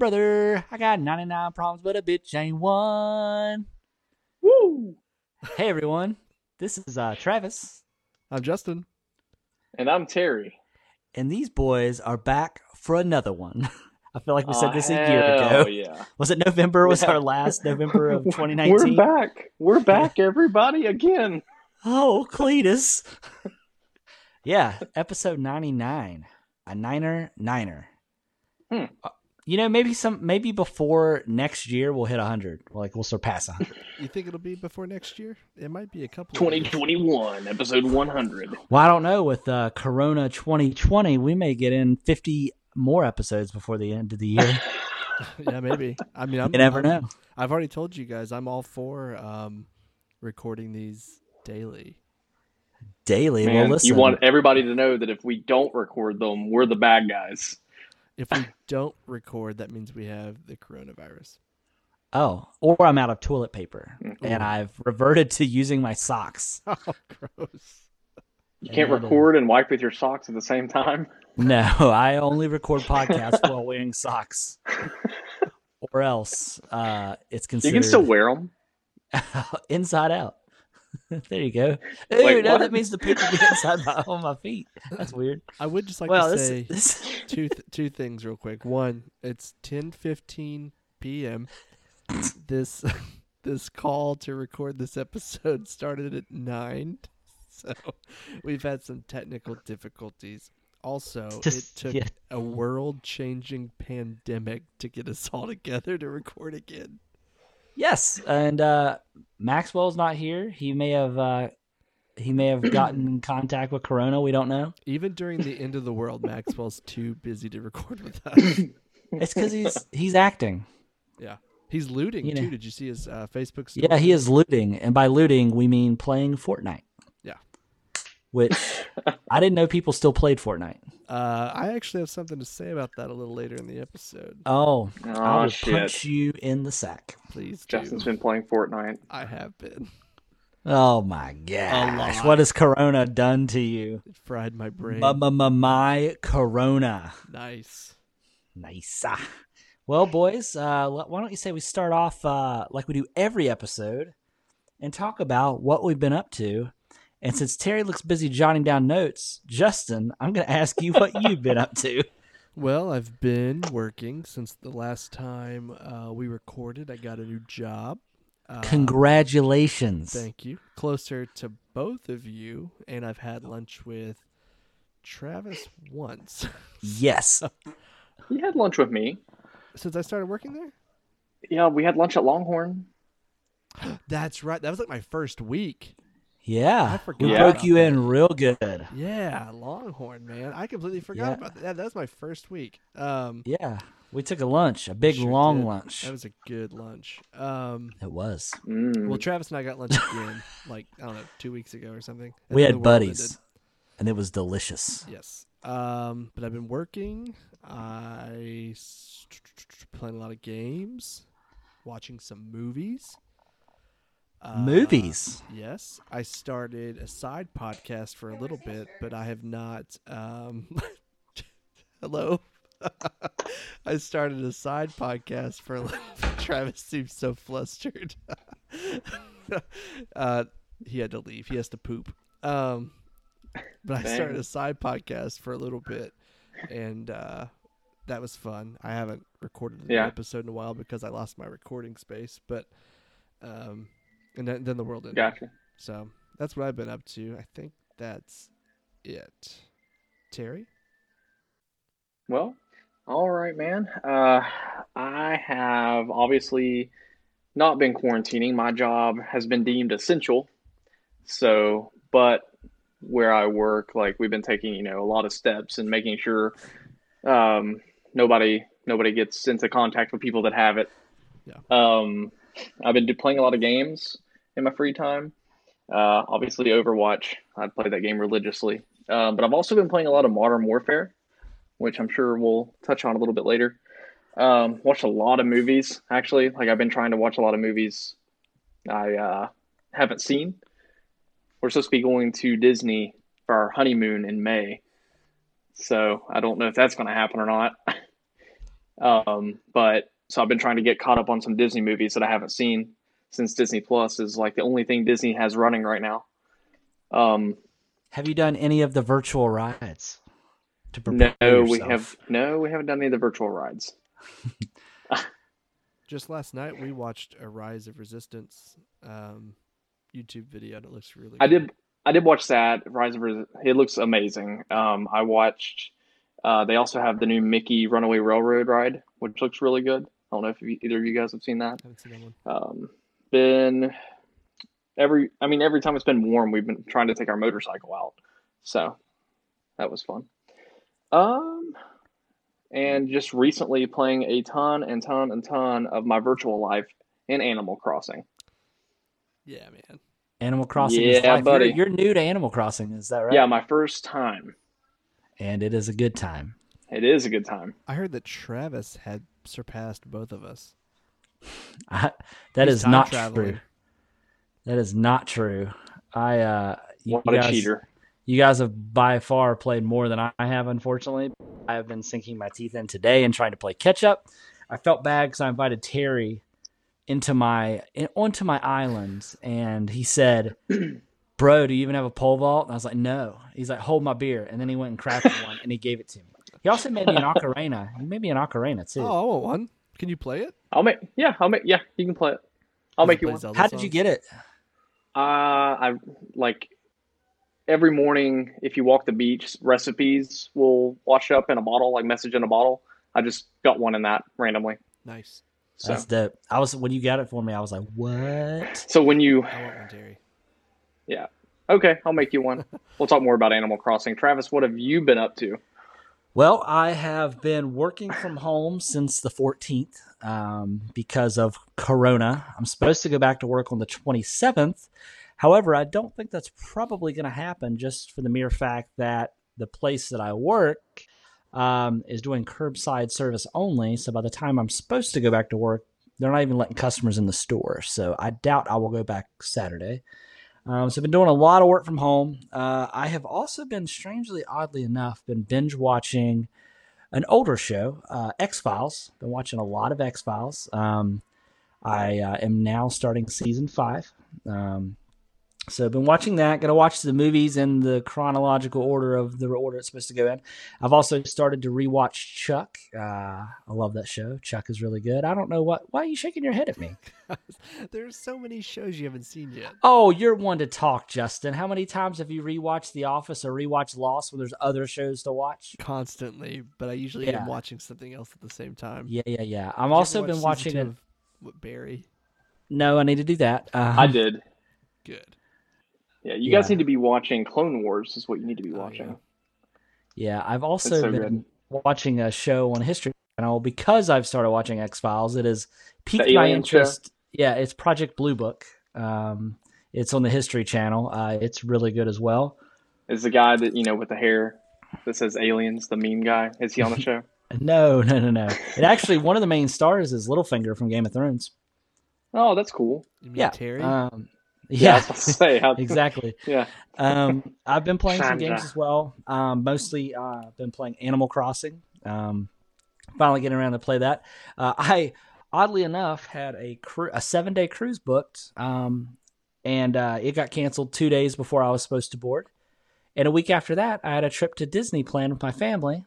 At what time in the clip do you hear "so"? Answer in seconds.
97.52-97.74, 227.12-227.34, 245.76-246.08, 261.24-261.92, 295.72-296.22, 300.30-300.40, 338.62-338.96, 405.76-405.92, 408.88-409.02, 433.96-434.12, 437.82-438.14, 440.88-441.00, 455.68-455.84, 468.16-468.36, 491.00-491.10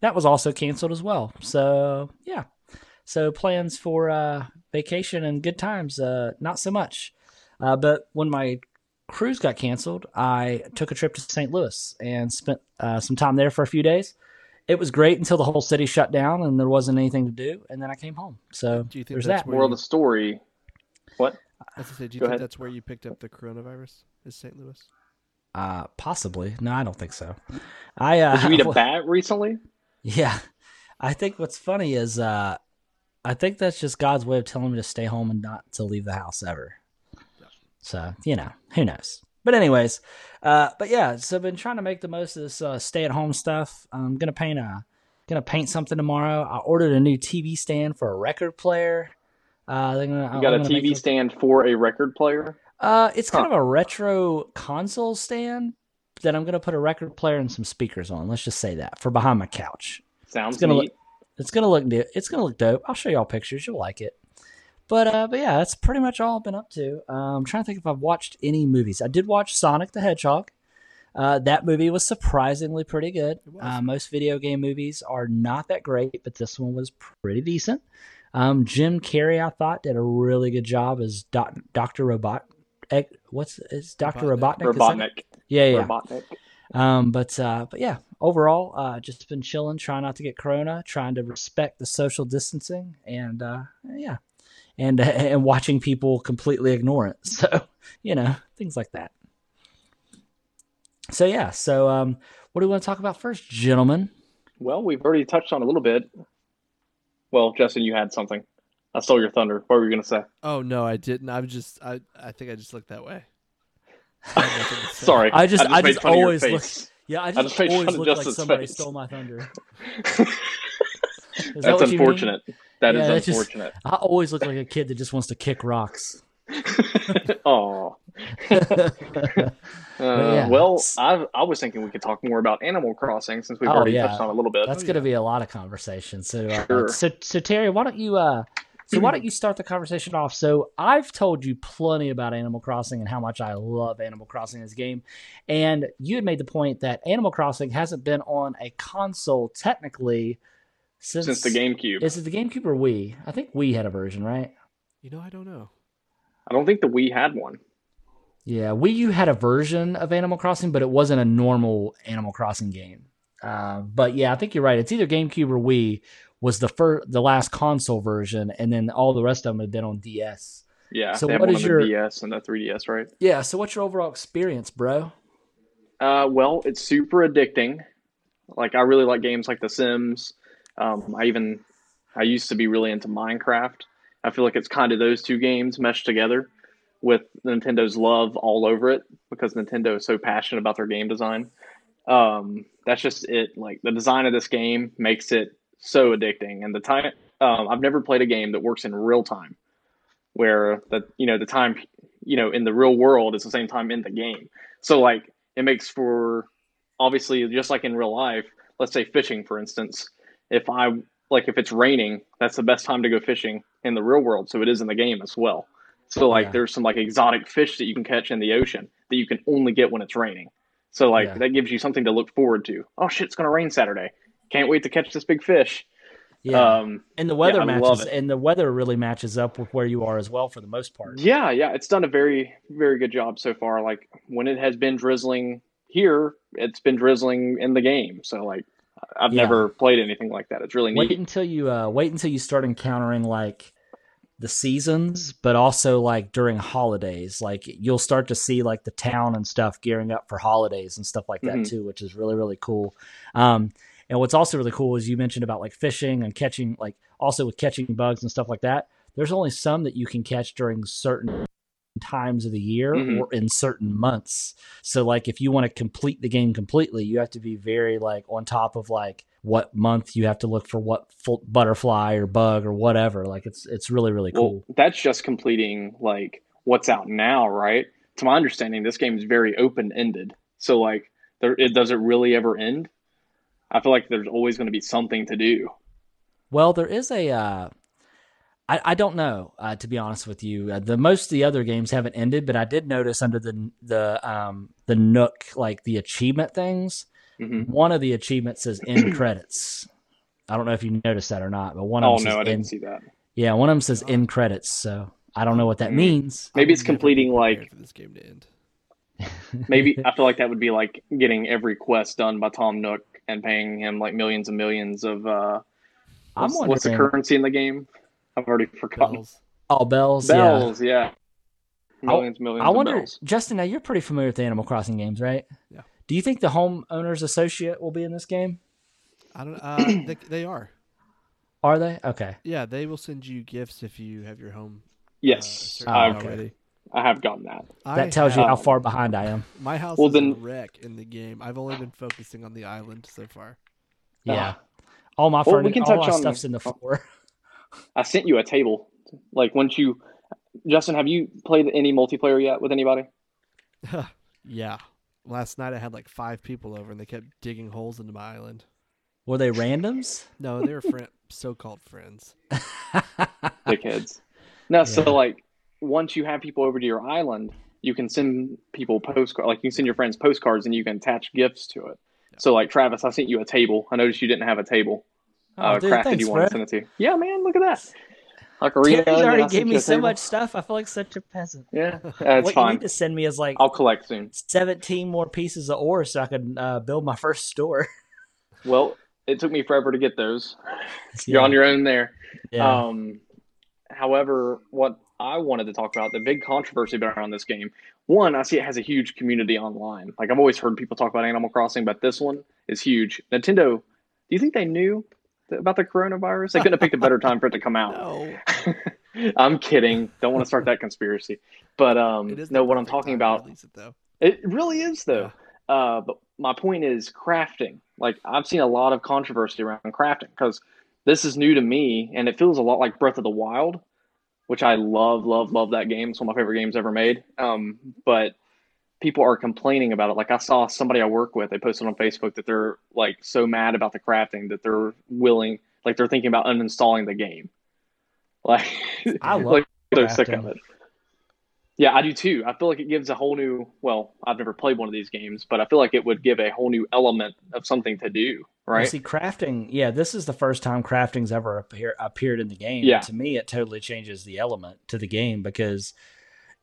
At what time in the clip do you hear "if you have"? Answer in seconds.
333.82-334.38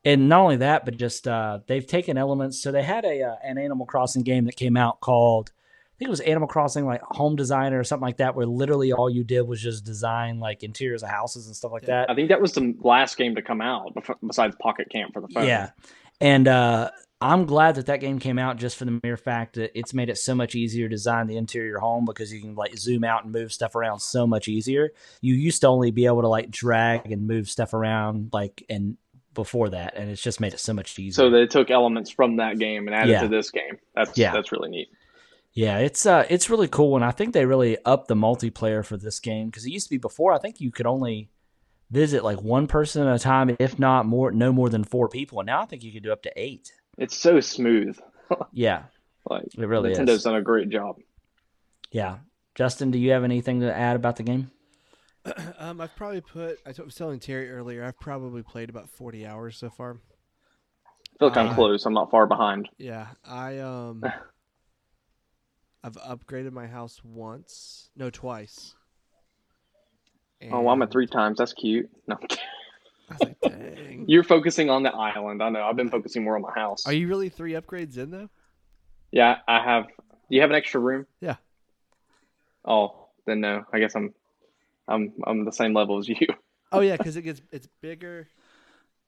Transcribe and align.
and 0.04 0.28
not 0.28 0.40
only 0.40 0.56
that, 0.56 0.84
but 0.84 0.96
just 0.96 1.26
uh, 1.26 1.60
they've 1.66 1.86
taken 1.86 2.18
elements. 2.18 2.62
So 2.62 2.72
they 2.72 2.82
had 2.82 3.04
a 3.04 3.22
uh, 3.22 3.36
an 3.42 3.58
Animal 3.58 3.86
Crossing 3.86 4.22
game 4.22 4.44
that 4.44 4.56
came 4.56 4.76
out 4.76 5.00
called, 5.00 5.52
I 5.54 5.94
think 5.98 6.08
it 6.08 6.10
was 6.10 6.20
Animal 6.20 6.48
Crossing 6.48 6.84
like 6.84 7.00
Home 7.02 7.36
Designer 7.36 7.78
or 7.78 7.84
something 7.84 8.06
like 8.06 8.18
that, 8.18 8.34
where 8.34 8.46
literally 8.46 8.92
all 8.92 9.08
you 9.08 9.24
did 9.24 9.42
was 9.42 9.60
just 9.60 9.84
design 9.84 10.40
like 10.40 10.62
interiors 10.62 11.02
of 11.02 11.08
houses 11.08 11.46
and 11.46 11.56
stuff 11.56 11.72
like 11.72 11.86
that. 11.86 12.10
I 12.10 12.14
think 12.14 12.28
that 12.28 12.40
was 12.40 12.52
the 12.52 12.74
last 12.80 13.16
game 13.16 13.34
to 13.36 13.42
come 13.42 13.60
out 13.60 13.96
besides 14.26 14.56
Pocket 14.60 14.90
Camp 14.90 15.14
for 15.14 15.20
the 15.20 15.28
phone. 15.28 15.46
Yeah, 15.46 15.70
and 16.20 16.46
uh, 16.48 16.90
I'm 17.20 17.46
glad 17.46 17.76
that 17.76 17.86
that 17.86 18.00
game 18.00 18.18
came 18.18 18.38
out 18.38 18.58
just 18.58 18.76
for 18.76 18.84
the 18.84 19.00
mere 19.02 19.16
fact 19.16 19.54
that 19.54 19.76
it's 19.78 19.94
made 19.94 20.10
it 20.10 20.18
so 20.18 20.34
much 20.34 20.54
easier 20.54 20.88
to 20.88 20.94
design 20.94 21.26
the 21.26 21.38
interior 21.38 21.78
home 21.78 22.04
because 22.04 22.30
you 22.30 22.42
can 22.42 22.54
like 22.54 22.76
zoom 22.76 23.02
out 23.02 23.24
and 23.24 23.32
move 23.32 23.50
stuff 23.50 23.74
around 23.74 24.00
so 24.00 24.26
much 24.26 24.46
easier. 24.46 24.90
You 25.22 25.34
used 25.34 25.62
to 25.62 25.68
only 25.68 25.90
be 25.90 26.04
able 26.04 26.20
to 26.20 26.28
like 26.28 26.50
drag 26.50 27.10
and 27.10 27.26
move 27.26 27.48
stuff 27.48 27.72
around 27.72 28.28
like 28.34 28.62
and 28.68 28.98
before 29.34 29.68
that, 29.70 29.94
and 29.96 30.10
it's 30.10 30.22
just 30.22 30.40
made 30.40 30.54
it 30.54 30.60
so 30.60 30.72
much 30.72 30.98
easier. 30.98 31.12
So 31.24 31.30
they 31.30 31.46
took 31.46 31.70
elements 31.70 32.10
from 32.10 32.36
that 32.36 32.58
game 32.58 32.86
and 32.86 32.94
added 32.94 33.10
Yeah. 33.10 33.22
to 33.22 33.28
this 33.28 33.50
game. 33.50 33.78
That's 33.94 34.16
Yeah. 34.16 34.32
that's 34.32 34.52
really 34.52 34.70
neat. 34.70 34.88
Yeah, 35.52 35.78
it's 35.78 36.04
uh 36.06 36.26
it's 36.30 36.50
really 36.50 36.66
cool 36.68 36.96
and 36.96 37.04
I 37.04 37.10
think 37.12 37.32
they 37.32 37.46
really 37.46 37.76
upped 37.84 38.08
the 38.08 38.16
multiplayer 38.16 38.84
for 38.84 38.96
this 38.96 39.20
game 39.20 39.46
because 39.46 39.64
it 39.64 39.70
used 39.70 39.86
to 39.86 39.90
be 39.90 39.98
before 39.98 40.32
I 40.32 40.38
think 40.38 40.60
you 40.60 40.72
could 40.72 40.86
only 40.86 41.28
visit 41.90 42.24
like 42.24 42.42
one 42.42 42.66
person 42.66 43.06
at 43.06 43.14
a 43.14 43.18
time, 43.20 43.54
if 43.60 43.78
not 43.78 44.04
more 44.06 44.32
no 44.32 44.52
more 44.52 44.68
than 44.68 44.82
four 44.82 45.08
people. 45.08 45.38
And 45.38 45.46
now 45.46 45.60
I 45.62 45.66
think 45.66 45.84
you 45.84 45.92
can 45.92 46.02
do 46.02 46.10
up 46.12 46.22
to 46.22 46.32
eight. 46.36 46.72
It's 46.98 47.16
so 47.16 47.40
smooth. 47.40 47.98
Yeah, 48.52 48.84
Like 49.28 49.54
it 49.56 49.66
really 49.68 49.92
is. 49.92 49.98
Nintendo's 49.98 50.16
is. 50.16 50.22
done 50.24 50.34
a 50.36 50.42
great 50.42 50.70
job. 50.70 50.96
Yeah. 51.92 52.18
Justin, 52.54 52.90
do 52.90 52.98
you 52.98 53.10
have 53.12 53.22
anything 53.22 53.60
to 53.60 53.72
add 53.72 53.96
about 53.96 54.16
the 54.16 54.22
game? 54.22 54.50
um, 55.58 55.80
I've 55.80 55.94
probably 55.96 56.20
put. 56.20 56.58
I 56.66 56.72
was 56.82 56.94
telling 56.94 57.18
Terry 57.20 57.50
earlier. 57.50 57.84
I've 57.84 57.98
probably 57.98 58.42
played 58.42 58.68
about 58.70 58.88
forty 58.90 59.26
hours 59.26 59.56
so 59.56 59.70
far. 59.70 59.96
I 60.86 61.18
feel 61.18 61.28
like 61.28 61.36
I'm 61.36 61.48
Uh, 61.48 61.54
close. 61.54 61.86
I'm 61.86 61.94
not 61.94 62.10
far 62.10 62.26
behind. 62.26 62.68
Yeah, 62.78 63.08
I 63.24 63.58
um, 63.58 64.04
I've 65.84 65.94
upgraded 65.94 66.52
my 66.52 66.66
house 66.66 67.00
once, 67.04 67.90
no, 67.96 68.10
twice. 68.10 68.74
Oh, 70.50 70.68
I'm 70.68 70.82
at 70.82 70.90
three 70.90 71.06
times. 71.06 71.38
That's 71.38 71.54
cute. 71.54 71.88
No, 72.06 72.18
I 72.20 73.14
was 73.14 73.20
like, 73.22 73.40
dang. 73.40 74.04
you're 74.08 74.24
focusing 74.24 74.68
on 74.68 74.82
the 74.82 74.92
island. 74.92 75.42
I 75.42 75.48
know. 75.48 75.62
I've 75.62 75.76
been 75.76 75.88
focusing 75.88 76.22
more 76.22 76.36
on 76.36 76.42
my 76.42 76.52
house. 76.54 76.86
Are 76.86 76.92
you 76.92 77.08
really 77.08 77.30
three 77.30 77.52
upgrades 77.52 77.96
in 77.96 78.10
though? 78.10 78.28
Yeah, 79.10 79.38
I 79.48 79.62
have. 79.62 79.86
Do 79.86 80.34
you 80.36 80.42
have 80.42 80.50
an 80.50 80.56
extra 80.56 80.80
room? 80.80 81.06
Yeah. 81.20 81.36
Oh, 82.64 83.08
then 83.26 83.40
no. 83.40 83.64
I 83.72 83.78
guess 83.78 83.94
I'm, 83.94 84.12
I'm, 84.88 85.12
I'm 85.26 85.44
the 85.44 85.52
same 85.52 85.74
level 85.74 85.98
as 85.98 86.08
you. 86.08 86.16
Oh 86.72 86.80
yeah, 86.80 86.96
because 86.96 87.16
it 87.16 87.22
gets 87.22 87.40
it's 87.52 87.68
bigger. 87.80 88.28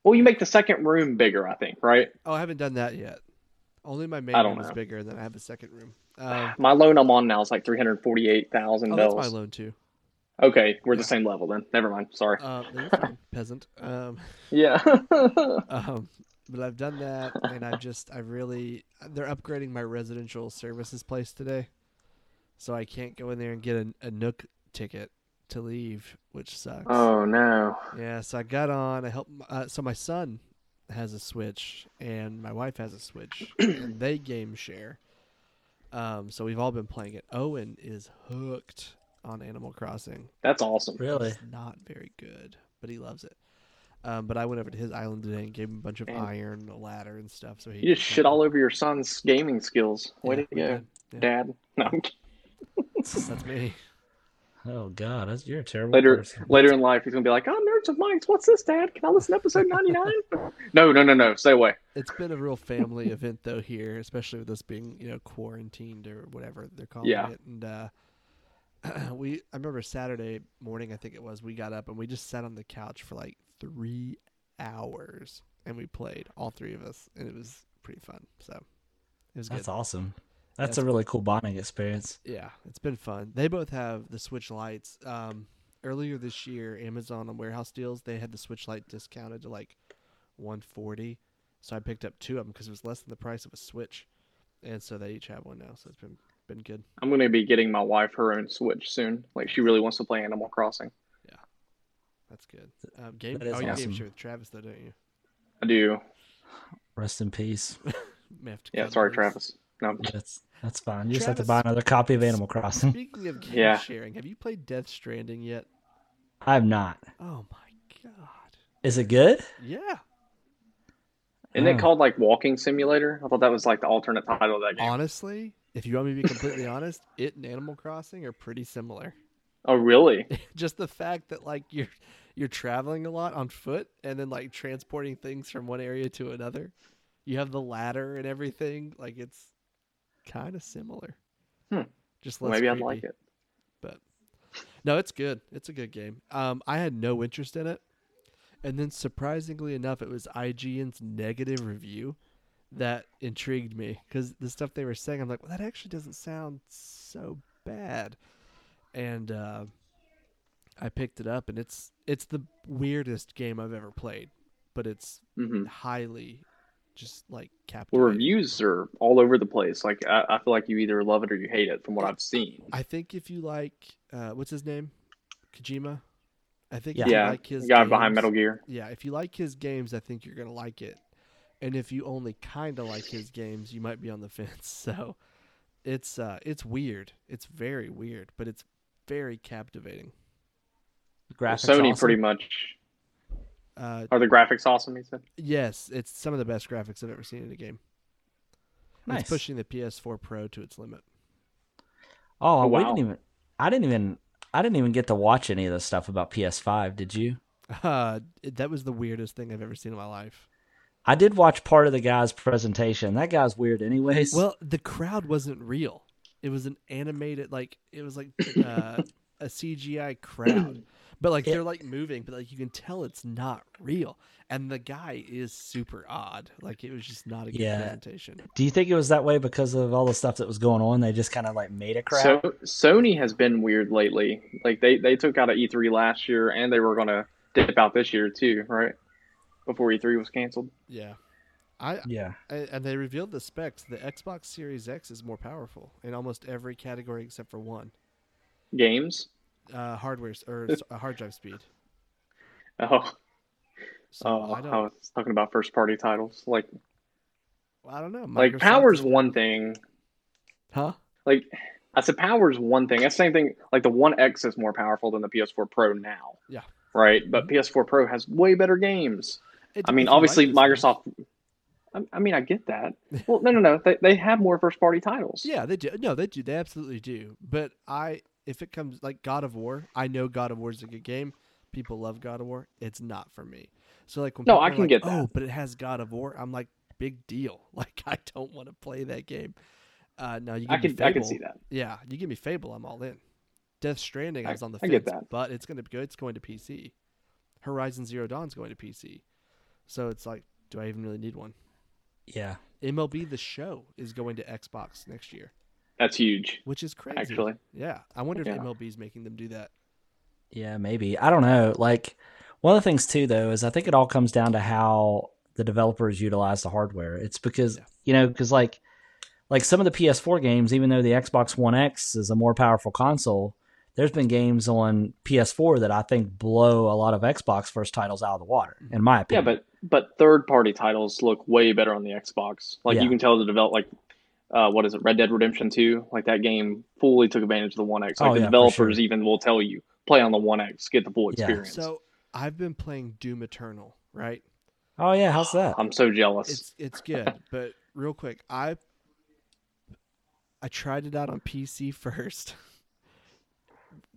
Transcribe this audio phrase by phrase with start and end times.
[0.05, 2.09] Well, you make the second room bigger, I think, right?
[2.25, 3.19] Oh, I haven't done that yet.
[3.85, 5.95] Only my main room is bigger, and then I have a second room.
[6.19, 9.27] Um, My loan I'm on now is like three hundred forty-eight thousand oh, that's my
[9.27, 9.75] loan too.
[10.43, 11.67] Okay, we're the same level then.
[11.75, 12.07] Never mind.
[12.13, 12.39] Sorry.
[12.41, 13.67] Uh, no, you're fine, peasant.
[13.83, 14.19] Um,
[14.51, 14.83] yeah.
[15.69, 16.09] um,
[16.49, 21.35] but I've done that, and I just I really they're upgrading my residential services place
[21.35, 21.69] today,
[22.57, 25.11] so I can't go in there and get a, a Nook ticket
[25.51, 26.87] to leave, which sucks.
[26.89, 27.77] oh no.
[27.99, 29.05] Yeah, so I got on.
[29.05, 29.31] I helped.
[29.49, 30.41] Uh, so my son
[30.91, 34.99] has a Switch, and my wife has a Switch, and they game share.
[35.93, 37.25] Um, so we've all been playing it.
[37.33, 40.29] Owen is hooked on Animal Crossing.
[40.43, 40.97] That's awesome.
[40.99, 41.29] Really?
[41.29, 43.37] He's not very good, but he loves it.
[44.05, 46.07] Um, but I went over to his island today and gave him a bunch of
[46.07, 46.17] Man.
[46.25, 47.61] iron, a ladder, and stuff.
[47.61, 50.13] So he You just shit kinda- all over your son's gaming skills.
[50.23, 50.81] Way Yeah, to we go.
[51.13, 51.55] Yeah, Dad.
[51.77, 51.85] No.
[51.87, 52.13] I'm kidding.
[52.97, 53.75] That's me.
[54.69, 56.45] Oh God, that's, you're a terrible Later, person.
[56.49, 58.25] later in life, he's gonna be like, "Oh, nerds of mics.
[58.27, 58.95] What's this, Dad?
[58.95, 60.07] Can I listen to episode 99?
[60.73, 61.35] no, no, no, no.
[61.37, 61.75] Stay away.
[61.95, 66.07] It's been a real family event though here, especially with us being you know quarantined
[66.07, 67.29] or whatever they're calling Yeah.
[67.31, 67.41] it.
[67.47, 67.89] And uh,
[69.13, 72.29] we, I remember Saturday morning, I think it was, we got up and we just
[72.29, 74.17] sat on the couch for like three
[74.59, 78.25] hours and we played all three of us, and it was pretty fun.
[78.41, 78.53] So
[79.35, 79.59] it was good.
[79.59, 80.15] That's awesome.
[80.57, 82.19] That's That's- a really cool bonding experience.
[82.25, 83.33] Yeah, it's been fun.
[83.35, 84.99] They both have the Switch lights.
[85.05, 85.47] Um,
[85.85, 89.77] earlier this year, Amazon on warehouse deals, they had the Switch light discounted to like
[90.37, 91.19] 140.
[91.61, 93.53] So I picked up two of them because it was less than the price of
[93.53, 94.07] a Switch,
[94.63, 95.75] and so they each have one now.
[95.75, 96.17] So it's been
[96.47, 96.83] been good.
[97.03, 99.25] I'm gonna be getting my wife her own Switch soon.
[99.35, 100.93] Like she really wants to play Animal Crossing.
[101.29, 101.37] Yeah,
[102.31, 102.71] that's good.
[102.99, 103.39] Um, game.
[103.39, 104.93] That is oh, you game share with Travis though, don't you?
[105.63, 105.99] I do.
[106.95, 107.79] Rest in peace.
[108.43, 108.89] May have to Yeah.
[108.89, 109.15] Sorry, loose.
[109.15, 109.59] Travis.
[109.83, 109.97] No.
[110.13, 111.09] That's That's fine.
[111.09, 112.91] You just have to buy another copy of Animal Crossing.
[112.91, 113.79] Speaking of game Yeah.
[113.79, 115.67] sharing, have you played Death Stranding yet?
[116.41, 116.99] I have not.
[117.21, 118.13] Oh my god.
[118.83, 119.41] Is it good?
[119.63, 119.79] Yeah.
[121.55, 121.71] Isn't Oh.
[121.71, 123.21] it called like Walking Simulator?
[123.25, 124.89] I thought that was like the alternate title of that game.
[124.91, 128.65] Honestly, if you want me to be completely honest, it and Animal Crossing are pretty
[128.65, 129.15] similar.
[129.65, 130.27] Oh, really?
[130.57, 131.89] Just the fact that like you're
[132.35, 136.31] you're traveling a lot on foot and then like transporting things from one area to
[136.33, 136.73] another.
[137.25, 138.95] You have the ladder and everything.
[138.99, 139.43] Like it's
[140.27, 141.17] kind of similar.
[141.73, 141.83] Hmm.
[142.23, 143.17] Just less maybe I'd like it.
[143.81, 143.99] but
[144.85, 145.41] no, it's good.
[145.53, 146.23] It's a good game.
[146.31, 147.81] Um, I had no interest in it,
[148.65, 152.17] and then surprisingly enough, it was IGN's negative review
[152.73, 156.15] that intrigued me because the stuff they were saying, I'm like, well, that actually doesn't
[156.15, 158.17] sound so bad,
[158.95, 159.67] and uh,
[160.81, 164.31] I picked it up, and it's it's the weirdest game I've ever played,
[164.75, 166.41] but it's hmm highly
[166.97, 167.51] just like
[167.93, 169.85] Well, reviews are all over the place.
[169.85, 172.07] Like I, I feel like you either love it or you hate it, from what
[172.07, 172.63] I've seen.
[172.73, 173.75] I think if you like,
[174.13, 174.91] uh, what's his name,
[175.55, 176.01] Kojima.
[176.73, 177.05] I think Yeah.
[177.05, 178.63] if you Yeah, like his the guy behind Metal Gear.
[178.67, 180.97] Yeah, if you like his games, I think you're gonna like it.
[181.63, 184.69] And if you only kind of like his games, you might be on the fence.
[184.69, 185.17] So,
[185.85, 187.13] it's uh, it's weird.
[187.29, 188.65] It's very weird, but it's
[189.07, 190.13] very captivating.
[191.39, 191.97] Graphics Sony awesome?
[191.99, 192.49] pretty much.
[193.77, 194.97] Uh, Are the graphics awesome?
[194.97, 195.21] He said.
[195.37, 197.79] yes, it's some of the best graphics I've ever seen in a game.
[199.07, 199.21] Nice.
[199.21, 201.01] It's pushing the PS4 Pro to its limit.
[202.41, 202.79] Oh, Oh, we wow.
[202.81, 203.19] didn't even.
[203.59, 204.19] I didn't even.
[204.53, 206.97] I didn't even get to watch any of the stuff about PS5.
[206.97, 207.37] Did you?
[207.83, 210.49] Uh, that was the weirdest thing I've ever seen in my life.
[211.05, 213.15] I did watch part of the guy's presentation.
[213.15, 214.35] That guy's weird, anyways.
[214.35, 216.05] Well, the crowd wasn't real.
[216.43, 218.31] It was an animated, like it was like
[218.65, 219.03] uh,
[219.41, 220.85] a CGI crowd,
[221.21, 224.17] but like It- they're like moving, but like you can tell it's not real.
[224.49, 226.51] And the guy is super odd.
[226.63, 227.79] Like it was just not a good Yeah.
[227.83, 228.41] presentation.
[228.55, 230.81] do you think it was that way because of all the stuff that was going
[230.83, 231.01] on?
[231.01, 232.41] They just kind of like made a crowd.
[232.43, 234.41] So Sony has been weird lately.
[234.65, 237.93] Like they they took out a E3 last year, and they were gonna dip out
[237.93, 238.95] this year too, right?
[239.67, 240.71] Before E3 was canceled.
[240.89, 241.15] Yeah,
[241.81, 242.35] I, yeah.
[242.49, 243.83] I and they revealed the specs.
[243.83, 247.91] The Xbox Series X is more powerful in almost every category except for one.
[248.77, 249.27] Games.
[249.73, 251.57] Uh, hardware or uh, hard drive speed.
[252.81, 253.11] Oh,
[254.11, 254.73] So oh I don't.
[254.73, 256.43] I was talking about first party titles.
[256.47, 256.67] Like
[257.89, 258.27] I don't know.
[258.29, 259.77] like Microsoft power's is- one thing.
[260.73, 260.93] huh?
[261.25, 261.45] Like
[261.95, 263.01] I said, power's one thing.
[263.01, 263.55] That's the same thing.
[263.73, 266.39] Like the One X is more powerful than the PS4 Pro now.
[266.49, 266.61] Yeah.
[266.95, 269.41] Right, but PS4 Pro has way better games.
[269.75, 270.57] It I mean, depends if you like obviously, games.
[270.57, 271.27] Microsoft.
[271.95, 272.95] I, I mean, I get that.
[273.27, 273.81] Well, no, no, no.
[273.85, 275.43] They, they have more first party titles.
[275.45, 275.91] Yeah, they do.
[275.99, 276.43] No, they do.
[276.43, 277.37] They absolutely do.
[277.41, 280.83] But I, if it comes like God of War, I know God of War is
[280.83, 281.33] a good game.
[281.73, 282.69] People love God of War.
[282.81, 283.69] It's not for me.
[284.07, 285.13] So like when No, people I are can like, get that.
[285.23, 286.35] Oh, but it has God of War.
[286.39, 287.61] I'm like, big deal.
[287.75, 289.55] Like I don't want to play that game.
[290.19, 291.09] Uh, now you give I me can Fable.
[291.09, 291.59] I can see that.
[291.69, 293.19] Yeah, you give me Fable, I'm all in.
[293.83, 295.29] Death Stranding, I I- was on the I fence, get that.
[295.29, 296.05] but it's gonna be good.
[296.05, 296.93] It's going to PC.
[297.61, 299.21] Horizon Zero Dawn's going to PC.
[299.87, 301.53] So it's like, do I even really need one?
[302.27, 302.57] Yeah.
[302.83, 305.53] MLB The Show is going to Xbox next year,
[305.99, 306.61] That's huge.
[306.65, 307.19] which is crazy.
[307.19, 307.55] Actually.
[307.73, 308.01] yeah.
[308.15, 308.73] I wonder if Yeah.
[308.87, 309.71] is making them do that.
[310.51, 311.19] Yeah, maybe.
[311.19, 311.73] I don't know.
[311.77, 312.17] Like
[312.61, 315.31] one of the things too though is I think it all comes down to how
[315.55, 317.17] the developers utilize the hardware.
[317.17, 317.85] It's because Yeah.
[318.05, 318.81] you know, because like
[319.49, 322.53] like some of the PS4 games, even though the Xbox One X is a more
[322.53, 323.55] powerful console,
[323.95, 328.23] there's been games on PS4 that I think blow a lot of Xbox first titles
[328.23, 329.47] out of the water, in my opinion.
[329.47, 332.77] Yeah, but but third party titles look way better on the Xbox.
[332.85, 333.03] Like Yeah.
[333.03, 333.87] you can tell the develop like
[334.57, 336.07] uh, what is it, Red Dead Redemption Two?
[336.13, 338.21] Like that game fully took advantage of the One X.
[338.21, 339.05] Like Oh, the yeah, developers sure.
[339.05, 341.45] even will tell you play on the One X, get the full Yeah.
[341.45, 341.75] experience.
[341.75, 342.01] So
[342.33, 344.43] I've been playing Doom Eternal, right?
[344.99, 345.75] oh yeah, how's that?
[345.79, 346.49] I'm so jealous.
[346.49, 348.77] It's it's good, but real quick, I
[350.63, 352.55] I tried it out on PC first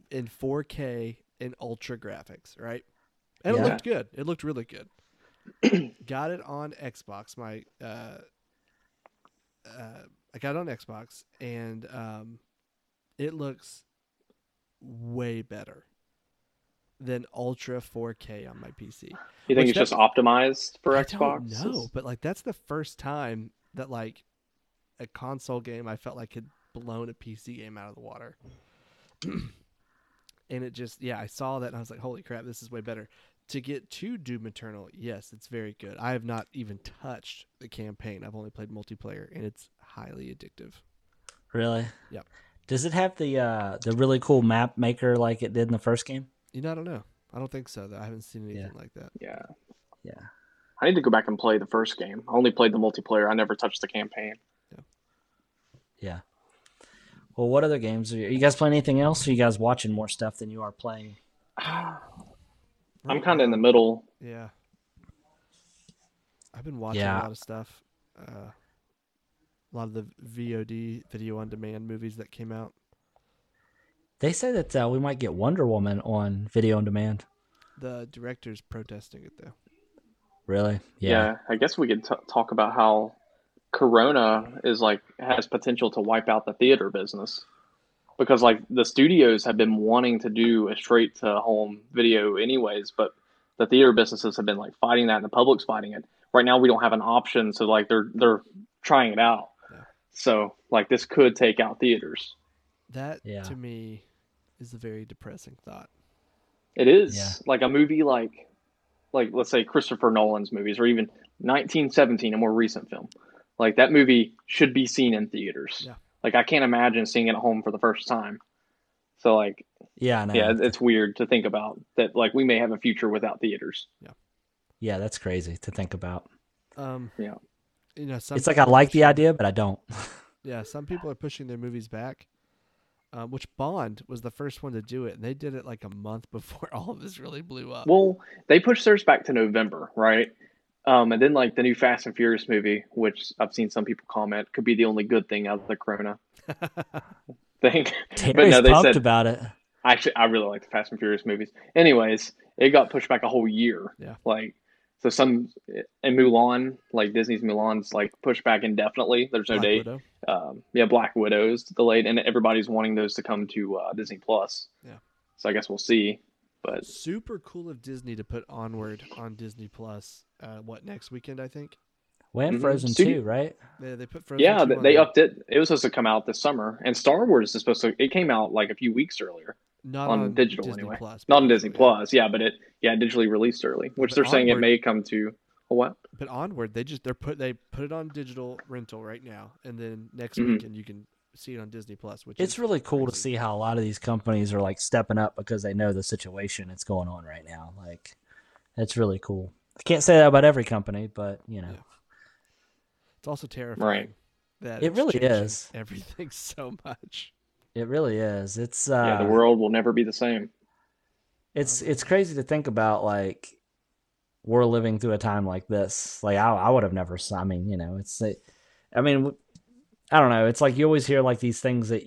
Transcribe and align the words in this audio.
in 0.09 0.27
4K 0.27 1.17
in 1.39 1.53
ultra 1.59 1.97
graphics, 1.97 2.59
right? 2.59 2.83
And 3.43 3.55
it 3.55 3.61
looked 3.61 3.83
good. 3.83 4.07
It 4.13 4.25
looked 4.25 4.43
really 4.43 4.65
good. 4.65 4.89
got 6.05 6.31
it 6.31 6.41
on 6.43 6.71
Xbox. 6.71 7.37
My 7.37 7.63
uh, 7.81 8.17
uh, 9.65 10.03
I 10.33 10.37
got 10.37 10.55
it 10.55 10.59
on 10.59 10.67
Xbox, 10.67 11.23
and 11.41 11.87
um, 11.91 12.39
it 13.17 13.33
looks 13.33 13.83
way 14.81 15.41
better 15.41 15.85
than 16.99 17.25
ultra 17.33 17.79
4K 17.79 18.49
on 18.49 18.59
my 18.59 18.69
PC. 18.71 19.11
you 19.47 19.55
think 19.55 19.69
it's 19.69 19.77
just 19.77 19.93
optimized 19.93 20.77
for 20.83 20.97
I 20.97 21.03
Xbox? 21.03 21.63
don't 21.63 21.89
but 21.93 22.03
like 22.03 22.21
that's 22.21 22.41
the 22.41 22.53
first 22.53 22.99
time 22.99 23.51
that 23.73 23.89
like 23.89 24.23
a 24.99 25.07
console 25.07 25.61
game 25.61 25.87
I 25.87 25.95
felt 25.95 26.17
like 26.17 26.33
had 26.33 26.45
blown 26.73 27.09
a 27.09 27.13
PC 27.13 27.57
game 27.57 27.77
out 27.77 27.89
of 27.89 27.95
the 27.95 28.01
water. 28.01 28.37
and 29.23 30.63
it 30.63 30.73
just 30.73 31.01
yeah, 31.01 31.19
I 31.19 31.27
saw 31.27 31.59
that 31.59 31.67
and 31.67 31.75
I 31.75 31.79
was 31.79 31.89
like, 31.89 31.99
holy 31.99 32.21
crap, 32.21 32.45
this 32.45 32.61
is 32.61 32.71
way 32.71 32.81
better. 32.81 33.07
To 33.49 33.61
get 33.61 33.89
to 33.91 34.17
Doom 34.17 34.45
Eternal, 34.45 34.89
yes, 34.93 35.33
it's 35.33 35.47
very 35.47 35.75
good. 35.79 35.97
I 35.99 36.11
have 36.11 36.23
not 36.23 36.47
even 36.53 36.79
touched 37.01 37.47
the 37.59 37.67
campaign. 37.67 38.23
I've 38.23 38.35
only 38.35 38.51
played 38.51 38.69
multiplayer 38.69 39.27
and 39.35 39.43
it's 39.43 39.69
highly 39.81 40.27
addictive. 40.27 40.73
Really? 41.51 41.85
Yep. 42.11 42.27
Does 42.67 42.85
it 42.85 42.93
have 42.93 43.15
the 43.15 43.39
uh 43.39 43.77
the 43.83 43.93
really 43.93 44.19
cool 44.19 44.43
map 44.43 44.77
maker 44.77 45.15
like 45.17 45.41
it 45.41 45.53
did 45.53 45.63
in 45.67 45.71
the 45.71 45.79
first 45.79 46.05
game? 46.05 46.27
You 46.53 46.61
know, 46.61 46.71
I 46.71 46.75
don't 46.75 46.83
know. 46.83 47.01
I 47.33 47.39
don't 47.39 47.51
think 47.51 47.69
so 47.69 47.87
though. 47.87 47.97
I 47.97 48.03
haven't 48.03 48.21
seen 48.21 48.45
anything 48.45 48.65
Yeah. 48.73 48.79
like 48.79 48.93
that. 48.93 49.09
Yeah. 49.19 49.41
Yeah. 50.03 50.21
I 50.79 50.85
need 50.85 50.95
to 50.95 51.01
go 51.01 51.09
back 51.09 51.27
and 51.27 51.37
play 51.37 51.57
the 51.57 51.65
first 51.65 51.97
game. 51.97 52.21
I 52.27 52.33
only 52.33 52.51
played 52.51 52.71
the 52.71 52.77
multiplayer. 52.77 53.27
I 53.29 53.33
never 53.33 53.55
touched 53.55 53.81
the 53.81 53.87
campaign. 53.87 54.35
Yeah. 54.71 54.79
Yeah. 55.99 56.19
Well, 57.35 57.49
what 57.49 57.63
other 57.63 57.79
games 57.79 58.13
are 58.13 58.17
you, 58.17 58.27
are 58.27 58.29
you 58.29 58.37
guys 58.39 58.55
playing? 58.55 58.73
Anything 58.73 59.01
else? 59.01 59.25
Or 59.25 59.31
are 59.31 59.33
you 59.33 59.39
guys 59.39 59.57
watching 59.57 59.91
more 59.91 60.07
stuff 60.07 60.37
than 60.37 60.51
you 60.51 60.61
are 60.61 60.71
playing? 60.71 61.15
I'm 63.07 63.21
kind 63.21 63.39
of 63.41 63.45
in 63.45 63.51
the 63.51 63.57
middle. 63.57 64.03
Yeah. 64.21 64.49
I've 66.53 66.63
been 66.65 66.79
watching 66.79 67.01
Yeah. 67.01 67.19
a 67.19 67.21
lot 67.21 67.31
of 67.31 67.37
stuff. 67.37 67.81
Uh, 68.19 68.51
a 69.71 69.77
lot 69.77 69.83
of 69.83 69.93
the 69.93 70.05
VOD, 70.23 71.03
video 71.11 71.37
on 71.37 71.49
demand 71.49 71.87
movies 71.87 72.17
that 72.17 72.31
came 72.31 72.51
out. 72.51 72.73
They 74.19 74.33
say 74.33 74.51
that 74.51 74.75
uh, 74.75 74.89
we 74.89 74.99
might 74.99 75.19
get 75.19 75.33
Wonder 75.33 75.65
Woman 75.65 76.01
on 76.01 76.49
video 76.51 76.77
on 76.77 76.83
demand. 76.85 77.25
The 77.79 78.07
director's 78.11 78.59
protesting 78.59 79.23
it 79.23 79.31
though. 79.41 79.53
Really? 80.47 80.79
Yeah, 80.97 81.37
I 81.47 81.55
guess 81.55 81.77
we 81.77 81.87
could 81.87 82.03
t- 82.03 82.15
talk 82.27 82.51
about 82.51 82.73
how 82.73 83.13
Corona 83.71 84.59
is 84.63 84.81
like 84.81 85.01
has 85.19 85.47
potential 85.47 85.91
to 85.91 86.01
wipe 86.01 86.27
out 86.27 86.45
the 86.45 86.53
theater 86.53 86.89
business 86.89 87.45
because 88.19 88.43
like 88.43 88.59
the 88.69 88.85
studios 88.85 89.45
have 89.45 89.57
been 89.57 89.77
wanting 89.77 90.19
to 90.19 90.29
do 90.29 90.67
a 90.69 90.75
straight 90.75 91.15
to 91.15 91.39
home 91.39 91.81
video 91.91 92.35
anyways, 92.35 92.91
but 92.95 93.11
the 93.57 93.65
theater 93.65 93.93
businesses 93.93 94.37
have 94.37 94.45
been 94.45 94.57
like 94.57 94.77
fighting 94.79 95.07
that 95.07 95.15
and 95.15 95.25
the 95.25 95.29
public's 95.29 95.63
fighting 95.63 95.93
it. 95.93 96.05
Right 96.33 96.45
now 96.45 96.59
we 96.59 96.67
don't 96.67 96.83
have 96.83 96.93
an 96.93 97.01
option, 97.01 97.53
so 97.53 97.65
like 97.65 97.87
they're 97.87 98.09
they're 98.13 98.43
trying 98.83 99.13
it 99.13 99.19
out. 99.19 99.49
Yeah. 99.71 99.77
So 100.11 100.55
like 100.69 100.89
this 100.89 101.05
could 101.05 101.35
take 101.35 101.59
out 101.59 101.79
theaters. 101.79 102.35
That 102.91 103.21
Yeah. 103.23 103.41
to 103.43 103.55
me 103.55 104.03
is 104.59 104.73
a 104.73 104.77
very 104.77 105.05
depressing 105.05 105.57
thought. 105.65 105.89
It 106.75 106.87
is 106.87 107.17
Yeah. 107.17 107.29
like 107.47 107.61
a 107.63 107.69
movie 107.69 108.03
like 108.03 108.47
like 109.13 109.29
let's 109.31 109.49
say 109.49 109.63
Christopher 109.63 110.11
Nolan's 110.11 110.51
movies 110.51 110.77
or 110.77 110.85
even 110.85 111.09
1917, 111.39 112.33
a 112.33 112.37
more 112.37 112.53
recent 112.53 112.89
film. 112.89 113.09
Like 113.57 113.77
that 113.77 113.91
movie 113.91 114.33
should 114.45 114.73
be 114.73 114.85
seen 114.85 115.13
in 115.13 115.27
theaters. 115.29 115.83
Yeah. 115.85 115.95
Like 116.23 116.35
I 116.35 116.43
can't 116.43 116.63
imagine 116.63 117.05
seeing 117.05 117.27
it 117.27 117.31
at 117.31 117.37
home 117.37 117.63
for 117.63 117.71
the 117.71 117.79
first 117.79 118.07
time. 118.07 118.39
So 119.19 119.35
like 119.35 119.65
Yeah, 119.95 120.21
I 120.21 120.25
know. 120.25 120.33
yeah, 120.33 120.53
it's 120.59 120.79
weird 120.79 121.17
to 121.17 121.25
think 121.25 121.45
about 121.45 121.79
that 121.97 122.15
like 122.15 122.33
we 122.33 122.43
may 122.43 122.57
have 122.59 122.71
a 122.71 122.77
future 122.77 123.09
without 123.09 123.39
theaters. 123.41 123.87
Yeah, 124.01 124.11
yeah, 124.79 124.97
that's 124.97 125.17
crazy 125.17 125.57
to 125.57 125.71
think 125.71 125.93
about. 125.93 126.29
Um, 126.77 127.11
Yeah. 127.17 127.35
You 127.95 128.05
know, 128.05 128.19
some 128.19 128.37
It's 128.37 128.47
like 128.47 128.57
I 128.57 128.61
people 128.61 128.71
are 128.71 128.79
like 128.79 128.91
the 128.91 129.03
idea, 129.03 129.33
but 129.33 129.45
I 129.45 129.51
don't. 129.51 129.79
Yeah, 130.41 130.63
some 130.63 130.85
people 130.85 131.11
are 131.11 131.15
pushing 131.15 131.47
their 131.47 131.57
movies 131.57 131.89
back. 131.89 132.27
Um, 133.11 133.29
which 133.31 133.45
Bond 133.57 134.03
was 134.07 134.21
the 134.21 134.29
first 134.31 134.61
one 134.61 134.73
to 134.73 134.81
do 134.81 135.05
it, 135.05 135.15
and 135.15 135.23
they 135.23 135.33
did 135.33 135.55
it 135.55 135.65
like 135.65 135.83
a 135.83 135.89
month 135.89 136.31
before 136.31 136.73
all 136.73 136.91
of 136.91 137.01
this 137.01 137.19
really 137.19 137.41
blew 137.41 137.73
up. 137.73 137.87
Well, 137.87 138.19
they 138.47 138.59
pushed 138.59 138.85
theirs 138.85 139.03
back 139.03 139.25
to 139.25 139.33
November, 139.33 139.91
right? 139.95 140.29
Um, 140.89 141.11
and 141.11 141.21
then 141.21 141.33
like 141.33 141.55
the 141.55 141.61
new 141.61 141.75
Fast 141.75 142.07
and 142.07 142.15
Furious 142.15 142.49
movie, 142.49 142.83
which 142.91 143.31
I've 143.39 143.53
seen 143.53 143.69
some 143.69 143.85
people 143.85 144.05
comment 144.07 144.51
could 144.51 144.63
be 144.63 144.73
the 144.73 144.85
only 144.85 145.03
good 145.03 145.29
thing 145.29 145.47
out 145.47 145.61
of 145.61 145.67
the 145.67 145.75
Corona 145.75 146.17
thing. 147.61 147.85
Terry's 148.15 148.51
no, 148.51 148.61
they 148.61 148.73
said- 148.81 148.97
about 148.97 149.27
it. 149.27 149.39
Actually, 149.85 150.15
I 150.15 150.25
really 150.25 150.47
like 150.47 150.63
the 150.63 150.69
Fast 150.69 150.91
and 150.91 150.99
Furious 150.99 151.25
movies. 151.25 151.51
Anyways, 151.75 152.33
it 152.57 152.71
got 152.71 152.89
pushed 152.89 153.07
back 153.07 153.21
a 153.23 153.29
whole 153.29 153.47
year. 153.47 153.93
Yeah. 153.99 154.15
Like, 154.25 154.55
so 155.01 155.09
some 155.09 155.49
in 156.03 156.17
Mulan, 156.17 156.77
like 156.91 157.13
Disney's 157.13 157.41
Mulan's 157.41 157.93
like 157.93 158.11
pushed 158.21 158.43
back 158.43 158.63
indefinitely. 158.63 159.29
There's 159.31 159.47
no 159.47 159.55
Black 159.59 159.63
date. 159.63 159.87
Um, 160.27 160.63
yeah, 160.73 160.85
Black 160.85 161.15
Widow's 161.15 161.63
delayed, 161.63 162.07
and 162.07 162.19
everybody's 162.19 162.67
wanting 162.67 162.95
those 162.95 163.13
to 163.13 163.23
come 163.23 163.47
to 163.49 163.77
uh, 163.77 163.93
Disney 163.93 164.17
Plus. 164.17 164.67
Yeah. 164.83 164.97
So 165.37 165.49
I 165.49 165.53
guess 165.53 165.69
we'll 165.69 165.77
see. 165.77 166.19
But 166.63 166.85
Super 166.85 167.39
cool 167.39 167.69
of 167.69 167.81
Disney 167.81 168.15
to 168.15 168.23
put 168.23 168.43
Onward 168.49 169.03
on 169.17 169.35
Disney 169.35 169.67
Plus. 169.67 170.25
Uh, 170.41 170.57
what 170.57 170.85
next 170.85 171.11
weekend? 171.11 171.39
I 171.39 171.47
think. 171.47 171.77
When 172.31 172.57
Mhm. 172.57 172.61
Frozen 172.61 172.89
Studio- 172.89 173.21
2, 173.21 173.23
right? 173.23 173.55
They 173.79 173.95
they 173.95 174.05
put 174.05 174.23
Frozen 174.25 174.43
yeah, 174.43 174.59
2 174.59 174.65
they, 174.67 174.75
on 174.75 174.83
they 174.83 174.93
there. 174.93 175.01
upped 175.01 175.17
it. 175.17 175.41
It 175.47 175.57
was 175.57 175.67
supposed 175.69 175.83
to 175.83 175.89
come 175.89 176.05
out 176.05 176.25
this 176.27 176.39
summer, 176.39 176.79
and 176.85 176.95
Star 176.95 177.25
Wars 177.25 177.55
is 177.55 177.61
supposed 177.61 177.81
to. 177.81 177.95
It 178.01 178.11
came 178.11 178.29
out 178.29 178.51
like 178.51 178.69
a 178.69 178.75
few 178.75 178.93
weeks 178.93 179.19
earlier, 179.19 179.55
not 179.83 180.09
on 180.09 180.19
on, 180.19 180.33
digital 180.35 180.65
Disney 180.65 180.81
anyway. 180.83 180.97
Plus, 180.99 181.25
not 181.27 181.37
on 181.37 181.47
but- 181.47 181.53
Disney 181.55 181.69
Plus. 181.71 182.13
Yeah, 182.13 182.27
but 182.27 182.41
it 182.41 182.53
yeah 182.81 182.95
digitally 182.95 183.29
released 183.29 183.65
early, 183.65 183.89
which 183.95 184.11
But 184.11 184.15
they're 184.15 184.25
saying 184.25 184.49
it 184.49 184.59
may 184.59 184.77
come 184.77 185.01
to 185.05 185.31
a 185.71 185.73
what? 185.73 185.95
But 186.19 186.27
Onward, 186.27 186.73
they 186.75 186.83
just 186.83 187.03
they're 187.03 187.15
put 187.15 187.39
they 187.39 187.53
put 187.53 187.83
it 187.85 187.91
on 187.91 188.09
digital 188.09 188.59
rental 188.67 189.01
right 189.03 189.23
now, 189.23 189.53
and 189.63 189.79
then 189.79 190.09
next 190.13 190.37
Mhm. 190.37 190.49
weekend 190.49 190.77
you 190.77 190.83
can 190.83 191.07
see 191.39 191.55
it 191.55 191.59
on 191.59 191.69
Disney 191.69 191.95
Plus. 191.95 192.25
Which 192.25 192.39
It's 192.39 192.53
is 192.53 192.59
really 192.59 192.79
cool 192.79 193.05
to 193.07 193.15
see 193.15 193.35
how 193.35 193.55
a 193.55 193.57
lot 193.57 193.77
of 193.77 193.83
these 193.83 193.99
companies 193.99 194.53
are 194.53 194.61
like 194.61 194.79
stepping 194.79 195.17
up 195.17 195.35
because 195.35 195.63
they 195.63 195.73
know 195.73 195.93
the 195.93 196.03
situation 196.03 196.67
that's 196.67 196.83
going 196.83 197.07
on 197.07 197.23
right 197.23 197.43
now. 197.47 197.73
Like, 197.77 198.15
it's 198.77 198.97
really 198.97 199.19
cool. 199.19 199.53
I 199.77 199.83
can't 199.83 200.03
say 200.03 200.17
that 200.17 200.27
about 200.27 200.45
every 200.45 200.63
company, 200.65 201.07
but 201.07 201.39
you 201.47 201.61
know, 201.61 201.69
Yeah. 201.71 201.79
It's 203.19 203.27
also 203.27 203.47
terrifying 203.47 204.13
that 204.61 204.81
It 204.83 204.87
it's 204.87 204.97
really 204.97 205.17
is. 205.17 205.69
everything 205.73 206.29
so 206.31 206.73
much. 206.85 207.33
it 207.75 207.87
really 207.87 208.17
is. 208.17 208.57
It's 208.57 208.89
uh, 208.89 209.03
yeah, 209.19 209.23
the 209.23 209.29
world 209.29 209.59
will 209.59 209.69
never 209.69 209.91
be 209.93 210.03
the 210.03 210.13
same. 210.13 210.49
it's 211.55 211.81
it's 211.81 212.03
crazy 212.03 212.35
to 212.35 212.43
think 212.43 212.67
about 212.67 213.03
like 213.03 213.55
we're 214.45 214.65
living 214.65 214.99
through 214.99 215.13
a 215.13 215.17
time 215.17 215.45
like 215.45 215.67
this 215.67 216.23
like 216.23 216.37
i, 216.37 216.49
I 216.55 216.69
would 216.69 216.83
have 216.83 216.93
never 216.93 217.17
I 217.35 217.43
mean 217.43 217.67
you 217.67 217.77
know 217.77 217.97
it's 217.99 218.21
i 218.95 219.01
mean 219.01 219.17
w- 219.23 219.37
i 220.11 220.19
don't 220.19 220.29
know 220.29 220.47
it's 220.47 220.61
like 220.61 220.77
you 220.77 220.85
always 220.85 221.05
hear 221.07 221.21
like 221.21 221.39
these 221.39 221.59
things 221.61 221.89
that 221.89 222.03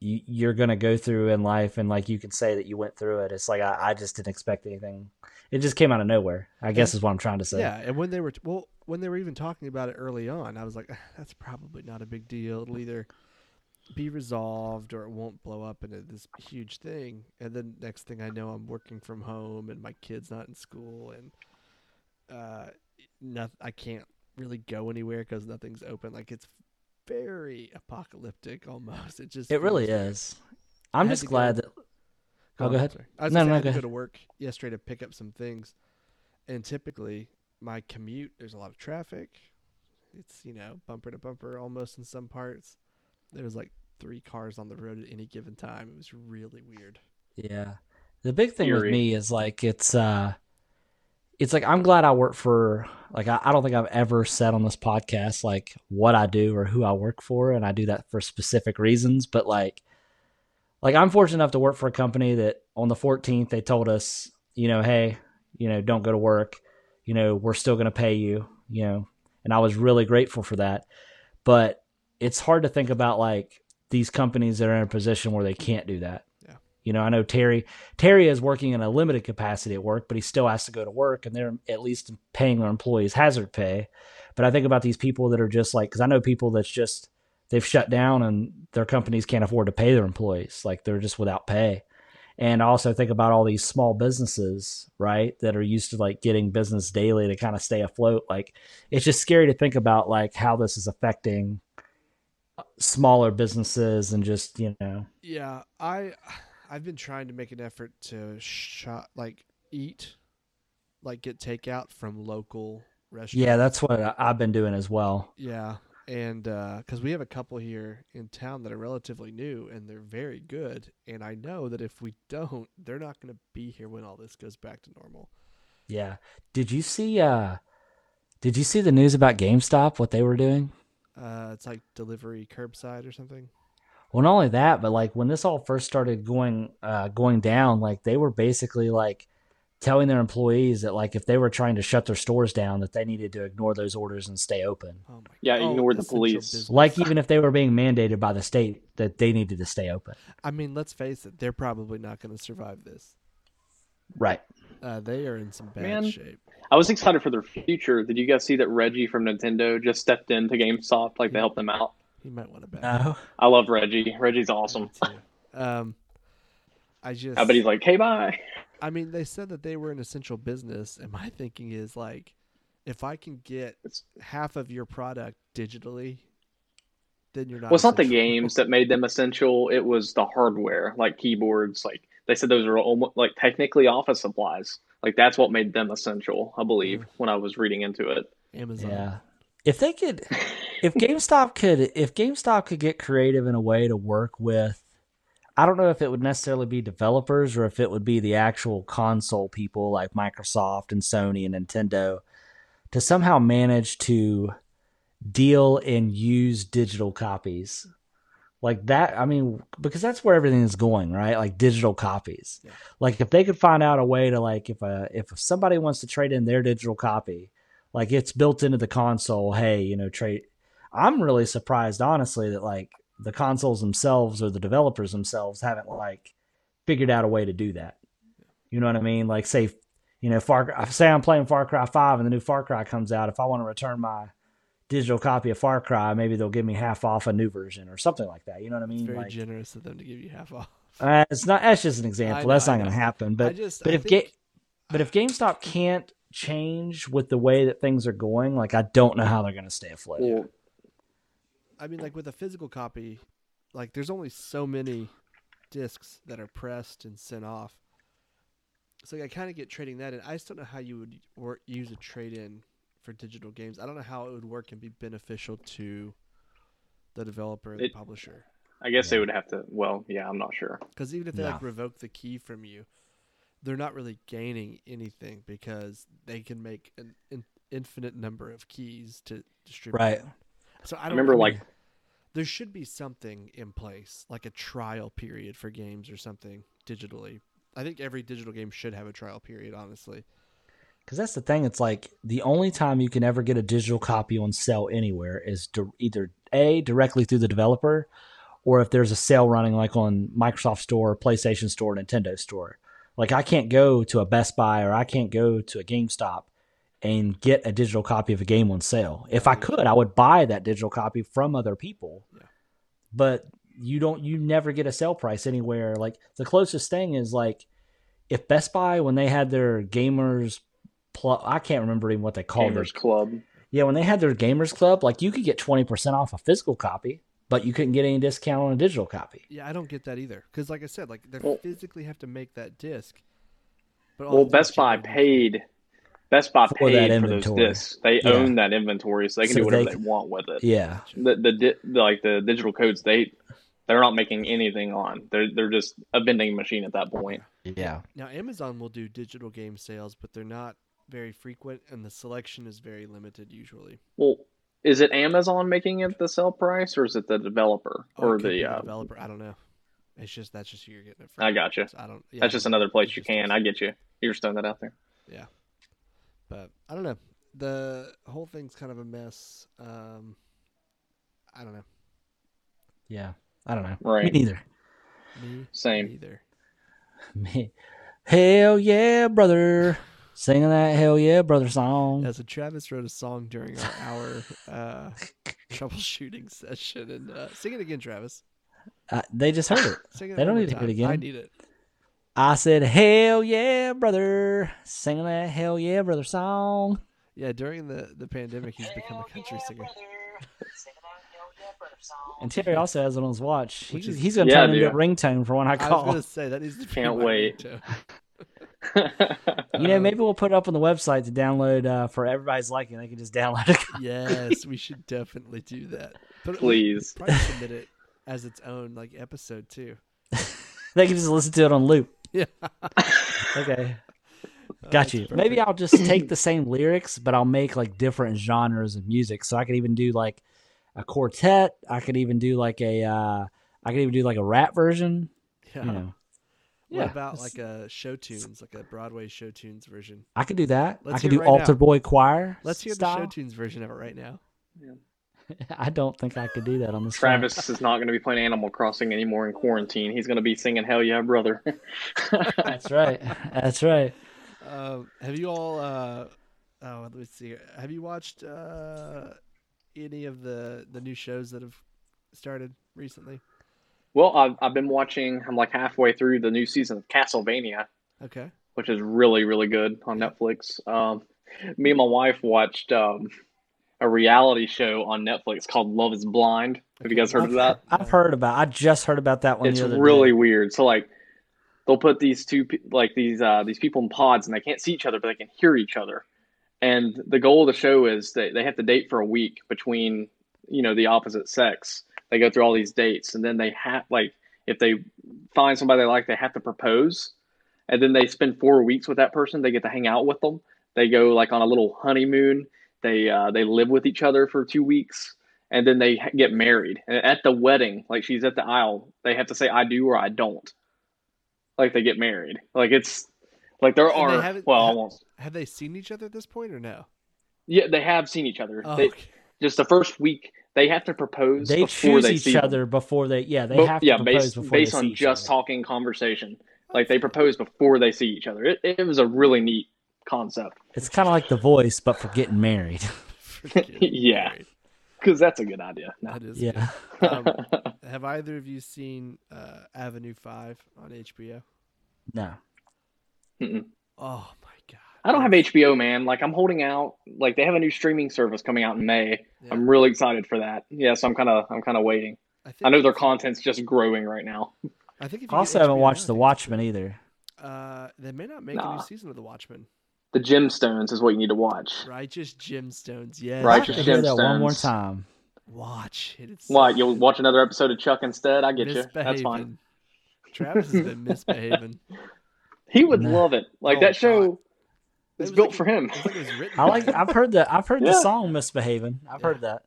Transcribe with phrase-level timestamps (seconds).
[0.00, 2.96] you, you're gonna go through in life and like you can say that you went
[2.96, 5.10] through it it's like i, I just didn't expect anything
[5.50, 7.80] it just came out of nowhere i guess is what i'm trying to say Yeah,
[7.84, 10.64] and when they were well, when they were even talking about it early on, I
[10.64, 12.62] was like, that's probably not a big deal.
[12.62, 13.06] It'll either
[13.94, 17.24] be resolved or it won't blow up into this huge thing.
[17.40, 20.54] And then next thing I know, I'm working from home and my kid's not in
[20.54, 21.30] school and
[22.30, 22.66] uh,
[23.22, 24.04] not I can't
[24.36, 26.12] really go anywhere because nothing's open.
[26.12, 26.46] Like it's
[27.06, 29.20] very apocalyptic almost.
[29.20, 30.10] It just it really feels weird.
[30.12, 30.34] is
[30.92, 31.66] i'm just to go- glad that
[32.60, 32.92] Oh, go ahead.
[32.92, 33.06] sorry.
[33.18, 33.82] I was No, gonna no, I had go to go ahead.
[33.82, 35.74] to work yesterday to pick up some things,
[36.46, 37.28] and typically
[37.60, 39.40] my commute there's a lot of traffic.
[40.16, 42.76] It's you know bumper to bumper almost in some parts.
[43.32, 45.88] There was like three cars on the road at any given time.
[45.90, 47.00] It was really weird.
[47.34, 47.74] Yeah.
[48.22, 50.34] The big thing with me is like it's uh
[51.38, 54.54] it's like I'm glad I work for like I, I don't think I've ever said
[54.54, 57.86] on this podcast like what I do or who I work for and I do
[57.86, 59.82] that for specific reasons but like
[60.82, 63.88] like I'm fortunate enough to work for a company that on the 14th they told
[63.88, 65.18] us you know hey
[65.56, 66.56] you know don't go to work
[67.04, 69.08] you know we're still going to pay you you know
[69.44, 70.84] and I was really grateful for that
[71.44, 71.82] but
[72.20, 75.54] it's hard to think about like these companies that are in a position where they
[75.54, 76.24] can't do that.
[76.84, 77.64] You know I know Terry
[77.96, 80.84] Terry is working in a limited capacity at work, but he still has to go
[80.84, 83.88] to work, and they're at least paying their employees hazard pay.
[84.36, 86.70] But I think about these people that are just like, because I know people that's
[86.70, 87.08] just
[87.50, 91.18] they've shut down and their companies can't afford to pay their employees, like they're just
[91.18, 91.82] without pay.
[92.36, 96.50] And also think about all these small businesses, right, that are used to like getting
[96.50, 98.24] business daily to kind of stay afloat.
[98.28, 98.56] Like
[98.90, 101.60] it's just scary to think about like how this is affecting
[102.58, 106.14] uh, smaller businesses and just you know Yeah, I
[106.70, 110.16] I've been trying to make an effort to shop like eat,
[111.02, 113.34] like get takeout from local restaurants.
[113.34, 115.32] yeah that's what I- I've been doing as well.
[115.36, 115.76] Yeah,
[116.08, 120.00] and because we have a couple here in town that are relatively new and they're
[120.00, 123.88] very good, and I know that if we don't, they're not going to be here
[123.88, 125.28] when all this goes back to normal.
[125.88, 126.16] Yeah.
[126.54, 127.56] Did you see uh
[128.40, 130.70] did you see the news about GameStop what they were doing?
[131.16, 133.48] Uh, it's like delivery curbside or something.
[134.14, 137.80] Well, not only that, but like when this all first started going uh, going down,
[137.80, 139.26] like they were basically like
[139.80, 142.92] telling their employees that like if they were trying to shut their stores down, that
[142.92, 145.00] they needed to ignore those orders and stay open.
[145.08, 146.70] Oh my Yeah, oh, ignore the police.
[146.70, 149.90] Like even if they were being mandated by the state that they needed to stay
[149.90, 150.14] open.
[150.44, 153.16] I mean, let's face it, they're probably not going to survive this.
[154.16, 154.40] Right.
[154.80, 156.08] Uh, they are in some bad Man.
[156.08, 156.38] shape.
[156.70, 158.04] I was excited for their future.
[158.04, 161.56] Did you guys see that Reggie from Nintendo just stepped into GameStop like to help
[161.56, 161.94] them out?
[162.24, 162.82] He might want to back.
[162.82, 163.16] No.
[163.38, 164.16] I love Reggie.
[164.18, 164.90] Reggie's awesome.
[165.52, 165.94] Um,
[167.02, 167.38] I just.
[167.38, 168.40] I bet he's like, "Hey, bye."
[168.80, 172.32] I mean, they said that they were an essential business, and my thinking is like,
[172.86, 173.76] if I can get
[174.20, 176.16] half of your product digitally,
[177.34, 177.70] then you're not.
[177.70, 179.68] well, it's not the games that made them essential.
[179.68, 181.84] It was the hardware, like keyboards.
[181.84, 184.78] Like they said, those are almost like technically office supplies.
[185.02, 186.54] Like that's what made them essential.
[186.56, 188.24] I believe when I was reading into it.
[188.54, 188.90] Amazon.
[188.90, 189.16] Yeah.
[189.66, 190.22] If they could
[190.84, 194.82] if GameStop could if GameStop could get creative in a way to work with
[195.56, 198.34] I don't know if it would necessarily be developers or if it would be the
[198.34, 202.18] actual console people like Microsoft and Sony and Nintendo
[202.90, 204.52] to somehow manage to
[205.30, 207.86] deal and use digital copies.
[208.60, 211.36] Like that, I mean, because that's where everything is going, right?
[211.36, 212.60] Like digital copies.
[212.64, 212.70] Yeah.
[212.98, 216.00] Like if they could find out a way to like if a if somebody wants
[216.00, 217.50] to trade in their digital copy,
[217.92, 220.42] like it's built into the console, hey, you know, trade
[220.94, 226.32] I'm really surprised honestly that like the consoles themselves or the developers themselves haven't like
[226.86, 227.96] figured out a way to do that.
[228.70, 229.26] You know what I mean?
[229.26, 229.68] Like say
[230.20, 233.12] you know, Far say I'm playing Far Cry 5 and the new Far Cry comes
[233.12, 234.28] out, if I want to return my
[234.88, 237.98] digital copy of Far Cry, maybe they'll give me half off a new version or
[237.98, 238.62] something like that.
[238.62, 239.06] You know what I It's mean?
[239.06, 240.68] very Like, generous of them to give you half off.
[241.00, 241.60] uh, it's not.
[241.62, 242.42] That's just an example.
[242.44, 243.34] know, that's not going to happen.
[243.34, 244.30] But just, but I if think, Ga-
[244.88, 249.16] but if GameStop can't change with the way that things are going, like I don't
[249.18, 250.20] know how they're going to stay afloat.
[250.20, 250.46] Well,
[251.84, 253.18] I mean, like with a physical copy,
[253.74, 255.10] like there's only so many
[255.70, 257.74] discs that are pressed and sent off.
[259.04, 260.22] So I kind of get trading that in.
[260.22, 262.62] I just don't know how you would or use a trade in
[263.02, 263.78] for digital games.
[263.78, 266.14] I don't know how it would work and be beneficial to
[267.12, 268.46] the developer the It- publisher.
[268.80, 269.64] I guess they would have to.
[269.68, 270.78] Well, yeah, I'm not sure.
[270.88, 272.86] Because even if they like revoke the key from you,
[273.62, 279.20] they're not really gaining anything because they can make an in- infinite number of keys
[279.26, 279.98] to distribute.
[279.98, 280.20] Right.
[280.84, 281.60] So I I don't remember, I mean, like,
[282.34, 287.40] there should be something in place, like a trial period for games or something digitally.
[287.76, 289.74] I think every digital game should have a trial period.
[289.74, 290.24] Honestly,
[291.04, 291.64] Because that's the thing.
[291.64, 295.40] It's like the only time you can ever get a digital copy on sale anywhere
[295.44, 295.68] is
[295.98, 298.08] either a directly through the developer,
[298.64, 302.78] or if there's a sale running like on Microsoft Store, PlayStation Store, Nintendo Store.
[303.16, 306.44] Like I can't go to a Best Buy or I can't go to a GameStop
[307.04, 309.26] and get a digital copy of a game on sale.
[309.30, 312.24] If I could, I would buy that digital copy from other people.
[312.34, 312.40] Yeah.
[313.12, 313.46] But
[313.78, 315.94] you don't you never get a sale price anywhere.
[315.96, 317.66] Like the closest thing is like
[318.30, 320.60] if Best Buy when they had their gamers
[321.12, 322.74] plus I can't remember even what they called it.
[322.76, 323.32] Gamers Club.
[323.70, 326.76] Yeah, when they had their gamers club, like you could get 20% off a physical
[326.76, 329.42] copy, but you couldn't get any discount on a digital copy.
[329.48, 330.44] yeah, I don't get that either.
[330.50, 333.20] Because like I said, like they Well- physically have to make that disc.
[334.16, 335.62] But all Well, they do is Best Buy generate- paid.
[336.30, 337.98] Best Buy For paid that for those discs.
[338.02, 338.30] They Yeah.
[338.32, 340.64] own that inventory, so they can So do whatever they they, want with it.
[340.64, 341.00] Yeah.
[341.16, 343.32] The the the- like the digital codes they
[343.86, 345.28] they're not making anything on.
[345.30, 347.42] They're they're just a vending machine at that point.
[347.64, 348.00] Yeah.
[348.16, 350.76] Now Amazon will do digital game sales, but they're not
[351.10, 353.98] very frequent, and the selection is very limited usually.
[354.16, 354.36] Well,
[354.82, 358.36] is it Amazon making it the sell price, or is it the developer Or or
[358.36, 358.64] it the?
[358.64, 359.18] Uh, developer.
[359.20, 359.54] I don't know.
[360.16, 361.44] It's just that's just who you're getting it from.
[361.44, 361.86] I got you.
[361.86, 362.24] So I don't.
[362.32, 363.46] Yeah, That's just another place you can.
[363.46, 363.50] us.
[363.50, 363.92] I get you.
[364.22, 364.92] You're just throwing that out there.
[366.54, 367.16] But I don't know.
[367.56, 369.66] The whole thing's kind of a mess.
[369.80, 370.36] Um,
[371.54, 371.84] I don't know.
[373.08, 373.32] Yeah.
[373.66, 373.96] I don't know.
[374.00, 374.32] Right.
[374.32, 374.60] Me neither.
[375.42, 376.08] Me Same.
[376.08, 376.42] either.
[377.34, 377.72] Me.
[378.24, 379.98] Hell yeah, brother.
[380.34, 382.24] Singing that hell yeah, brother song.
[382.24, 385.10] Yeah, so Travis wrote a song during our hour uh,
[385.72, 388.42] troubleshooting session, and uh, sing it again, Travis.
[389.10, 389.98] Uh, they just heard it.
[390.10, 391.10] Sing it They don't one need to more hear it again.
[391.10, 391.52] I need it.
[392.36, 394.70] I said, hell yeah, brother.
[394.84, 397.00] Singing that hell yeah, brother song.
[397.36, 399.84] Yeah, during the, the pandemic, he's become a country singer.
[402.40, 403.90] And Terry also has it on his watch.
[403.92, 405.86] Which He's, is- he's going to Yeah, turn into a ringtone for when I call.
[405.86, 406.12] I was call.
[406.12, 407.64] gonna say that needs to be Can't wait.
[409.78, 412.70] You know, maybe we'll put it up on the website to download uh, for everybody's
[412.70, 412.98] liking.
[412.98, 413.78] They can just download it.
[414.00, 416.12] Yes, we should definitely do that.
[416.44, 417.14] But Please.
[417.16, 417.88] probably submit it
[418.26, 419.96] as its own like episode too.
[420.94, 422.14] they can just listen to it on loop.
[422.34, 422.46] Yeah.
[423.56, 423.96] Okay.
[424.90, 425.28] Got that's you.
[425.28, 425.36] perfect.
[425.36, 429.44] Maybe I'll just take the same lyrics, but I'll make like different genres of music.
[429.44, 430.42] So I could even do like
[430.96, 431.76] a quartet.
[431.88, 433.46] I could even do like a uh,
[433.84, 435.30] I could even do like a rap version.
[435.74, 435.84] Yeah.
[435.84, 436.14] You know,
[436.88, 440.24] What Yeah, about like a show tunes, like a Broadway show tunes version?
[440.36, 441.00] I could do that.
[441.04, 441.78] Let's I could do it right altar now.
[441.78, 442.58] boy choir.
[442.62, 443.14] Let's hear style.
[443.16, 444.40] the show tunes version of it right now.
[445.78, 447.16] I don't think I could do that on this.
[447.16, 447.28] phone.
[447.30, 450.12] Travis is not going to be playing Animal Crossing anymore in quarantine.
[450.12, 451.62] He's going to be singing "Hell Yeah, Brother."
[452.64, 453.20] That's right.
[453.52, 454.14] That's right.
[454.68, 455.78] Um, have you all?
[455.78, 456.26] Uh,
[456.82, 457.48] oh, let me see.
[457.48, 457.60] here.
[457.78, 459.30] Have you watched uh,
[459.96, 461.76] any of the the new shows that have
[462.32, 463.40] started recently?
[464.14, 465.42] well, I've I've been watching.
[465.46, 467.86] I'm like halfway through the new season of Castlevania,
[468.22, 468.50] Okay.
[468.74, 470.80] which is really really good on Netflix.
[470.88, 471.22] Um,
[471.76, 473.28] me and my wife watched um,
[474.00, 476.80] a reality show on Netflix called Love Is Blind.
[477.02, 477.82] Have you guys heard of that?
[477.88, 478.58] I've heard about.
[478.58, 479.68] I just heard about that one.
[479.68, 480.32] it's the other really day.
[480.32, 480.72] weird.
[480.72, 481.08] So like
[481.86, 484.92] they'll put these two like these uh these people in pods and they can't see
[484.92, 486.24] each other but they can hear each other.
[486.82, 489.58] And the goal of the show is that they have to date for a week
[489.68, 490.28] between
[490.68, 492.02] you know the opposite sex.
[492.30, 494.32] They go through all these dates and then they have like
[494.66, 494.94] if they
[495.54, 497.32] find somebody they like they have to propose.
[497.86, 499.60] And then they spend 4 weeks with that person.
[499.60, 500.62] They get to hang out with them.
[500.96, 502.66] They go like on a little honeymoon.
[503.04, 505.36] They uh they live with each other for 2 weeks
[505.70, 507.00] and then they get married.
[507.06, 510.06] And at the wedding, like she's at the aisle, they have to say I do
[510.08, 510.68] or I don't.
[511.78, 512.58] Like they get married.
[512.74, 513.26] Like it's
[513.82, 515.24] like there And are well, ha- almost.
[515.38, 517.04] Have they seen each other at this point or no?
[517.66, 518.82] Yeah, they have seen each other.
[518.84, 519.20] Oh, They, okay.
[519.62, 522.64] just the first week, they have to propose They before choose they each see them.
[522.64, 523.40] other before they.
[523.40, 525.44] Yeah, they But- have to yeah, propose based, before based they on see each just
[525.44, 525.48] other.
[525.56, 526.56] talking conversation.
[526.92, 528.64] Like they propose before they see each other.
[528.64, 529.88] It, it was a really neat
[530.24, 533.02] concept It's kind of like The Voice, but for getting married.
[533.38, 533.98] Forget it.
[534.12, 534.52] Yeah.
[535.18, 536.14] Because that's a good idea.
[536.20, 536.32] No.
[536.34, 536.72] That is yeah.
[537.20, 537.30] good.
[537.30, 537.46] Um,
[538.06, 541.62] have either of you seen uh, Avenue Five on HBO?
[542.34, 542.52] No.
[543.62, 543.86] Mm-mm.
[544.18, 545.00] Oh my god!
[545.24, 546.26] I don't have HBO, man.
[546.26, 547.14] Like I'm holding out.
[547.38, 549.46] Like they have a new streaming service coming out in May.
[549.62, 549.68] Yeah.
[549.72, 550.84] I'm really excited for that.
[550.90, 552.36] Yeah, so I'm kind of I'm kind of waiting.
[552.66, 554.74] I, think I know their content's just growing right now.
[555.20, 557.18] I think if I you also get haven't HBO watched The Watchmen either.
[557.58, 559.86] Uh, they may not make a new season of The Watchmen.
[560.34, 562.04] The Gemstones is what you need to watch.
[562.06, 563.40] Righteous Gemstones.
[563.40, 563.64] Yes.
[563.64, 565.24] Right, I have Righteous hear that one more time.
[565.66, 566.50] Watch it.
[566.50, 566.98] It's so What?
[566.98, 568.64] You'll watch another episode of Chuck instead?
[568.64, 569.04] I get you.
[569.14, 569.78] That's fine.
[570.52, 571.98] Travis has been misbehaving.
[572.90, 573.30] He would Nah.
[573.30, 573.64] love it.
[573.80, 574.58] Like Oh, that show God.
[575.38, 576.10] It is was built like- for him.
[576.14, 576.68] It's like it was.
[576.78, 577.08] I like.
[577.08, 577.72] I've heard that.
[577.72, 579.46] I've heard the song "Misbehaving." I've Yeah.
[579.48, 579.82] heard that.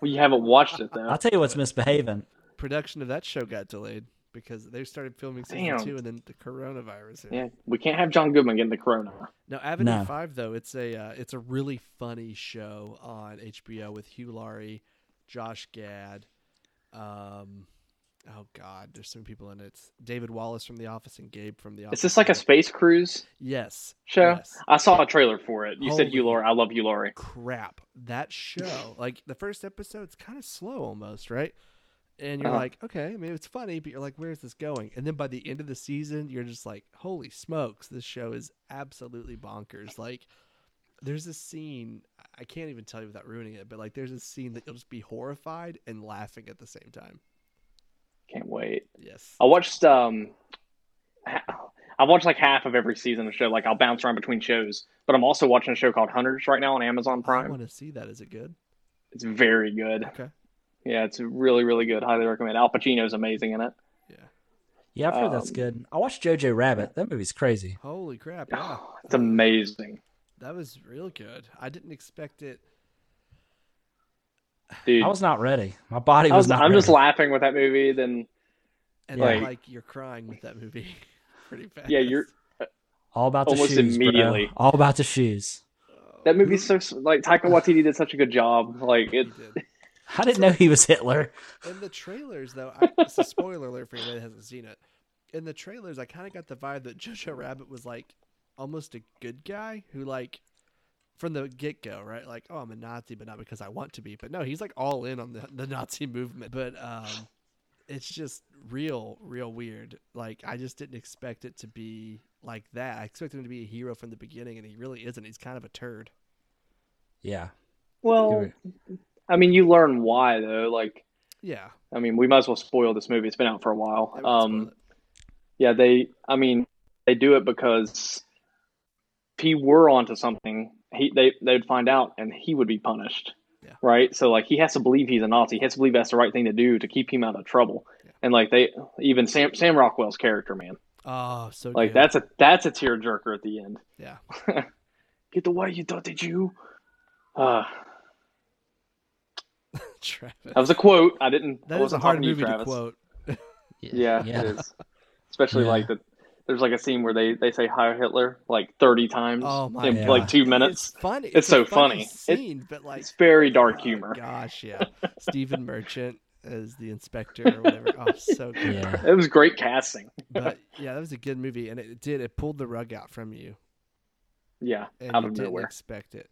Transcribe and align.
Well, 0.00 0.10
you 0.10 0.18
haven't 0.18 0.42
watched 0.42 0.80
it 0.80 0.90
though. 0.92 1.08
I'll 1.08 1.18
tell 1.18 1.30
you 1.32 1.38
what's 1.38 1.54
misbehaving. 1.54 2.24
production 2.56 3.00
of 3.02 3.06
that 3.08 3.24
show 3.24 3.42
got 3.42 3.68
delayed 3.68 4.06
because 4.42 4.64
they 4.70 4.84
started 4.84 5.16
filming 5.16 5.44
season 5.44 5.64
Damn. 5.64 5.84
two 5.84 5.96
and 5.96 6.04
then 6.06 6.22
the 6.26 6.34
coronavirus. 6.34 7.22
hit. 7.22 7.32
Yeah, 7.32 7.48
we 7.66 7.78
can't 7.78 7.98
have 7.98 8.10
John 8.10 8.32
Goodman 8.32 8.56
getting 8.56 8.70
the 8.70 8.76
corona. 8.76 9.12
Now 9.48 9.58
Avenue 9.62 9.98
No. 9.98 10.04
Five 10.04 10.34
though, 10.34 10.54
it's 10.54 10.74
a 10.74 10.96
uh, 10.96 11.12
it's 11.16 11.32
a 11.32 11.38
really 11.38 11.80
funny 11.98 12.34
show 12.34 12.98
on 13.02 13.38
HBO 13.38 13.92
with 13.92 14.06
Hugh 14.06 14.32
Laurie, 14.32 14.82
Josh 15.26 15.68
Gad, 15.72 16.26
um, 16.92 17.66
oh 18.36 18.46
god, 18.54 18.90
there's 18.94 19.08
so 19.08 19.18
many 19.18 19.26
people 19.26 19.50
in 19.50 19.60
it. 19.60 19.66
It's 19.66 19.92
David 20.02 20.30
Wallace 20.30 20.64
from 20.64 20.76
The 20.76 20.86
Office 20.86 21.18
and 21.18 21.30
Gabe 21.30 21.58
from 21.60 21.76
The 21.76 21.86
Office. 21.86 21.98
Is 22.00 22.02
this 22.02 22.16
like 22.16 22.28
a 22.28 22.34
space 22.34 22.70
cruise 22.70 23.26
yes 23.40 23.94
show? 24.04 24.30
Yes. 24.36 24.56
I 24.68 24.76
saw 24.76 25.00
a 25.00 25.06
trailer 25.06 25.38
for 25.38 25.66
it. 25.66 25.78
You 25.80 25.90
said 25.90 26.06
Holy- 26.06 26.10
Hugh 26.10 26.24
Laurie. 26.24 26.44
I 26.44 26.52
love 26.52 26.70
Hugh 26.70 26.84
Laurie. 26.84 27.12
Crap, 27.14 27.80
that 28.04 28.32
show 28.32 28.96
like 28.98 29.22
the 29.26 29.34
first 29.34 29.64
episode, 29.64 29.98
episode's 30.02 30.14
kind 30.16 30.38
of 30.38 30.44
slow 30.44 30.82
almost, 30.82 31.30
right? 31.30 31.54
And 32.20 32.40
you're 32.40 32.50
Uh-huh. 32.50 32.58
like, 32.58 32.78
okay, 32.82 33.06
I 33.06 33.16
mean 33.16 33.32
it's 33.32 33.46
funny, 33.46 33.78
but 33.80 33.92
you're 33.92 34.00
like, 34.00 34.14
where's 34.16 34.40
this 34.40 34.54
going? 34.54 34.90
And 34.96 35.06
then 35.06 35.14
by 35.14 35.28
the 35.28 35.46
end 35.48 35.60
of 35.60 35.66
the 35.66 35.74
season, 35.74 36.28
you're 36.28 36.42
just 36.44 36.66
like, 36.66 36.84
holy 36.96 37.30
smokes, 37.30 37.86
this 37.88 38.04
show 38.04 38.32
is 38.32 38.50
absolutely 38.70 39.36
bonkers. 39.36 39.98
Like, 39.98 40.26
there's 41.00 41.28
a 41.28 41.34
scene 41.34 42.02
I 42.36 42.42
can't 42.44 42.70
even 42.70 42.84
tell 42.84 43.00
you 43.00 43.06
without 43.06 43.26
ruining 43.26 43.54
it, 43.54 43.68
but 43.68 43.78
like 43.78 43.94
there's 43.94 44.10
a 44.10 44.18
scene 44.18 44.54
that 44.54 44.64
you'll 44.66 44.74
just 44.74 44.88
be 44.88 45.00
horrified 45.00 45.78
and 45.86 46.02
laughing 46.02 46.48
at 46.48 46.58
the 46.58 46.66
same 46.66 46.90
time. 46.92 47.20
Can't 48.32 48.48
wait. 48.48 48.86
Yes. 48.98 49.36
I 49.40 49.44
watched 49.44 49.84
um, 49.84 50.30
I 51.26 52.04
watched 52.04 52.24
like 52.26 52.36
half 52.36 52.64
of 52.66 52.74
every 52.74 52.96
season 52.96 53.26
of 53.26 53.32
the 53.32 53.36
show. 53.36 53.46
Like 53.48 53.64
I'll 53.66 53.74
bounce 53.76 54.04
around 54.04 54.14
between 54.16 54.40
shows, 54.40 54.86
but 55.06 55.14
I'm 55.14 55.24
also 55.24 55.46
watching 55.46 55.72
a 55.72 55.76
show 55.76 55.92
called 55.92 56.10
Hunters 56.10 56.46
right 56.48 56.60
now 56.60 56.74
on 56.74 56.82
Amazon 56.82 57.22
Prime. 57.22 57.46
I 57.46 57.48
want 57.48 57.62
to 57.62 57.68
see 57.68 57.90
that. 57.92 58.08
Is 58.08 58.20
it 58.20 58.30
good? 58.30 58.54
It's 59.12 59.24
very 59.24 59.72
good. 59.74 60.04
Okay. 60.04 60.28
Yeah, 60.84 61.04
it's 61.04 61.20
really 61.20 61.64
really 61.64 61.86
good. 61.86 62.02
Highly 62.02 62.24
recommend. 62.26 62.56
Al 62.56 62.70
Pacino's 62.70 63.12
amazing 63.12 63.52
in 63.52 63.60
it. 63.60 63.72
Yeah. 64.10 64.16
Yeah, 64.94 65.08
I've 65.08 65.14
heard 65.16 65.32
that's 65.32 65.48
Um, 65.50 65.54
good. 65.54 65.84
I 65.92 65.98
watched 65.98 66.22
Jojo 66.22 66.54
Rabbit. 66.56 66.94
That 66.94 67.10
movie's 67.10 67.32
crazy. 67.32 67.76
Holy 67.82 68.16
crap! 68.18 68.48
Yeah. 68.50 68.78
It's 69.04 69.14
amazing, 69.14 70.00
That 70.38 70.54
was 70.54 70.78
real 70.88 71.10
good. 71.10 71.44
I 71.60 71.68
didn't 71.68 71.92
expect 71.92 72.42
it. 72.42 72.60
dude. 74.86 75.02
I 75.02 75.08
was 75.08 75.22
not 75.22 75.40
ready. 75.40 75.74
My 75.90 75.98
body 75.98 76.30
was, 76.30 76.38
was, 76.40 76.48
not. 76.48 76.62
I'm 76.62 76.72
just 76.72 76.88
laughing 76.88 77.30
with 77.30 77.40
that 77.42 77.54
movie. 77.54 77.92
Then 77.92 78.26
And 79.08 79.20
Like- 79.20 79.34
then, 79.36 79.42
like 79.42 79.58
you're 79.66 79.82
crying 79.82 80.26
with 80.26 80.40
that 80.42 80.60
movie 80.60 80.86
pretty 81.48 81.68
fast. 81.68 81.88
yeah, 81.90 82.00
you're 82.00 82.26
all 83.14 83.28
about 83.28 83.46
the 83.46 83.52
almost 83.52 83.70
shoes, 83.74 83.96
immediately. 83.96 84.46
bro. 84.46 84.54
All 84.56 84.70
about 84.74 84.96
the 84.96 85.04
shoes. 85.04 85.62
that 86.24 86.36
movie's 86.36 86.64
so 86.64 86.78
like 87.00 87.22
Taika 87.22 87.42
Waititi 87.44 87.82
did 87.82 87.96
such 87.96 88.12
a 88.14 88.16
good 88.16 88.30
job. 88.30 88.82
Like 88.82 89.10
He 89.10 89.18
it. 89.18 89.28
Did. 90.10 90.20
I 90.20 90.24
didn't 90.24 90.40
know 90.40 90.50
he 90.50 90.68
was 90.68 90.84
Hitler. 90.84 91.32
In 91.68 91.80
the 91.80 91.88
trailers, 91.88 92.54
though, 92.54 92.72
I, 92.80 92.90
it's 92.98 93.18
a 93.18 93.24
spoiler 93.24 93.68
alert 93.68 93.90
for 93.90 93.96
anybody 93.96 94.16
that 94.16 94.22
hasn't 94.22 94.44
seen 94.44 94.64
it. 94.64 94.78
In 95.34 95.44
the 95.44 95.52
trailers, 95.52 95.98
I 95.98 96.04
kind 96.04 96.26
of 96.26 96.32
got 96.32 96.46
the 96.46 96.56
vibe 96.56 96.84
that 96.84 96.98
Jojo 96.98 97.36
Rabbit 97.36 97.68
was 97.68 97.84
like 97.84 98.14
almost 98.56 98.94
a 98.94 99.02
good 99.20 99.44
guy 99.44 99.84
who, 99.92 100.04
like, 100.04 100.40
from 101.16 101.32
the 101.32 101.48
get 101.48 101.82
go, 101.82 102.00
right? 102.00 102.26
Like, 102.26 102.44
oh, 102.48 102.58
I'm 102.58 102.70
a 102.70 102.76
Nazi, 102.76 103.14
but 103.14 103.26
not 103.26 103.38
because 103.38 103.60
I 103.60 103.68
want 103.68 103.92
to 103.94 104.02
be. 104.02 104.16
But 104.16 104.30
no, 104.30 104.42
he's 104.42 104.60
like 104.60 104.72
all 104.76 105.04
in 105.04 105.20
on 105.20 105.32
the, 105.32 105.46
the 105.52 105.66
Nazi 105.66 106.06
movement. 106.06 106.52
But 106.52 106.74
um, 106.82 107.28
it's 107.88 108.08
just 108.08 108.42
real, 108.70 109.18
real 109.20 109.52
weird. 109.52 109.98
Like, 110.14 110.42
I 110.46 110.56
just 110.56 110.78
didn't 110.78 110.96
expect 110.96 111.44
it 111.44 111.56
to 111.58 111.66
be 111.66 112.20
like 112.42 112.64
that. 112.72 112.98
I 112.98 113.04
expected 113.04 113.38
him 113.38 113.44
to 113.44 113.50
be 113.50 113.62
a 113.62 113.66
hero 113.66 113.94
from 113.94 114.10
the 114.10 114.16
beginning, 114.16 114.58
and 114.58 114.66
he 114.66 114.76
really 114.76 115.04
isn't. 115.04 115.24
He's 115.24 115.38
kind 115.38 115.56
of 115.56 115.64
a 115.64 115.68
turd. 115.68 116.10
Yeah. 117.20 117.48
Well, 118.00 118.52
I 119.28 119.36
mean, 119.36 119.52
you 119.52 119.68
learn 119.68 120.02
why 120.02 120.40
though. 120.40 120.70
Like, 120.72 121.04
Yeah. 121.42 121.68
I 121.94 122.00
mean, 122.00 122.16
we 122.16 122.26
might 122.26 122.38
as 122.38 122.48
well 122.48 122.56
spoil 122.56 122.92
this 122.94 123.08
movie. 123.08 123.28
It's 123.28 123.36
been 123.36 123.46
out 123.46 123.62
for 123.62 123.70
a 123.72 123.76
while. 123.76 124.12
that 124.14 124.22
would 124.22 124.40
spoil 124.42 124.42
Um, 124.44 124.70
yeah, 125.58 125.72
they. 125.72 126.08
I 126.28 126.36
mean, 126.36 126.66
they 127.06 127.14
do 127.14 127.36
it 127.36 127.44
because 127.44 128.22
if 129.38 129.42
he 129.42 129.54
were 129.54 129.88
onto 129.90 130.14
something, 130.16 130.72
he 130.94 131.10
they 131.14 131.32
they'd 131.42 131.64
find 131.66 131.88
out 131.88 132.12
and 132.18 132.32
he 132.32 132.54
would 132.54 132.68
be 132.68 132.78
punished. 132.78 133.32
Yeah. 133.64 133.72
Right. 133.82 134.14
So 134.14 134.30
like, 134.30 134.46
he 134.46 134.58
has 134.58 134.74
to 134.74 134.80
believe 134.80 135.08
he's 135.08 135.22
a 135.22 135.26
Nazi. 135.28 135.56
He 135.58 135.64
has 135.64 135.72
to 135.72 135.78
believe 135.78 135.92
that's 135.94 136.10
the 136.10 136.16
right 136.16 136.32
thing 136.32 136.44
to 136.44 136.52
do 136.52 136.78
to 136.78 136.86
keep 136.88 137.12
him 137.12 137.24
out 137.24 137.34
of 137.36 137.44
trouble. 137.44 137.84
Yeah. 138.04 138.10
And 138.22 138.32
like 138.32 138.50
they, 138.50 138.70
even 139.00 139.26
Sam 139.26 139.54
Sam 139.54 139.76
Rockwell's 139.76 140.16
character, 140.16 140.54
man, 140.54 140.76
Oh, 141.04 141.50
so 141.52 141.70
like 141.70 141.92
good. 141.92 142.02
that's 142.02 142.14
a 142.14 142.22
that's 142.38 142.66
a 142.66 142.70
tearjerker 142.70 143.34
at 143.34 143.42
the 143.42 143.60
end. 143.60 143.78
Yeah. 143.98 144.16
Get 145.32 145.44
the 145.44 145.50
way 145.50 145.70
you 145.72 145.84
thought 145.84 146.04
did 146.04 146.22
you? 146.22 146.52
Uh, 147.36 147.64
Travis. 150.02 150.36
that 150.44 150.56
was 150.56 150.70
a 150.70 150.74
quote. 150.74 151.16
I 151.20 151.30
didn't. 151.30 151.66
That 151.68 151.80
I 151.80 151.84
is 151.84 151.92
a 151.92 151.98
hard 151.98 152.16
talking 152.16 152.22
to 152.22 152.28
you, 152.28 152.34
movie 152.46 152.58
to 152.58 152.64
quote. 152.64 152.96
Yeah, 153.80 154.24
Yeah. 154.24 154.40
it 154.40 154.46
is. 154.58 154.74
Especially 155.30 155.64
Yeah. 155.64 155.70
like 155.70 155.86
the 155.86 156.00
there's 156.46 156.60
like 156.62 156.72
a 156.72 156.78
scene 156.78 157.02
where 157.02 157.12
they 157.12 157.34
they 157.34 157.50
say 157.52 157.66
Heil 157.66 157.96
Hitler 157.96 158.38
like 158.48 158.74
30 158.80 159.06
times 159.08 159.44
Oh 159.46 159.68
my 159.68 159.86
in 159.88 159.96
God. 159.96 160.08
like 160.08 160.28
two 160.28 160.44
minutes. 160.46 160.86
It's 160.88 160.94
minutes. 160.94 161.02
funny. 161.02 161.28
It's 161.28 161.48
a 161.48 161.50
so 161.50 161.64
funny. 161.64 162.02
It- 162.02 162.08
Scene, 162.08 162.66
but 162.70 162.84
like 162.84 163.00
It's 163.00 163.12
very 163.12 163.50
dark 163.50 163.76
oh, 163.78 163.82
humor. 163.82 164.14
Gosh, 164.16 164.64
yeah. 164.64 164.84
Stephen 165.20 165.66
Merchant 165.66 166.18
as 166.42 166.74
the 166.76 166.90
inspector 166.90 167.46
or 167.46 167.60
whatever. 167.60 167.92
Oh, 167.98 168.12
so 168.16 168.52
good. 168.52 168.74
Yeah. 168.76 169.06
It 169.06 169.14
was 169.14 169.28
great 169.28 169.56
casting. 169.58 170.10
But 170.30 170.58
yeah, 170.78 170.94
that 170.94 171.00
was 171.00 171.12
a 171.12 171.16
good 171.18 171.36
movie, 171.38 171.68
and 171.68 171.78
it 171.78 172.00
did. 172.00 172.20
It 172.22 172.36
pulled 172.36 172.56
the 172.58 172.66
rug 172.66 172.92
out 172.94 173.10
from 173.10 173.32
you, 173.34 173.54
Yeah, 174.60 174.86
and 175.00 175.14
out 175.14 175.22
you 175.24 175.28
of 175.28 175.34
didn't 175.34 175.48
nowhere. 175.48 175.64
expect 175.64 176.14
it. 176.14 176.28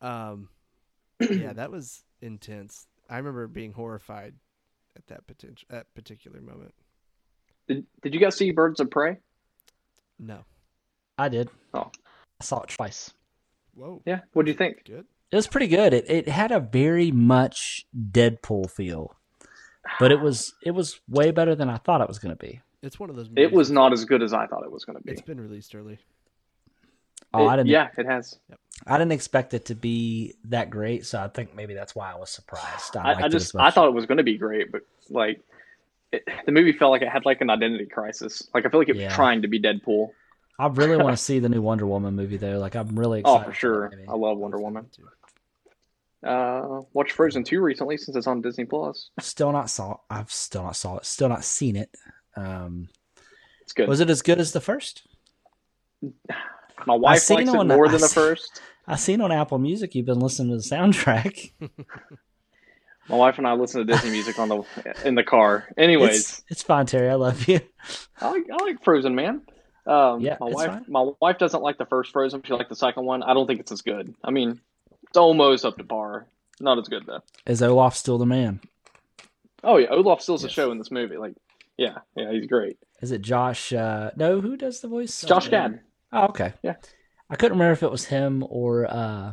Um, 0.00 0.48
yeah, 1.20 1.52
that 1.52 1.70
was 1.70 2.02
intense. 2.22 2.86
I 3.08 3.16
remember 3.16 3.46
being 3.46 3.72
horrified 3.72 4.34
at 4.96 5.06
that 5.08 5.26
potential 5.26 5.66
that 5.70 5.92
particular 5.94 6.40
moment. 6.40 6.74
Did, 7.68 7.86
did 8.02 8.14
you 8.14 8.20
guys 8.20 8.36
see 8.36 8.50
Birds 8.50 8.80
of 8.80 8.90
Prey? 8.90 9.18
No. 10.18 10.44
I 11.18 11.28
did. 11.28 11.48
Oh. 11.74 11.90
I 12.40 12.44
saw 12.44 12.60
it 12.62 12.68
twice. 12.70 13.12
Whoa. 13.74 14.02
Yeah. 14.06 14.20
What 14.32 14.46
do 14.46 14.50
you 14.52 14.56
think? 14.56 14.84
Good. 14.84 15.04
It 15.30 15.36
was 15.36 15.46
pretty 15.46 15.66
good. 15.68 15.92
It 15.92 16.08
it 16.08 16.28
had 16.28 16.50
a 16.52 16.60
very 16.60 17.10
much 17.10 17.84
Deadpool 18.12 18.70
feel, 18.70 19.14
but 20.00 20.10
it 20.10 20.20
was 20.20 20.54
it 20.64 20.70
was 20.70 21.00
way 21.08 21.30
better 21.30 21.54
than 21.54 21.68
I 21.68 21.76
thought 21.76 22.00
it 22.00 22.08
was 22.08 22.18
going 22.18 22.34
to 22.34 22.46
be. 22.46 22.60
It's 22.82 22.98
one 22.98 23.10
of 23.10 23.16
those. 23.16 23.28
Movies 23.28 23.44
It 23.44 23.52
was 23.52 23.68
that's- 23.68 23.74
not 23.74 23.92
as 23.92 24.04
good 24.06 24.22
as 24.22 24.32
I 24.32 24.46
thought 24.46 24.64
it 24.64 24.72
was 24.72 24.84
going 24.84 24.96
to 24.96 25.02
be. 25.04 25.12
It's 25.12 25.20
been 25.20 25.40
released 25.40 25.74
early. 25.74 25.98
Oh, 27.34 27.44
It- 27.44 27.48
I 27.50 27.56
didn't. 27.56 27.68
yeah, 27.68 27.88
it 27.98 28.06
has. 28.06 28.38
I 28.86 28.96
didn't 28.98 29.12
expect 29.12 29.54
it 29.54 29.66
to 29.66 29.74
be 29.74 30.34
that 30.44 30.70
great, 30.70 31.04
so 31.04 31.20
I 31.20 31.28
think 31.28 31.54
maybe 31.54 31.74
that's 31.74 31.94
why 31.94 32.12
I 32.12 32.16
was 32.16 32.30
surprised. 32.30 32.96
I, 32.96 33.12
I, 33.12 33.24
I 33.24 33.28
just. 33.28 33.54
I 33.56 33.70
thought 33.70 33.88
it 33.88 33.94
was 33.94 34.06
going 34.06 34.18
to 34.18 34.24
be 34.24 34.38
great, 34.38 34.72
but 34.72 34.82
like 35.10 35.40
it, 36.12 36.26
the 36.46 36.52
movie 36.52 36.72
felt 36.72 36.90
like 36.90 37.02
it 37.02 37.08
had 37.08 37.24
like 37.26 37.40
an 37.40 37.50
identity 37.50 37.86
crisis. 37.86 38.48
Like 38.54 38.66
I 38.66 38.70
feel 38.70 38.80
like 38.80 38.88
it 38.88 38.96
was 38.96 39.12
trying 39.12 39.42
to 39.42 39.48
be 39.48 39.60
Deadpool. 39.60 40.10
I 40.58 40.66
really 40.68 40.96
want 40.96 41.16
to 41.16 41.22
see 41.22 41.38
the 41.38 41.48
new 41.48 41.62
Wonder 41.62 41.86
Woman 41.86 42.14
movie 42.16 42.36
though. 42.36 42.58
Like 42.58 42.76
I'm 42.76 42.98
really 42.98 43.20
excited. 43.20 43.42
Oh, 43.42 43.48
for 43.50 43.54
sure. 43.54 43.90
movie. 43.90 44.06
I 44.08 44.14
love 44.14 44.38
Wonder 44.38 44.58
Woman. 44.58 44.86
Uh, 46.26 46.80
watched 46.94 47.12
Frozen 47.12 47.44
two 47.44 47.60
recently 47.60 47.96
since 47.96 48.16
it's 48.16 48.26
on 48.26 48.40
Disney 48.40 48.64
Plus. 48.64 49.10
Still 49.20 49.52
not 49.52 49.70
saw. 49.70 49.98
I've 50.10 50.32
still 50.32 50.62
not 50.64 50.76
saw 50.76 50.96
it. 50.96 51.06
Still 51.06 51.28
not 51.28 51.44
seen 51.44 51.76
it. 51.76 51.90
Um, 52.36 52.88
It's 53.62 53.72
good. 53.72 53.88
was 53.88 54.00
it 54.00 54.10
as 54.10 54.22
good 54.22 54.40
as 54.40 54.52
the 54.52 54.60
first? 54.60 55.06
My 56.86 56.94
wife 56.94 57.28
likes 57.30 57.48
it 57.48 57.54
on- 57.56 57.68
more 57.68 57.86
I 57.88 57.90
than 57.92 58.00
the 58.00 58.08
first. 58.08 58.60
I 58.86 58.96
seen 58.96 59.20
on 59.20 59.30
Apple 59.32 59.58
Music 59.58 59.94
you've 59.94 60.06
been 60.06 60.20
listening 60.20 60.50
to 60.50 60.56
the 60.56 60.62
soundtrack. 60.76 61.52
My 63.08 63.16
wife 63.16 63.38
and 63.38 63.46
I 63.46 63.54
listen 63.54 63.86
to 63.86 63.90
Disney 63.90 64.10
music 64.10 64.38
on 64.38 64.48
the 64.50 64.62
in 65.04 65.14
the 65.14 65.22
car. 65.24 65.66
Anyways, 65.78 66.14
It's, 66.18 66.42
it's 66.48 66.62
fine, 66.62 66.84
Terry. 66.86 67.08
I 67.08 67.14
love 67.14 67.48
you. 67.48 67.60
I 68.20 68.30
like 68.30 68.44
I 68.52 68.64
like 68.64 68.82
Frozen, 68.84 69.14
man. 69.14 69.42
Um, 69.86 70.20
Yeah, 70.20 70.36
my 70.40 70.48
wife 70.50 70.68
fine. 70.70 70.84
my 70.88 71.10
wife 71.20 71.38
doesn't 71.38 71.62
like 71.62 71.78
the 71.78 71.86
first 71.86 72.12
Frozen. 72.12 72.42
She 72.44 72.52
liked 72.52 72.68
the 72.68 72.76
second 72.76 73.06
one. 73.06 73.22
I 73.22 73.32
don't 73.32 73.46
think 73.46 73.60
it's 73.60 73.72
as 73.72 73.80
good. 73.80 74.14
I 74.22 74.30
mean, 74.30 74.60
it's 75.04 75.16
almost 75.16 75.64
up 75.64 75.78
to 75.78 75.84
par. 75.84 76.26
Not 76.60 76.78
as 76.78 76.88
good 76.88 77.06
though. 77.06 77.20
Is 77.46 77.62
Olaf 77.62 77.96
still 77.96 78.18
the 78.18 78.26
man? 78.26 78.60
Oh 79.64 79.78
yeah, 79.78 79.88
Olaf 79.88 80.24
the 80.26 80.32
Yes. 80.34 80.50
show 80.52 80.70
in 80.70 80.76
this 80.76 80.90
movie. 80.90 81.16
Like, 81.16 81.34
yeah, 81.78 81.98
yeah, 82.14 82.30
he's 82.30 82.46
great. 82.46 82.76
Is 83.00 83.10
it 83.12 83.22
Josh? 83.22 83.72
Uh, 83.72 84.10
no, 84.16 84.42
who 84.42 84.56
does 84.58 84.80
the 84.80 84.88
voice? 84.88 85.22
Josh 85.22 85.48
Gad. 85.48 85.80
Oh, 86.12 86.26
okay. 86.28 86.54
Yeah. 86.62 86.74
I 87.30 87.36
couldn't 87.36 87.58
remember 87.58 87.72
if 87.72 87.82
it 87.82 87.90
was 87.90 88.04
him 88.06 88.44
or 88.48 88.86
uh, 88.86 89.32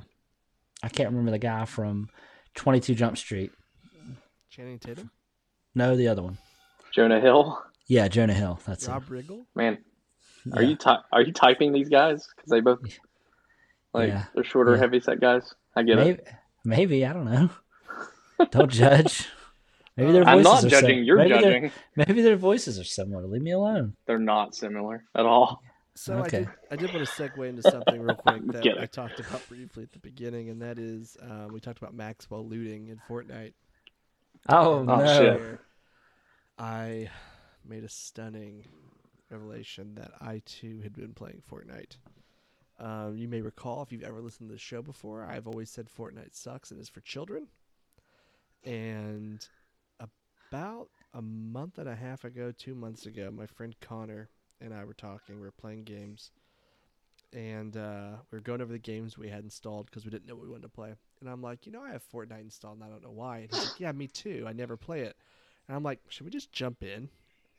I 0.84 0.90
can't 0.90 1.10
remember 1.10 1.32
the 1.32 1.40
guy 1.40 1.66
from 1.66 2.10
Twenty 2.54 2.80
Two 2.80 2.96
Jump 2.96 3.18
Street. 3.18 3.52
Channing 4.50 4.80
Tatum, 4.80 5.12
No, 5.74 5.96
the 5.98 6.08
other 6.08 6.22
one. 6.24 6.38
Jonah 6.94 7.20
Hill. 7.20 7.62
Yeah, 7.88 8.08
Jonah 8.08 8.34
Hill. 8.34 8.60
That's 8.66 8.88
it. 8.88 8.92
Rob 8.92 9.06
Riggle. 9.08 9.46
Man, 9.54 9.78
are 10.54 10.62
Yeah. 10.64 10.70
you 10.70 10.76
ty- 10.78 11.02
are 11.12 11.22
you 11.22 11.34
typing 11.34 11.72
these 11.74 11.90
guys? 11.90 12.28
Because 12.36 12.50
they 12.50 12.62
both 12.62 12.80
like 13.94 14.10
Yeah. 14.10 14.26
they're 14.34 14.44
shorter, 14.46 14.74
Yeah. 14.74 14.80
heavy 14.80 15.00
set 15.02 15.20
guys. 15.20 15.54
I 15.76 15.84
get 15.84 15.98
maybe, 15.98 16.10
it. 16.20 16.28
maybe 16.64 17.06
I 17.06 17.14
don't 17.14 17.26
know. 17.26 17.50
Don't 18.52 18.72
judge. 18.72 19.28
Maybe 19.98 20.12
their 20.12 20.24
voices 20.26 20.28
are. 20.28 20.38
I'm 20.38 20.44
not 20.44 20.64
are 20.66 20.70
judging. 20.70 20.90
sim- 21.00 21.04
You're 21.06 21.18
maybe 21.18 21.30
their- 21.30 21.42
judging. 21.42 21.72
Maybe 21.96 22.22
their 22.22 22.36
voices 22.38 22.80
are 22.80 22.84
similar. 22.84 23.26
Leave 23.28 23.42
me 23.42 23.52
alone. 23.52 23.96
They're 24.08 24.20
not 24.20 24.54
similar 24.56 25.04
at 25.16 25.26
all. 25.26 25.62
So 25.96 26.20
Okay. 26.20 26.22
I 26.22 26.30
did. 26.30 26.52
I 26.70 26.76
did 26.78 26.92
want 26.92 27.06
to 27.06 27.12
segue 27.12 27.48
into 27.48 27.64
something 27.64 28.02
real 28.02 28.16
quick 28.16 28.52
that 28.52 28.72
I 28.78 28.86
talked 28.86 29.20
about 29.20 29.48
briefly 29.48 29.84
at 29.84 29.94
the 29.94 30.00
beginning, 30.00 30.50
and 30.50 30.62
that 30.62 30.78
is 30.78 31.18
um, 31.22 31.52
we 31.52 31.60
talked 31.60 31.78
about 31.78 31.94
Maxwell 31.94 32.46
looting 32.46 32.88
in 32.88 33.00
Fortnite. 33.00 33.54
Oh, 34.50 34.84
And 34.86 34.86
no! 34.86 35.04
Oh, 35.04 35.08
shit. 35.08 35.60
I 36.58 37.10
made 37.64 37.84
a 37.84 37.90
stunning 37.90 38.68
revelation 39.30 39.96
that 39.96 40.12
I 40.22 40.42
too 40.46 40.82
had 40.82 40.94
been 40.94 41.14
playing 41.14 41.44
Fortnite. 41.50 41.98
Um, 42.80 43.18
you 43.18 43.28
may 43.28 43.42
recall 43.42 43.84
if 43.84 43.92
you've 43.92 44.04
ever 44.04 44.22
listened 44.22 44.50
to 44.50 44.54
the 44.56 44.60
show 44.60 44.82
before, 44.82 45.24
I've 45.26 45.48
always 45.48 45.70
said 45.70 45.88
Fortnite 45.90 46.36
sucks 46.36 46.72
and 46.72 46.80
is 46.80 46.90
for 46.90 47.02
children. 47.02 47.48
And 48.64 49.48
about 50.00 50.90
a 51.14 51.22
month 51.22 51.78
and 51.78 51.88
a 51.88 51.96
half 51.96 52.24
ago, 52.24 52.52
two 52.52 52.76
months 52.76 53.06
ago, 53.06 53.32
my 53.32 53.46
friend 53.46 53.76
Connor 53.80 54.30
and 54.62 54.74
I 54.74 54.84
were 54.86 54.94
talking. 54.94 55.36
We 55.36 55.42
were 55.42 55.52
playing 55.52 55.84
games, 55.84 56.32
and 57.34 57.76
uh, 57.76 58.18
we 58.32 58.38
were 58.38 58.42
going 58.42 58.62
over 58.62 58.72
the 58.72 58.80
games 58.80 59.18
we 59.18 59.30
had 59.30 59.44
installed 59.44 59.88
because 59.88 60.06
we 60.06 60.12
didn't 60.12 60.28
know 60.28 60.36
what 60.36 60.46
we 60.46 60.50
wanted 60.52 60.64
to 60.64 60.70
play. 60.70 60.94
And 61.22 61.30
I'm 61.30 61.42
like, 61.42 61.66
you 61.66 61.72
know, 61.72 61.82
I 61.82 61.92
have 61.92 62.04
Fortnite 62.14 62.42
installed, 62.42 62.78
and 62.78 62.84
I 62.84 62.90
don't 62.90 63.04
know 63.04 63.12
why. 63.12 63.40
And 63.40 63.54
he's 63.54 63.70
like, 63.70 63.80
yeah, 63.80 63.92
me 63.92 64.08
too. 64.08 64.46
I 64.48 64.54
never 64.54 64.78
play 64.78 65.02
it. 65.02 65.16
And 65.68 65.76
I'm 65.76 65.84
like, 65.84 66.00
should 66.10 66.26
we 66.26 66.32
just 66.32 66.52
jump 66.52 66.84
in 66.84 67.10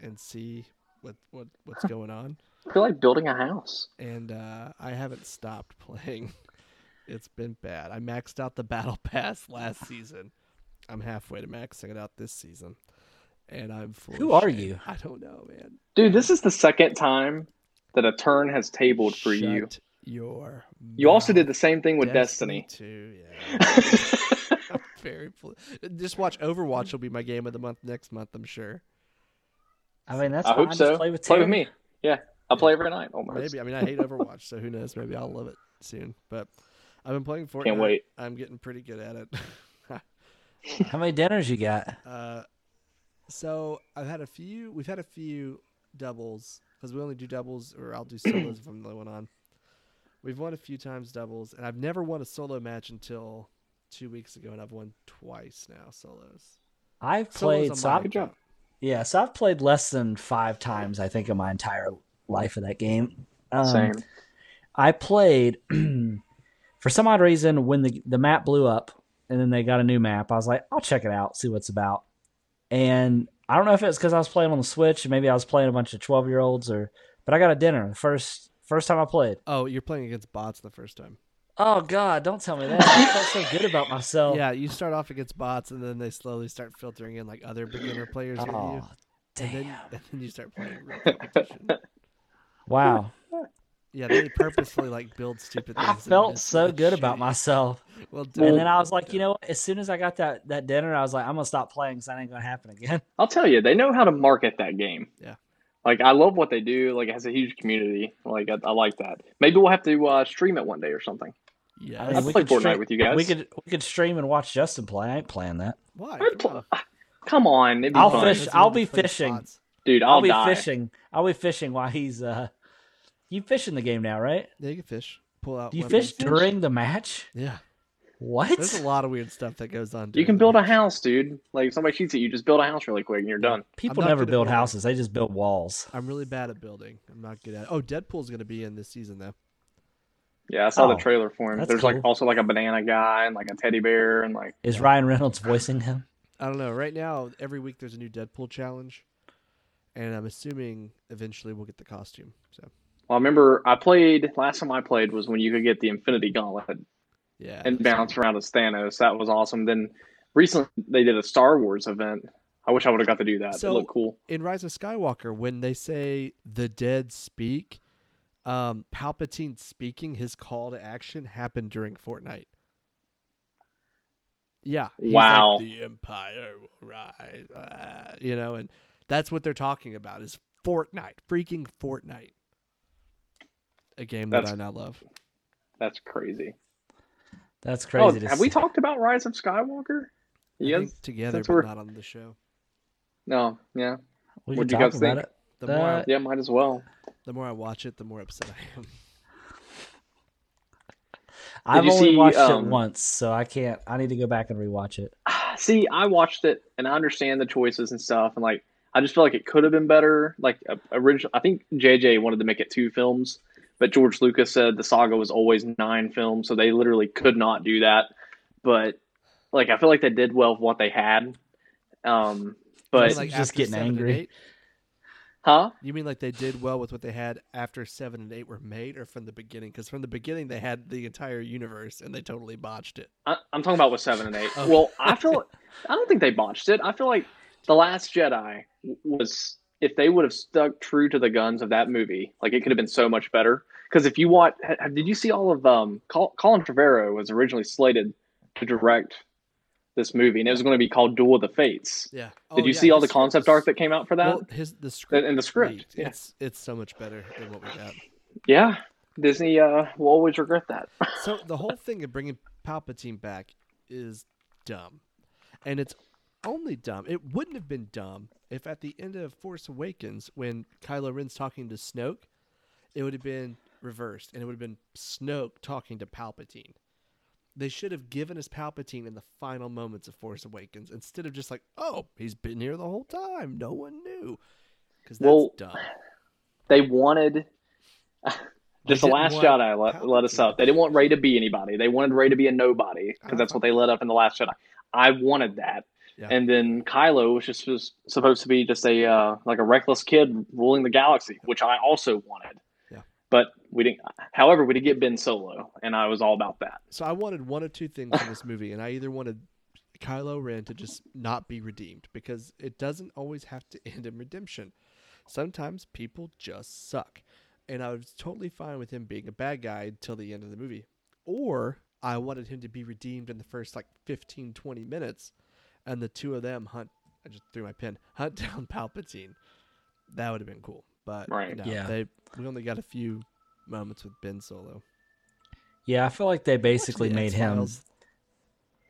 and 0.00 0.18
see 0.18 0.66
what 1.00 1.16
what 1.30 1.48
what's 1.64 1.84
going 1.88 2.10
on? 2.10 2.36
I 2.68 2.72
feel 2.72 2.82
like 2.82 3.00
building 3.00 3.28
a 3.28 3.34
house. 3.34 3.88
And 3.98 4.32
uh, 4.32 4.72
I 4.80 4.90
haven't 4.90 5.26
stopped 5.26 5.78
playing. 5.78 6.32
It's 7.06 7.28
been 7.28 7.56
bad. 7.62 7.90
I 7.92 8.00
maxed 8.00 8.40
out 8.40 8.56
the 8.56 8.64
battle 8.64 8.98
pass 9.02 9.48
last 9.48 9.86
season. 9.86 10.32
I'm 10.88 11.00
halfway 11.00 11.40
to 11.40 11.46
maxing 11.48 11.90
it 11.90 11.96
out 11.96 12.12
this 12.16 12.32
season, 12.32 12.76
and 13.48 13.72
I'm 13.72 13.92
full. 13.92 14.14
of 14.14 14.20
Who 14.20 14.32
are 14.32 14.50
shame. 14.50 14.58
you? 14.58 14.80
I 14.86 14.94
don't 14.96 15.20
know, 15.20 15.46
man. 15.48 15.72
Dude, 15.94 16.12
this 16.12 16.30
is 16.30 16.40
the 16.40 16.50
second 16.50 16.94
time 16.94 17.46
that 17.94 18.04
a 18.04 18.12
turn 18.12 18.48
has 18.50 18.70
tabled 18.70 19.16
for 19.16 19.32
you. 19.32 19.68
Your. 20.04 20.64
You 20.96 21.10
also 21.10 21.32
did 21.32 21.46
the 21.46 21.54
same 21.54 21.82
thing 21.82 21.98
with 21.98 22.12
Destiny. 22.12 22.66
too. 22.68 23.14
Yeah. 23.50 24.56
I'm 24.70 24.80
very. 25.02 25.30
Pl- 25.30 25.54
just 25.96 26.18
watch 26.18 26.38
Overwatch. 26.38 26.92
Will 26.92 26.98
be 27.00 27.08
my 27.08 27.22
game 27.22 27.46
of 27.46 27.52
the 27.52 27.58
month 27.58 27.78
next 27.82 28.12
month. 28.12 28.30
I'm 28.34 28.44
sure. 28.44 28.82
I 30.08 30.16
mean, 30.16 30.30
that's 30.32 30.46
I 30.46 30.52
hope 30.54 30.68
Just 30.68 30.78
so. 30.78 30.96
Play 30.96 31.10
with, 31.10 31.24
Play 31.24 31.38
with 31.40 31.48
me. 31.48 31.66
Yeah, 32.02 32.18
I'll 32.48 32.56
play 32.56 32.72
every 32.72 32.90
night 32.90 33.08
almost. 33.12 33.38
Maybe. 33.38 33.58
I 33.58 33.64
mean, 33.64 33.74
I 33.74 33.80
hate 33.80 33.98
Overwatch, 33.98 34.42
so 34.42 34.58
who 34.58 34.70
knows? 34.70 34.94
Maybe 34.96 35.16
I'll 35.16 35.32
love 35.32 35.48
it 35.48 35.56
soon. 35.80 36.14
But 36.30 36.46
I've 37.04 37.12
been 37.12 37.24
playing 37.24 37.48
Fortnite. 37.48 37.64
Can't 37.64 37.80
wait. 37.80 38.04
I'm 38.16 38.36
getting 38.36 38.58
pretty 38.58 38.82
good 38.82 39.00
at 39.00 39.16
it. 39.16 39.28
How 40.88 40.98
many 40.98 41.12
dinners 41.12 41.48
you 41.50 41.56
got? 41.56 41.96
Uh, 42.06 42.42
so 43.28 43.80
I've 43.94 44.06
had 44.06 44.20
a 44.20 44.26
few. 44.26 44.72
We've 44.72 44.86
had 44.86 44.98
a 44.98 45.04
few 45.04 45.60
doubles 45.96 46.60
because 46.76 46.92
we 46.94 47.00
only 47.00 47.14
do 47.14 47.26
doubles, 47.26 47.74
or 47.78 47.94
I'll 47.94 48.04
do 48.04 48.18
solos 48.18 48.58
if 48.60 48.66
I'm 48.66 48.82
the 48.82 48.94
one 48.94 49.08
on. 49.08 49.28
We've 50.22 50.38
won 50.38 50.54
a 50.54 50.58
few 50.58 50.76
times 50.78 51.12
doubles, 51.12 51.52
and 51.54 51.64
I've 51.66 51.76
never 51.76 52.02
won 52.02 52.20
a 52.20 52.24
solo 52.24 52.58
match 52.60 52.90
until 52.90 53.48
two 53.90 54.10
weeks 54.10 54.36
ago, 54.36 54.50
and 54.52 54.60
I've 54.60 54.72
won 54.72 54.92
twice 55.06 55.66
now 55.70 55.90
solos. 55.90 56.58
I've 57.00 57.32
Solos 57.32 57.54
played. 57.56 57.70
on 57.70 57.76
So 57.76 57.90
I've, 57.90 58.02
Good 58.02 58.12
job. 58.12 58.32
yeah, 58.80 59.02
so 59.02 59.22
I've 59.22 59.34
played 59.34 59.60
less 59.60 59.90
than 59.90 60.16
five 60.16 60.58
times. 60.58 60.98
I 60.98 61.08
think 61.08 61.28
in 61.28 61.36
my 61.36 61.50
entire 61.50 61.88
life 62.28 62.56
of 62.56 62.64
that 62.64 62.78
game. 62.78 63.26
Um, 63.52 63.66
Same. 63.66 63.92
I 64.74 64.92
played 64.92 65.58
for 66.80 66.88
some 66.90 67.06
odd 67.06 67.20
reason 67.20 67.66
when 67.66 67.82
the 67.82 68.02
the 68.06 68.18
map 68.18 68.44
blew 68.44 68.66
up 68.66 69.02
and 69.28 69.40
then 69.40 69.50
they 69.50 69.62
got 69.62 69.80
a 69.80 69.84
new 69.84 70.00
map. 70.00 70.32
I 70.32 70.36
was 70.36 70.46
like, 70.46 70.64
I'll 70.72 70.80
check 70.80 71.04
it 71.04 71.10
out, 71.10 71.36
see 71.36 71.48
what 71.48 71.58
it's 71.58 71.68
about. 71.68 72.02
And 72.70 73.28
I 73.48 73.56
don't 73.56 73.64
know 73.64 73.74
if 73.74 73.82
it's 73.82 73.96
because 73.98 74.12
I 74.12 74.18
was 74.18 74.28
playing 74.28 74.50
on 74.52 74.58
the 74.58 74.64
Switch, 74.64 75.06
maybe 75.08 75.28
I 75.28 75.34
was 75.34 75.44
playing 75.44 75.68
a 75.68 75.72
bunch 75.72 75.94
of 75.94 76.00
twelve 76.00 76.28
year 76.28 76.40
olds, 76.40 76.70
or 76.70 76.90
but 77.24 77.34
I 77.34 77.38
got 77.38 77.50
a 77.50 77.54
dinner 77.56 77.88
the 77.88 77.94
first 77.94 78.50
first 78.64 78.88
time 78.88 78.98
I 78.98 79.04
played. 79.04 79.38
Oh, 79.46 79.66
you're 79.66 79.82
playing 79.82 80.06
against 80.06 80.32
bots 80.32 80.60
the 80.60 80.70
first 80.70 80.96
time. 80.96 81.18
Oh 81.58 81.80
God, 81.80 82.22
don't 82.22 82.40
tell 82.42 82.56
me 82.56 82.66
that. 82.66 82.82
I 82.86 83.06
felt 83.06 83.26
so 83.26 83.58
good 83.58 83.64
about 83.64 83.88
myself. 83.88 84.36
Yeah, 84.36 84.50
you 84.50 84.68
start 84.68 84.92
off 84.92 85.10
against 85.10 85.38
bots, 85.38 85.70
and 85.70 85.82
then 85.82 85.98
they 85.98 86.10
slowly 86.10 86.48
start 86.48 86.72
filtering 86.78 87.16
in 87.16 87.26
like 87.26 87.42
other 87.44 87.66
beginner 87.66 88.06
players 88.06 88.38
with 88.38 88.48
you, 88.48 88.54
Oh, 88.54 88.74
and 88.76 88.84
damn. 89.34 89.52
then 89.52 89.78
and 89.92 90.00
then 90.12 90.20
you 90.20 90.28
start 90.28 90.54
playing 90.54 90.78
real 90.84 91.00
competition. 91.04 91.68
Wow. 92.68 93.12
Yeah, 93.96 94.08
they 94.08 94.28
purposefully 94.28 94.88
like 94.90 95.16
build 95.16 95.40
stupid 95.40 95.76
things. 95.76 95.88
I 95.88 95.94
felt 95.94 96.38
so 96.38 96.66
the 96.66 96.72
good 96.74 96.92
about 96.92 97.18
myself. 97.18 97.82
Well, 98.10 98.24
And 98.24 98.32
done. 98.34 98.56
then 98.56 98.66
I 98.66 98.78
was 98.78 98.92
like, 98.92 99.14
you 99.14 99.18
know? 99.18 99.36
As 99.48 99.58
soon 99.58 99.78
as 99.78 99.88
I 99.88 99.96
got 99.96 100.16
that, 100.16 100.46
that 100.48 100.66
dinner, 100.66 100.94
I 100.94 101.00
was 101.00 101.14
like, 101.14 101.24
I'm 101.26 101.34
going 101.34 101.44
to 101.44 101.48
stop 101.48 101.72
playing 101.72 101.94
because 101.96 102.06
that 102.06 102.18
ain't 102.18 102.28
going 102.30 102.42
to 102.42 102.46
happen 102.46 102.72
again. 102.72 103.00
I'll 103.18 103.26
tell 103.26 103.46
you, 103.46 103.62
they 103.62 103.74
know 103.74 103.94
how 103.94 104.04
to 104.04 104.12
market 104.12 104.56
that 104.58 104.76
game. 104.76 105.08
Yeah. 105.18 105.36
Like 105.84 106.02
I 106.02 106.10
love 106.10 106.36
what 106.36 106.50
they 106.50 106.60
do. 106.60 106.94
Like 106.94 107.08
it 107.08 107.12
has 107.14 107.24
a 107.26 107.30
huge 107.32 107.56
community. 107.56 108.14
Like 108.24 108.50
I, 108.50 108.58
I 108.64 108.72
like 108.72 108.96
that. 108.98 109.22
Maybe 109.40 109.56
we'll 109.56 109.70
have 109.70 109.82
to 109.84 110.06
uh, 110.08 110.24
stream 110.26 110.58
it 110.58 110.66
one 110.66 110.80
day 110.80 110.88
or 110.88 111.00
something. 111.00 111.32
yeah, 111.80 112.02
I 112.02 112.08
mean, 112.08 112.16
I'd 112.16 112.24
we 112.26 112.32
play 112.32 112.42
Fortnite 112.44 112.58
stream- 112.60 112.78
with 112.80 112.90
you 112.90 112.98
guys. 112.98 113.16
We 113.16 113.24
could 113.24 113.46
we 113.64 113.70
could 113.70 113.82
stream 113.82 114.18
and 114.18 114.28
watch 114.28 114.52
Justin 114.52 114.84
play. 114.84 115.08
I 115.08 115.16
ain't 115.18 115.28
playing 115.28 115.58
that. 115.58 115.78
why? 115.94 116.18
I'd 116.20 116.38
Come 116.38 116.38
pl- 116.38 116.64
on. 116.72 116.80
Come 117.26 117.46
on, 117.46 117.78
it'd 117.84 117.94
be 117.94 117.98
I'll 118.00 118.10
fun. 118.10 118.34
fish- 118.34 118.48
I'll 118.52 118.70
be 118.70 118.84
fishing. 118.84 119.34
bots. 119.36 119.60
Dude, 119.84 120.02
I'll, 120.02 120.14
I'll 120.14 120.22
be 120.22 120.28
die. 120.28 120.54
fishing. 120.54 120.90
I'll 121.12 121.24
be 121.26 121.32
fishing 121.32 121.72
while 121.72 121.88
he's 121.88 122.20
uh. 122.22 122.48
You 123.28 123.42
fish 123.42 123.68
in 123.68 123.74
the 123.74 123.82
game 123.82 124.02
now, 124.02 124.20
right? 124.20 124.48
Yeah, 124.60 124.70
you 124.70 124.76
can 124.76 124.84
fish. 124.84 125.20
Pull 125.42 125.58
out. 125.58 125.72
Do 125.72 125.78
you 125.78 125.84
weapons. 125.84 126.10
fish 126.10 126.16
during 126.26 126.60
the 126.60 126.70
match? 126.70 127.26
Yeah. 127.34 127.58
What? 128.18 128.48
There's 128.56 128.78
a 128.80 128.82
lot 128.82 129.04
of 129.04 129.10
weird 129.10 129.30
stuff 129.30 129.56
that 129.56 129.68
goes 129.68 129.94
on. 129.94 130.12
You 130.14 130.24
can 130.24 130.38
build 130.38 130.56
a 130.56 130.62
house, 130.62 131.00
dude. 131.00 131.38
Like 131.52 131.68
if 131.68 131.74
somebody 131.74 131.94
shoots 131.94 132.14
at 132.14 132.20
you, 132.20 132.30
just 132.30 132.46
build 132.46 132.60
a 132.60 132.64
house 132.64 132.88
really 132.88 133.02
quick 133.02 133.18
and 133.20 133.28
you're 133.28 133.38
done. 133.38 133.62
People 133.76 134.04
never 134.04 134.24
build 134.24 134.48
houses; 134.48 134.84
they 134.84 134.94
just 134.94 135.12
build 135.12 135.34
walls. 135.34 135.86
I'm 135.92 136.06
really 136.06 136.24
bad 136.24 136.48
at 136.48 136.60
building. 136.60 136.98
I'm 137.12 137.20
not 137.20 137.42
good 137.42 137.54
at. 137.54 137.64
it. 137.64 137.68
Oh, 137.70 137.80
Deadpool's 137.82 138.30
gonna 138.30 138.44
be 138.46 138.64
in 138.64 138.74
this 138.74 138.88
season 138.88 139.18
though. 139.18 139.34
Yeah, 140.48 140.66
I 140.66 140.68
saw 140.70 140.84
Oh, 140.86 140.88
the 140.88 140.94
trailer 141.02 141.28
for 141.28 141.52
him. 141.52 141.58
that's 141.58 141.68
There's 141.68 141.82
like 141.82 141.96
also 142.04 142.24
like 142.24 142.38
a 142.38 142.42
banana 142.44 142.82
guy 142.82 143.26
and 143.26 143.34
like 143.34 143.50
a 143.50 143.56
teddy 143.56 143.80
bear 143.80 144.22
and 144.22 144.32
like 144.32 144.54
Is 144.62 144.80
Ryan 144.80 145.04
Reynolds 145.04 145.38
voicing 145.40 145.80
him? 145.80 146.04
I 146.40 146.46
don't 146.46 146.58
know. 146.58 146.70
Right 146.70 146.94
now, 146.94 147.30
every 147.40 147.58
week 147.60 147.78
there's 147.78 147.94
a 147.94 147.98
new 147.98 148.08
Deadpool 148.08 148.48
challenge, 148.48 149.04
and 149.94 150.14
I'm 150.14 150.24
assuming 150.24 150.92
eventually 151.10 151.52
we'll 151.52 151.66
get 151.66 151.76
the 151.78 151.84
costume. 151.84 152.32
So 152.50 152.68
well, 153.08 153.16
I 153.16 153.18
remember 153.18 153.62
I 153.64 153.76
played 153.76 154.30
last 154.36 154.60
time 154.60 154.72
I 154.72 154.80
played 154.80 155.12
was 155.12 155.28
when 155.28 155.40
you 155.40 155.52
could 155.52 155.62
get 155.62 155.80
the 155.80 155.88
Infinity 155.88 156.30
Gauntlet 156.30 156.78
yeah. 157.38 157.62
and 157.64 157.82
bounce 157.82 158.16
around 158.16 158.36
as 158.36 158.50
Thanos. 158.50 158.98
That 158.98 159.16
was 159.18 159.28
awesome. 159.28 159.64
Then 159.64 159.90
recently 160.34 160.68
they 160.88 161.04
did 161.04 161.16
a 161.16 161.22
Star 161.22 161.58
Wars 161.58 161.86
event. 161.86 162.28
I 162.66 162.72
wish 162.72 162.84
I 162.84 162.90
would 162.90 163.00
have 163.00 163.06
got 163.06 163.18
to 163.18 163.24
do 163.24 163.38
that. 163.40 163.56
So- 163.56 163.70
it 163.70 163.74
looked 163.74 163.88
cool. 163.90 164.18
in 164.28 164.42
Rise 164.42 164.64
of 164.64 164.72
Skywalker, 164.72 165.34
when 165.34 165.60
they 165.60 165.72
say 165.72 166.32
the 166.44 166.68
dead 166.68 167.12
speak, 167.12 167.80
um, 168.44 168.84
Palpatine 168.94 169.58
speaking, 169.58 170.16
his 170.16 170.34
call 170.34 170.72
to 170.72 170.84
action 170.84 171.26
happened 171.26 171.70
during 171.70 171.94
Fortnite. 171.94 172.46
Yeah. 174.62 174.88
he's 175.00 175.12
like, 175.12 175.38
Wow. 175.38 175.58
the 175.60 175.82
Empire 175.82 176.54
will 176.60 176.88
rise. 176.88 177.46
ah," 177.54 178.14
you 178.20 178.34
know, 178.34 178.56
and 178.56 178.70
that's 179.06 179.30
what 179.30 179.44
they're 179.44 179.54
talking 179.54 179.94
about 179.94 180.22
is 180.22 180.38
Fortnite, 180.64 181.18
freaking 181.28 181.66
Fortnite. 181.80 182.32
A 183.98 184.04
game 184.04 184.30
that 184.30 184.46
I 184.48 184.54
now 184.54 184.70
love. 184.70 185.02
That's 185.78 185.98
crazy. 186.00 186.54
That's 187.62 187.86
Oh, 187.86 187.88
crazy. 187.88 188.20
to 188.20 188.28
have 188.28 188.40
we 188.40 188.50
talked 188.50 188.78
about 188.78 189.00
Rise 189.00 189.26
of 189.26 189.32
Skywalker? 189.32 190.06
Yes. 190.58 190.92
together, 191.00 191.40
but 191.42 191.48
we're- 191.48 191.66
not 191.66 191.78
on 191.78 191.88
the 191.88 192.02
show. 192.02 192.36
No. 193.26 193.58
Yeah. 193.74 193.96
We 194.46 194.56
What'd 194.56 194.70
can 194.70 194.80
you 194.80 194.86
guys 194.90 194.98
think? 195.00 195.18
it. 195.18 195.32
The 195.60 195.66
more, 195.68 195.86
I, 195.86 196.04
Yeah. 196.06 196.18
Might 196.18 196.38
as 196.38 196.50
well. 196.50 196.82
the 197.24 197.32
more 197.32 197.46
I 197.46 197.52
watch 197.52 197.86
it, 197.86 197.96
the 197.96 198.04
more 198.04 198.20
upset 198.20 198.50
I 198.50 198.78
am. 198.78 198.84
I've 201.66 201.84
only 201.84 202.10
see, 202.12 202.16
watched 202.16 202.36
um, 202.36 202.66
it 202.66 202.68
once, 202.68 203.02
so 203.02 203.32
I 203.32 203.44
can't. 203.44 203.80
I 203.86 203.96
need 203.96 204.10
to 204.10 204.16
go 204.16 204.26
back 204.26 204.50
and 204.50 204.58
rewatch 204.58 204.98
it. 204.98 205.12
See, 205.58 205.88
I 205.90 206.06
watched 206.06 206.44
it 206.44 206.62
and 206.78 206.86
I 206.86 206.92
understand 206.92 207.40
the 207.40 207.46
choices 207.46 207.90
and 207.90 208.00
stuff, 208.00 208.34
and 208.36 208.42
like 208.42 208.64
I 208.94 209.00
just 209.00 209.14
feel 209.14 209.24
like 209.24 209.34
it 209.34 209.46
could 209.46 209.64
have 209.64 209.72
been 209.72 209.86
better. 209.88 210.36
Like 210.38 210.58
uh, 210.68 210.76
original, 210.92 211.30
I 211.34 211.40
think 211.40 211.64
JJ 211.72 212.20
wanted 212.22 212.38
to 212.38 212.44
make 212.44 212.60
it 212.60 212.70
two 212.70 212.90
films, 212.90 213.40
but 213.78 213.92
George 213.92 214.20
Lucas 214.20 214.50
said 214.52 214.76
the 214.76 214.84
saga 214.84 215.16
was 215.16 215.30
always 215.30 215.64
nine 215.78 216.10
films, 216.10 216.48
so 216.48 216.54
they 216.54 216.72
literally 216.72 217.06
could 217.06 217.36
not 217.36 217.64
do 217.64 217.80
that. 217.80 218.06
But 218.62 218.98
like 219.52 219.68
I 219.70 219.78
feel 219.78 219.88
like 219.88 220.00
they 220.00 220.10
did 220.10 220.34
well 220.34 220.52
with 220.52 220.60
what 220.60 220.78
they 220.78 220.88
had. 220.88 221.36
Um, 222.04 222.56
but 222.90 223.16
like- 223.16 223.30
just 223.30 223.54
getting 223.54 223.74
angry. 223.74 224.28
huh? 225.42 225.70
You 225.82 225.92
mean 225.92 226.04
like 226.04 226.20
they 226.20 226.30
did 226.30 226.60
well 226.62 226.78
with 226.78 226.92
what 226.92 227.02
they 227.02 227.12
had 227.12 227.40
after 227.54 227.84
seven 227.84 228.20
and 228.22 228.32
eight 228.32 228.48
were 228.48 228.60
made, 228.60 228.96
or 228.96 229.04
from 229.06 229.24
the 229.26 229.32
beginning? 229.32 229.70
Because 229.70 229.88
from 229.88 230.02
the 230.02 230.08
beginning 230.08 230.48
they 230.48 230.60
had 230.60 230.88
the 230.88 231.06
entire 231.06 231.40
universe 231.40 232.00
and 232.00 232.14
they 232.14 232.22
totally 232.22 232.56
botched 232.56 232.98
it. 232.98 233.10
I, 233.26 233.36
I'm 233.52 233.62
talking 233.62 233.76
about 233.76 233.92
with 233.92 234.00
seven 234.00 234.26
and 234.26 234.36
eight. 234.36 234.50
Okay. 234.56 234.70
Well, 234.70 234.90
I 234.98 235.16
feel 235.16 235.44
I 235.88 235.94
don't 235.94 236.08
think 236.08 236.20
they 236.20 236.30
botched 236.30 236.68
it. 236.68 236.80
I 236.82 236.92
feel 236.92 237.06
like 237.08 237.26
the 237.66 237.74
Last 237.74 238.14
Jedi 238.14 238.64
was 239.04 239.56
if 239.80 239.96
they 239.96 240.08
would 240.08 240.24
have 240.24 240.32
stuck 240.32 240.80
true 240.80 241.08
to 241.08 241.18
the 241.18 241.30
guns 241.30 241.62
of 241.62 241.70
that 241.70 241.88
movie, 241.88 242.32
like 242.42 242.52
it 242.52 242.62
could 242.62 242.72
have 242.72 242.76
been 242.76 242.86
so 242.88 243.08
much 243.08 243.30
better. 243.32 243.64
Because 243.90 244.06
if 244.06 244.18
you 244.18 244.28
want, 244.28 244.54
did 244.94 245.06
you 245.06 245.14
see 245.14 245.30
all 245.30 245.52
of 245.52 245.64
um, 245.64 246.00
Col- 246.08 246.34
Colin 246.36 246.62
Trevorrow 246.62 247.14
was 247.14 247.30
originally 247.30 247.64
slated 247.64 248.12
to 248.56 248.66
direct 248.66 249.14
this 249.96 250.14
movie, 250.14 250.40
and 250.40 250.48
it 250.48 250.52
was 250.52 250.62
going 250.62 250.74
to 250.74 250.78
be 250.78 250.88
called 250.88 251.16
Duel 251.16 251.36
of 251.36 251.40
the 251.40 251.48
Fates. 251.48 252.08
Yeah. 252.12 252.30
Did 252.54 252.66
you 252.66 252.72
see 252.72 252.90
all 252.90 253.00
the 253.00 253.08
concept 253.08 253.48
art 253.48 253.64
that 253.64 253.74
came 253.74 253.92
out 253.92 254.06
for 254.06 254.16
that? 254.16 254.26
Well, 254.26 254.46
his 254.50 254.74
the 254.74 254.90
script 254.90 255.26
and 255.26 255.36
the 255.36 255.42
script, 255.42 255.86
yeah. 255.96 256.08
It's 256.08 256.34
it's 256.38 256.58
so 256.58 256.76
much 256.76 256.96
better 256.98 257.24
than 257.38 257.50
what 257.50 257.62
we 257.62 257.68
got. 257.68 257.94
yeah, 258.46 258.76
Disney 259.18 259.58
uh, 259.58 259.86
will 259.96 260.08
always 260.08 260.38
regret 260.38 260.64
that. 260.68 260.88
So 261.22 261.38
the 261.46 261.56
whole 261.56 261.76
thing 261.76 262.04
of 262.04 262.12
bringing 262.12 262.38
Palpatine 262.66 263.20
back 263.20 263.54
is 263.88 264.26
dumb, 264.64 265.00
and 265.64 265.80
it's 265.80 265.94
only 266.46 266.76
dumb. 266.76 267.04
It 267.08 267.34
wouldn't 267.34 267.56
have 267.56 267.68
been 267.68 267.88
dumb 267.92 268.28
if 268.50 268.66
at 268.66 268.80
the 268.80 268.94
end 268.98 269.16
of 269.16 269.34
Force 269.34 269.68
Awakens, 269.68 270.30
when 270.34 270.64
Kylo 270.82 271.14
Ren's 271.14 271.34
talking 271.34 271.68
to 271.68 271.74
Snoke, 271.74 272.24
it 272.94 273.02
would 273.02 273.12
have 273.12 273.22
been 273.22 273.56
reversed, 273.82 274.32
and 274.32 274.42
it 274.42 274.46
would 274.46 274.52
have 274.52 274.58
been 274.60 274.78
Snoke 274.96 275.52
talking 275.60 275.98
to 275.98 276.06
Palpatine. 276.06 276.74
They 277.56 277.68
should 277.68 277.92
have 277.92 278.10
given 278.10 278.36
us 278.38 278.48
Palpatine 278.48 279.06
in 279.06 279.14
the 279.14 279.22
final 279.40 279.68
moments 279.68 280.08
of 280.08 280.14
Force 280.14 280.44
Awakens 280.44 280.90
instead 280.90 281.26
of 281.26 281.32
just 281.32 281.50
like, 281.50 281.62
oh, 281.78 282.06
he's 282.16 282.34
been 282.34 282.60
here 282.60 282.76
the 282.76 282.84
whole 282.84 283.04
time. 283.04 283.56
No 283.58 283.72
one 283.72 284.02
knew. 284.04 284.38
Because 285.02 285.18
that's 285.18 285.26
Well, 285.26 285.52
dumb. 285.56 285.76
they 286.68 286.82
wanted 286.82 287.46
just 288.86 289.00
the 289.00 289.06
last 289.06 289.36
Jedi 289.36 289.78
let, 289.78 290.06
let 290.06 290.24
us 290.24 290.38
up. 290.38 290.58
They 290.58 290.66
didn't 290.66 290.76
want 290.78 290.94
Rey 290.94 291.08
to 291.08 291.16
be 291.16 291.36
anybody. 291.36 291.76
They 291.76 291.88
wanted 291.88 292.12
Rey 292.14 292.28
to 292.28 292.36
be 292.36 292.46
a 292.46 292.52
nobody 292.52 293.14
because 293.22 293.38
that's 293.38 293.54
what 293.54 293.62
they 293.62 293.70
let 293.70 293.88
up 293.88 294.02
in 294.02 294.08
the 294.08 294.14
last 294.14 294.38
Jedi. 294.38 294.52
I 294.92 295.12
wanted 295.12 295.56
that, 295.56 295.84
Yeah. 296.18 296.28
and 296.30 296.48
then 296.48 296.82
Kylo 296.82 297.34
was 297.34 297.44
just 297.44 297.66
was 297.66 297.92
supposed 298.08 298.42
to 298.42 298.48
be 298.48 298.64
just 298.64 298.86
a 298.86 299.04
uh, 299.04 299.36
like 299.44 299.58
a 299.58 299.62
reckless 299.62 300.02
kid 300.02 300.46
ruling 300.52 300.82
the 300.82 300.90
galaxy, 300.90 301.38
which 301.44 301.62
I 301.62 301.76
also 301.78 302.22
wanted. 302.24 302.58
Yeah. 302.90 303.00
But 303.28 303.48
we 303.70 303.84
didn't. 303.84 304.00
However, 304.32 304.64
we 304.64 304.72
did 304.74 304.84
get 304.84 304.98
Ben 304.98 305.16
Solo, 305.16 305.72
and 305.82 305.94
I 305.94 306.06
was 306.06 306.22
all 306.22 306.34
about 306.34 306.58
that. 306.60 306.80
So 306.90 307.04
I 307.04 307.12
wanted 307.12 307.46
one 307.46 307.62
of 307.62 307.72
two 307.72 307.88
things 307.88 308.18
from 308.18 308.28
this 308.28 308.44
movie, 308.44 308.72
and 308.72 308.80
I 308.80 308.90
either 308.92 309.10
wanted 309.10 309.40
Kylo 309.98 310.42
Ren 310.42 310.64
to 310.64 310.74
just 310.74 311.02
not 311.14 311.48
be 311.48 311.60
redeemed 311.60 312.08
because 312.12 312.52
it 312.58 312.78
doesn't 312.78 313.12
always 313.14 313.44
have 313.44 313.68
to 313.70 313.80
end 313.86 314.06
in 314.06 314.16
redemption. 314.16 314.72
Sometimes 315.28 315.86
people 315.92 316.30
just 316.38 316.88
suck, 316.88 317.22
and 317.68 317.82
I 317.82 317.90
was 317.90 318.14
totally 318.16 318.48
fine 318.48 318.78
with 318.78 318.90
him 318.90 319.04
being 319.04 319.28
a 319.28 319.32
bad 319.32 319.60
guy 319.60 319.84
until 319.84 320.16
the 320.16 320.32
end 320.32 320.44
of 320.44 320.50
the 320.50 320.56
movie. 320.56 320.86
Or 321.24 321.78
I 322.02 322.18
wanted 322.18 322.48
him 322.48 322.60
to 322.60 322.68
be 322.68 322.84
redeemed 322.84 323.28
in 323.28 323.38
the 323.38 323.44
first 323.44 323.74
like 323.74 323.86
15, 324.04 324.52
20 324.54 324.84
minutes, 324.84 325.32
and 325.86 326.02
the 326.02 326.08
two 326.08 326.34
of 326.34 326.42
them 326.42 326.66
hunt. 326.66 326.90
I 327.24 327.28
just 327.28 327.42
threw 327.52 327.62
my 327.64 327.72
pen. 327.72 327.98
Hunt 328.14 328.36
down 328.36 328.66
Palpatine. 328.66 329.34
That 330.14 330.30
would 330.30 330.40
have 330.40 330.48
been 330.48 330.60
cool, 330.62 330.84
but 331.04 331.28
Right. 331.30 331.56
no, 331.56 331.64
Yeah. 331.64 331.86
they 331.86 332.06
we 332.38 332.46
only 332.46 332.62
got 332.62 332.78
a 332.78 332.82
few 332.82 333.22
moments 333.68 334.04
with 334.04 334.12
Ben 334.22 334.40
Solo. 334.40 334.82
Yeah, 335.86 336.06
I 336.06 336.08
feel 336.08 336.26
like 336.26 336.44
they 336.44 336.56
basically 336.56 337.08
the 337.08 337.14
made 337.14 337.32
him. 337.32 337.62
X-Files. 337.62 337.82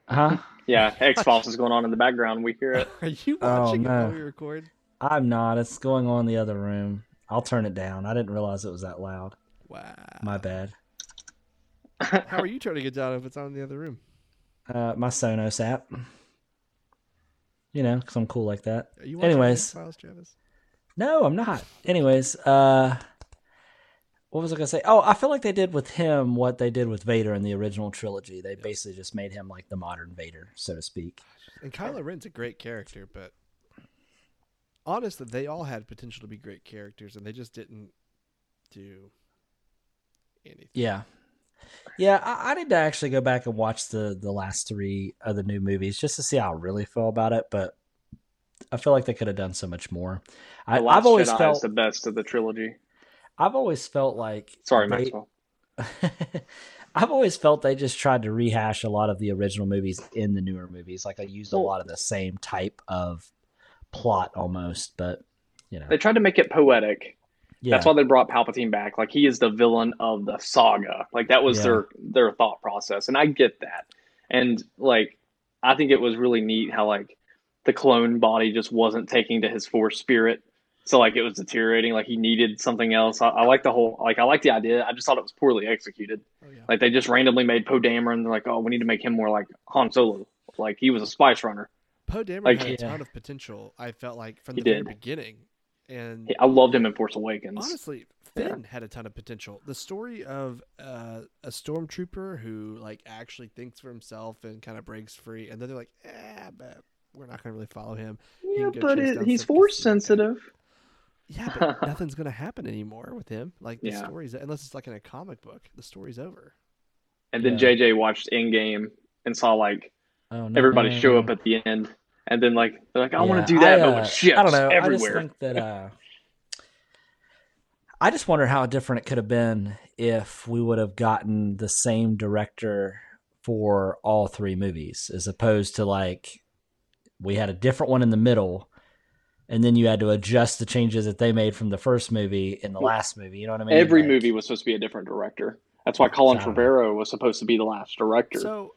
Huh? 0.08 0.36
Yeah, 0.66 0.94
X 1.00 1.22
Files 1.22 1.46
is 1.46 1.56
going 1.56 1.72
on 1.72 1.84
in 1.84 1.90
the 1.90 1.96
background. 1.96 2.44
We 2.44 2.54
hear 2.58 2.72
it. 2.72 2.88
Are 3.02 3.08
you 3.08 3.38
Oh, 3.40 3.60
watching 3.64 3.84
it 3.84 3.88
while 3.88 4.10
we 4.10 4.20
record? 4.20 4.68
I'm 5.00 5.28
not. 5.28 5.58
It's 5.58 5.78
going 5.78 6.06
on 6.06 6.20
in 6.20 6.26
the 6.26 6.36
other 6.38 6.58
room. 6.58 7.04
I'll 7.28 7.42
turn 7.42 7.66
it 7.66 7.74
down. 7.74 8.06
I 8.06 8.14
didn't 8.14 8.30
realize 8.30 8.64
it 8.64 8.70
was 8.70 8.82
that 8.82 9.00
loud. 9.00 9.34
Wow. 9.68 9.94
My 10.22 10.38
bad. 10.38 10.72
How 12.00 12.38
are 12.38 12.46
you 12.46 12.58
turning 12.58 12.84
it 12.86 12.94
down 12.94 13.14
if 13.14 13.24
it's 13.24 13.36
on 13.36 13.46
in 13.46 13.52
the 13.54 13.62
other 13.62 13.78
room? 13.78 13.98
Uh, 14.72 14.94
my 14.96 15.08
Sonos 15.08 15.64
app. 15.64 15.86
You 17.76 17.82
know, 17.82 17.96
because 17.96 18.16
I'm 18.16 18.26
cool 18.26 18.46
like 18.46 18.62
that. 18.62 18.92
Anyways, 19.04 19.72
files, 19.72 19.98
Travis? 19.98 20.34
No, 20.96 21.24
I'm 21.24 21.36
not. 21.36 21.62
Anyways, 21.84 22.34
uh, 22.36 22.96
what 24.30 24.40
was 24.40 24.50
I 24.50 24.56
gonna 24.56 24.66
say? 24.66 24.80
Oh, 24.86 25.02
I 25.02 25.12
feel 25.12 25.28
like 25.28 25.42
they 25.42 25.52
did 25.52 25.74
with 25.74 25.90
him 25.90 26.36
what 26.36 26.56
they 26.56 26.70
did 26.70 26.88
with 26.88 27.02
Vader 27.02 27.34
in 27.34 27.42
the 27.42 27.52
original 27.52 27.90
trilogy. 27.90 28.40
They 28.40 28.54
basically 28.54 28.96
just 28.96 29.14
made 29.14 29.32
him 29.32 29.46
like 29.46 29.68
the 29.68 29.76
modern 29.76 30.14
Vader, 30.16 30.52
so 30.54 30.74
to 30.74 30.80
speak. 30.80 31.20
And 31.62 31.70
Kylo 31.70 32.02
Ren's 32.02 32.24
a 32.24 32.30
great 32.30 32.58
character, 32.58 33.06
but 33.12 33.34
honestly, 34.86 35.26
they 35.30 35.46
all 35.46 35.64
had 35.64 35.86
potential 35.86 36.22
to 36.22 36.26
be 36.26 36.38
great 36.38 36.64
characters, 36.64 37.14
and 37.14 37.26
they 37.26 37.32
just 37.32 37.52
didn't 37.52 37.90
do 38.70 39.10
anything. 40.46 40.70
Yeah, 40.72 41.02
yeah. 41.98 42.20
I, 42.22 42.52
I 42.52 42.54
need 42.54 42.70
to 42.70 42.76
actually 42.76 43.10
go 43.10 43.20
back 43.20 43.46
and 43.46 43.54
watch 43.54 43.88
the 43.88 44.16
the 44.20 44.32
last 44.32 44.68
three 44.68 45.14
of 45.20 45.36
the 45.36 45.42
new 45.42 45.60
movies 45.60 45.98
just 45.98 46.16
to 46.16 46.22
see 46.22 46.36
how 46.36 46.52
I 46.52 46.56
really 46.56 46.84
feel 46.84 47.08
about 47.08 47.32
it. 47.32 47.44
But 47.50 47.76
I 48.72 48.76
feel 48.76 48.92
like 48.92 49.04
they 49.04 49.14
could 49.14 49.26
have 49.26 49.36
done 49.36 49.54
so 49.54 49.66
much 49.66 49.90
more. 49.92 50.22
I, 50.66 50.78
I've 50.78 51.06
always 51.06 51.28
Jedi 51.28 51.38
felt 51.38 51.62
the 51.62 51.68
best 51.68 52.06
of 52.06 52.14
the 52.14 52.22
trilogy. 52.22 52.76
I've 53.38 53.54
always 53.54 53.86
felt 53.86 54.16
like 54.16 54.56
Sorry, 54.64 54.88
they- 54.88 54.96
Maxwell. 54.96 55.28
I've 56.94 57.10
always 57.10 57.36
felt 57.36 57.60
they 57.60 57.74
just 57.74 57.98
tried 57.98 58.22
to 58.22 58.32
rehash 58.32 58.82
a 58.82 58.88
lot 58.88 59.10
of 59.10 59.18
the 59.18 59.30
original 59.30 59.66
movies 59.66 60.00
in 60.14 60.32
the 60.32 60.40
newer 60.40 60.66
movies. 60.66 61.04
Like 61.04 61.20
I 61.20 61.24
used 61.24 61.52
a 61.52 61.58
lot 61.58 61.82
of 61.82 61.86
the 61.86 61.96
same 61.96 62.38
type 62.38 62.80
of 62.88 63.30
plot 63.92 64.32
almost, 64.34 64.94
but 64.96 65.20
you 65.68 65.78
know, 65.78 65.86
They 65.90 65.98
tried 65.98 66.14
to 66.14 66.20
make 66.20 66.38
it 66.38 66.50
poetic. 66.50 67.15
Yeah, 67.66 67.76
That's 67.76 67.86
why 67.86 67.92
they 67.94 68.04
brought 68.04 68.28
Palpatine 68.28 68.70
back. 68.70 68.96
Like 68.98 69.10
he 69.10 69.26
is 69.26 69.38
the 69.38 69.50
villain 69.50 69.94
of 70.00 70.24
the 70.24 70.38
saga. 70.38 71.06
Like 71.12 71.28
that 71.28 71.42
was 71.42 71.58
Yeah. 71.58 71.62
their 71.64 71.86
their 71.98 72.32
thought 72.32 72.62
process, 72.62 73.08
and 73.08 73.16
I 73.16 73.26
get 73.26 73.60
that. 73.60 73.86
And 74.30 74.62
like, 74.78 75.18
I 75.62 75.74
think 75.74 75.90
it 75.90 76.00
was 76.00 76.16
really 76.16 76.40
neat 76.40 76.72
how 76.72 76.86
like 76.86 77.16
the 77.64 77.72
clone 77.72 78.18
body 78.20 78.52
just 78.52 78.70
wasn't 78.72 79.08
taking 79.08 79.42
to 79.42 79.48
his 79.48 79.66
force 79.66 79.98
spirit. 79.98 80.42
so 80.84 80.98
like 81.00 81.16
it 81.16 81.22
was 81.22 81.34
deteriorating. 81.34 81.92
Like 81.92 82.06
he 82.06 82.16
needed 82.16 82.60
something 82.60 82.94
else. 82.94 83.20
I, 83.20 83.28
I 83.28 83.44
like 83.44 83.62
the 83.64 83.72
whole 83.72 83.98
like 84.00 84.18
I 84.20 84.22
like 84.24 84.42
the 84.42 84.50
idea. 84.52 84.84
I 84.84 84.92
just 84.92 85.04
thought 85.06 85.18
it 85.18 85.22
was 85.22 85.32
poorly 85.32 85.66
executed. 85.66 86.20
Oh 86.44 86.50
yeah. 86.50 86.60
Like 86.68 86.78
they 86.80 86.90
just 86.90 87.08
randomly 87.08 87.42
made 87.44 87.66
Poe 87.66 87.80
Dameron. 87.80 88.22
They're 88.22 88.30
like, 88.30 88.46
oh, 88.46 88.60
we 88.60 88.70
need 88.70 88.78
to 88.78 88.84
make 88.84 89.04
him 89.04 89.12
more 89.14 89.28
like 89.30 89.46
Han 89.66 89.90
Solo. 89.90 90.26
Like 90.58 90.78
he 90.78 90.90
was 90.90 91.02
a 91.02 91.06
spice 91.06 91.42
runner. 91.42 91.68
Poe 92.06 92.22
Dameron 92.22 92.44
like- 92.44 92.58
had 92.62 92.70
a 92.70 92.76
ton 92.76 93.00
of 93.00 93.12
potential. 93.12 93.74
I 93.76 93.90
felt 93.90 94.16
like 94.16 94.40
from 94.44 94.54
He 94.54 94.62
the 94.62 94.70
very 94.70 94.82
beginning, 94.84 95.36
and 95.88 96.34
I 96.38 96.46
loved 96.46 96.74
him 96.74 96.86
in 96.86 96.92
Force 96.94 97.16
Awakens. 97.16 97.58
honestly, 97.62 98.06
Yeah. 98.36 98.48
Finn 98.48 98.64
had 98.64 98.82
a 98.82 98.88
ton 98.88 99.06
of 99.06 99.14
potential. 99.14 99.62
The 99.66 99.74
story 99.74 100.24
of 100.24 100.62
uh, 100.78 101.22
a 101.42 101.48
stormtrooper 101.48 102.38
who 102.40 102.76
like 102.80 103.00
actually 103.06 103.48
thinks 103.48 103.80
for 103.80 103.88
himself 103.88 104.44
and 104.44 104.60
kind 104.60 104.76
of 104.78 104.84
breaks 104.84 105.14
free, 105.14 105.48
and 105.48 105.60
then 105.60 105.68
they're 105.68 105.76
like, 105.78 105.90
"Eh, 106.04 106.50
but 106.56 106.78
we're 107.14 107.26
not 107.26 107.42
going 107.42 107.52
to 107.52 107.56
really 107.56 107.66
follow 107.66 107.94
him." 107.94 108.18
yeah, 108.44 108.70
but 108.80 108.98
it, 108.98 109.22
he's 109.22 109.42
force 109.44 109.78
sensitive. 109.78 110.50
Yeah, 111.28 111.48
but 111.58 111.82
nothing's 111.82 112.14
going 112.14 112.26
to 112.26 112.30
happen 112.30 112.66
anymore 112.66 113.12
with 113.14 113.28
him. 113.28 113.52
Like 113.60 113.80
the 113.80 113.88
Yeah. 113.90 114.04
story's 114.04 114.34
unless 114.34 114.64
it's 114.66 114.74
like 114.74 114.86
in 114.86 114.92
a 114.92 115.00
comic 115.00 115.40
book, 115.40 115.68
the 115.74 115.82
story's 115.82 116.18
over. 116.18 116.54
And 117.32 117.44
then 117.44 117.58
Yeah. 117.58 117.70
JJ 117.74 117.96
watched 117.96 118.28
Endgame 118.32 118.86
and 119.24 119.36
saw 119.36 119.54
like 119.54 119.92
Oh, 120.30 120.48
no, 120.48 120.58
everybody 120.58 120.88
no, 120.90 120.94
no, 120.96 121.00
show 121.00 121.18
up 121.18 121.30
at 121.30 121.42
the 121.42 121.64
end, 121.66 121.88
and 122.26 122.42
then 122.42 122.54
like 122.54 122.74
they're 122.92 123.02
like, 123.02 123.14
I 123.14 123.18
Yeah, 123.18 123.22
want 123.30 123.46
to 123.46 123.52
do 123.54 123.60
that, 123.60 123.80
I, 123.80 123.84
but 123.84 123.88
uh, 123.96 124.00
with 124.00 124.10
ships 124.10 124.38
I 124.38 124.42
don't 124.42 124.52
know. 124.52 124.68
I 124.68 124.74
just 124.74 124.84
everywhere. 124.84 125.12
think 125.20 125.38
that. 125.40 125.56
Uh, 125.56 125.88
I 128.00 128.10
just 128.10 128.28
wonder 128.28 128.46
how 128.46 128.66
different 128.66 129.02
it 129.02 129.08
could 129.08 129.16
have 129.18 129.28
been 129.28 129.76
if 129.96 130.46
we 130.46 130.60
would 130.60 130.78
have 130.78 130.96
gotten 130.96 131.56
the 131.56 131.68
same 131.68 132.16
director 132.16 133.00
for 133.42 133.98
all 134.02 134.26
three 134.26 134.54
movies, 134.54 135.10
as 135.14 135.26
opposed 135.26 135.76
to 135.76 135.84
like 135.84 136.42
we 137.20 137.36
had 137.36 137.48
a 137.48 137.54
different 137.54 137.90
one 137.90 138.02
in 138.02 138.10
the 138.10 138.16
middle, 138.18 138.68
and 139.48 139.64
then 139.64 139.76
you 139.76 139.86
had 139.86 140.00
to 140.00 140.10
adjust 140.10 140.58
the 140.58 140.66
changes 140.66 141.06
that 141.06 141.16
they 141.18 141.32
made 141.32 141.56
from 141.56 141.70
the 141.70 141.78
first 141.78 142.12
movie 142.12 142.58
in 142.62 142.74
the 142.74 142.80
last 142.80 143.16
movie. 143.16 143.38
You 143.38 143.46
know 143.46 143.54
what 143.54 143.62
I 143.62 143.64
mean? 143.64 143.76
Every 143.78 144.02
Like- 144.02 144.08
movie 144.10 144.32
was 144.32 144.44
supposed 144.46 144.62
to 144.62 144.66
be 144.66 144.74
a 144.74 144.78
different 144.78 145.08
director. 145.08 145.58
That's 145.86 145.98
why 145.98 146.08
Colin 146.10 146.38
So- 146.40 146.52
Trevorrow 146.52 146.94
was 146.94 147.08
supposed 147.08 147.38
to 147.38 147.46
be 147.46 147.56
the 147.56 147.64
last 147.64 147.96
director. 147.96 148.40
So 148.40 148.74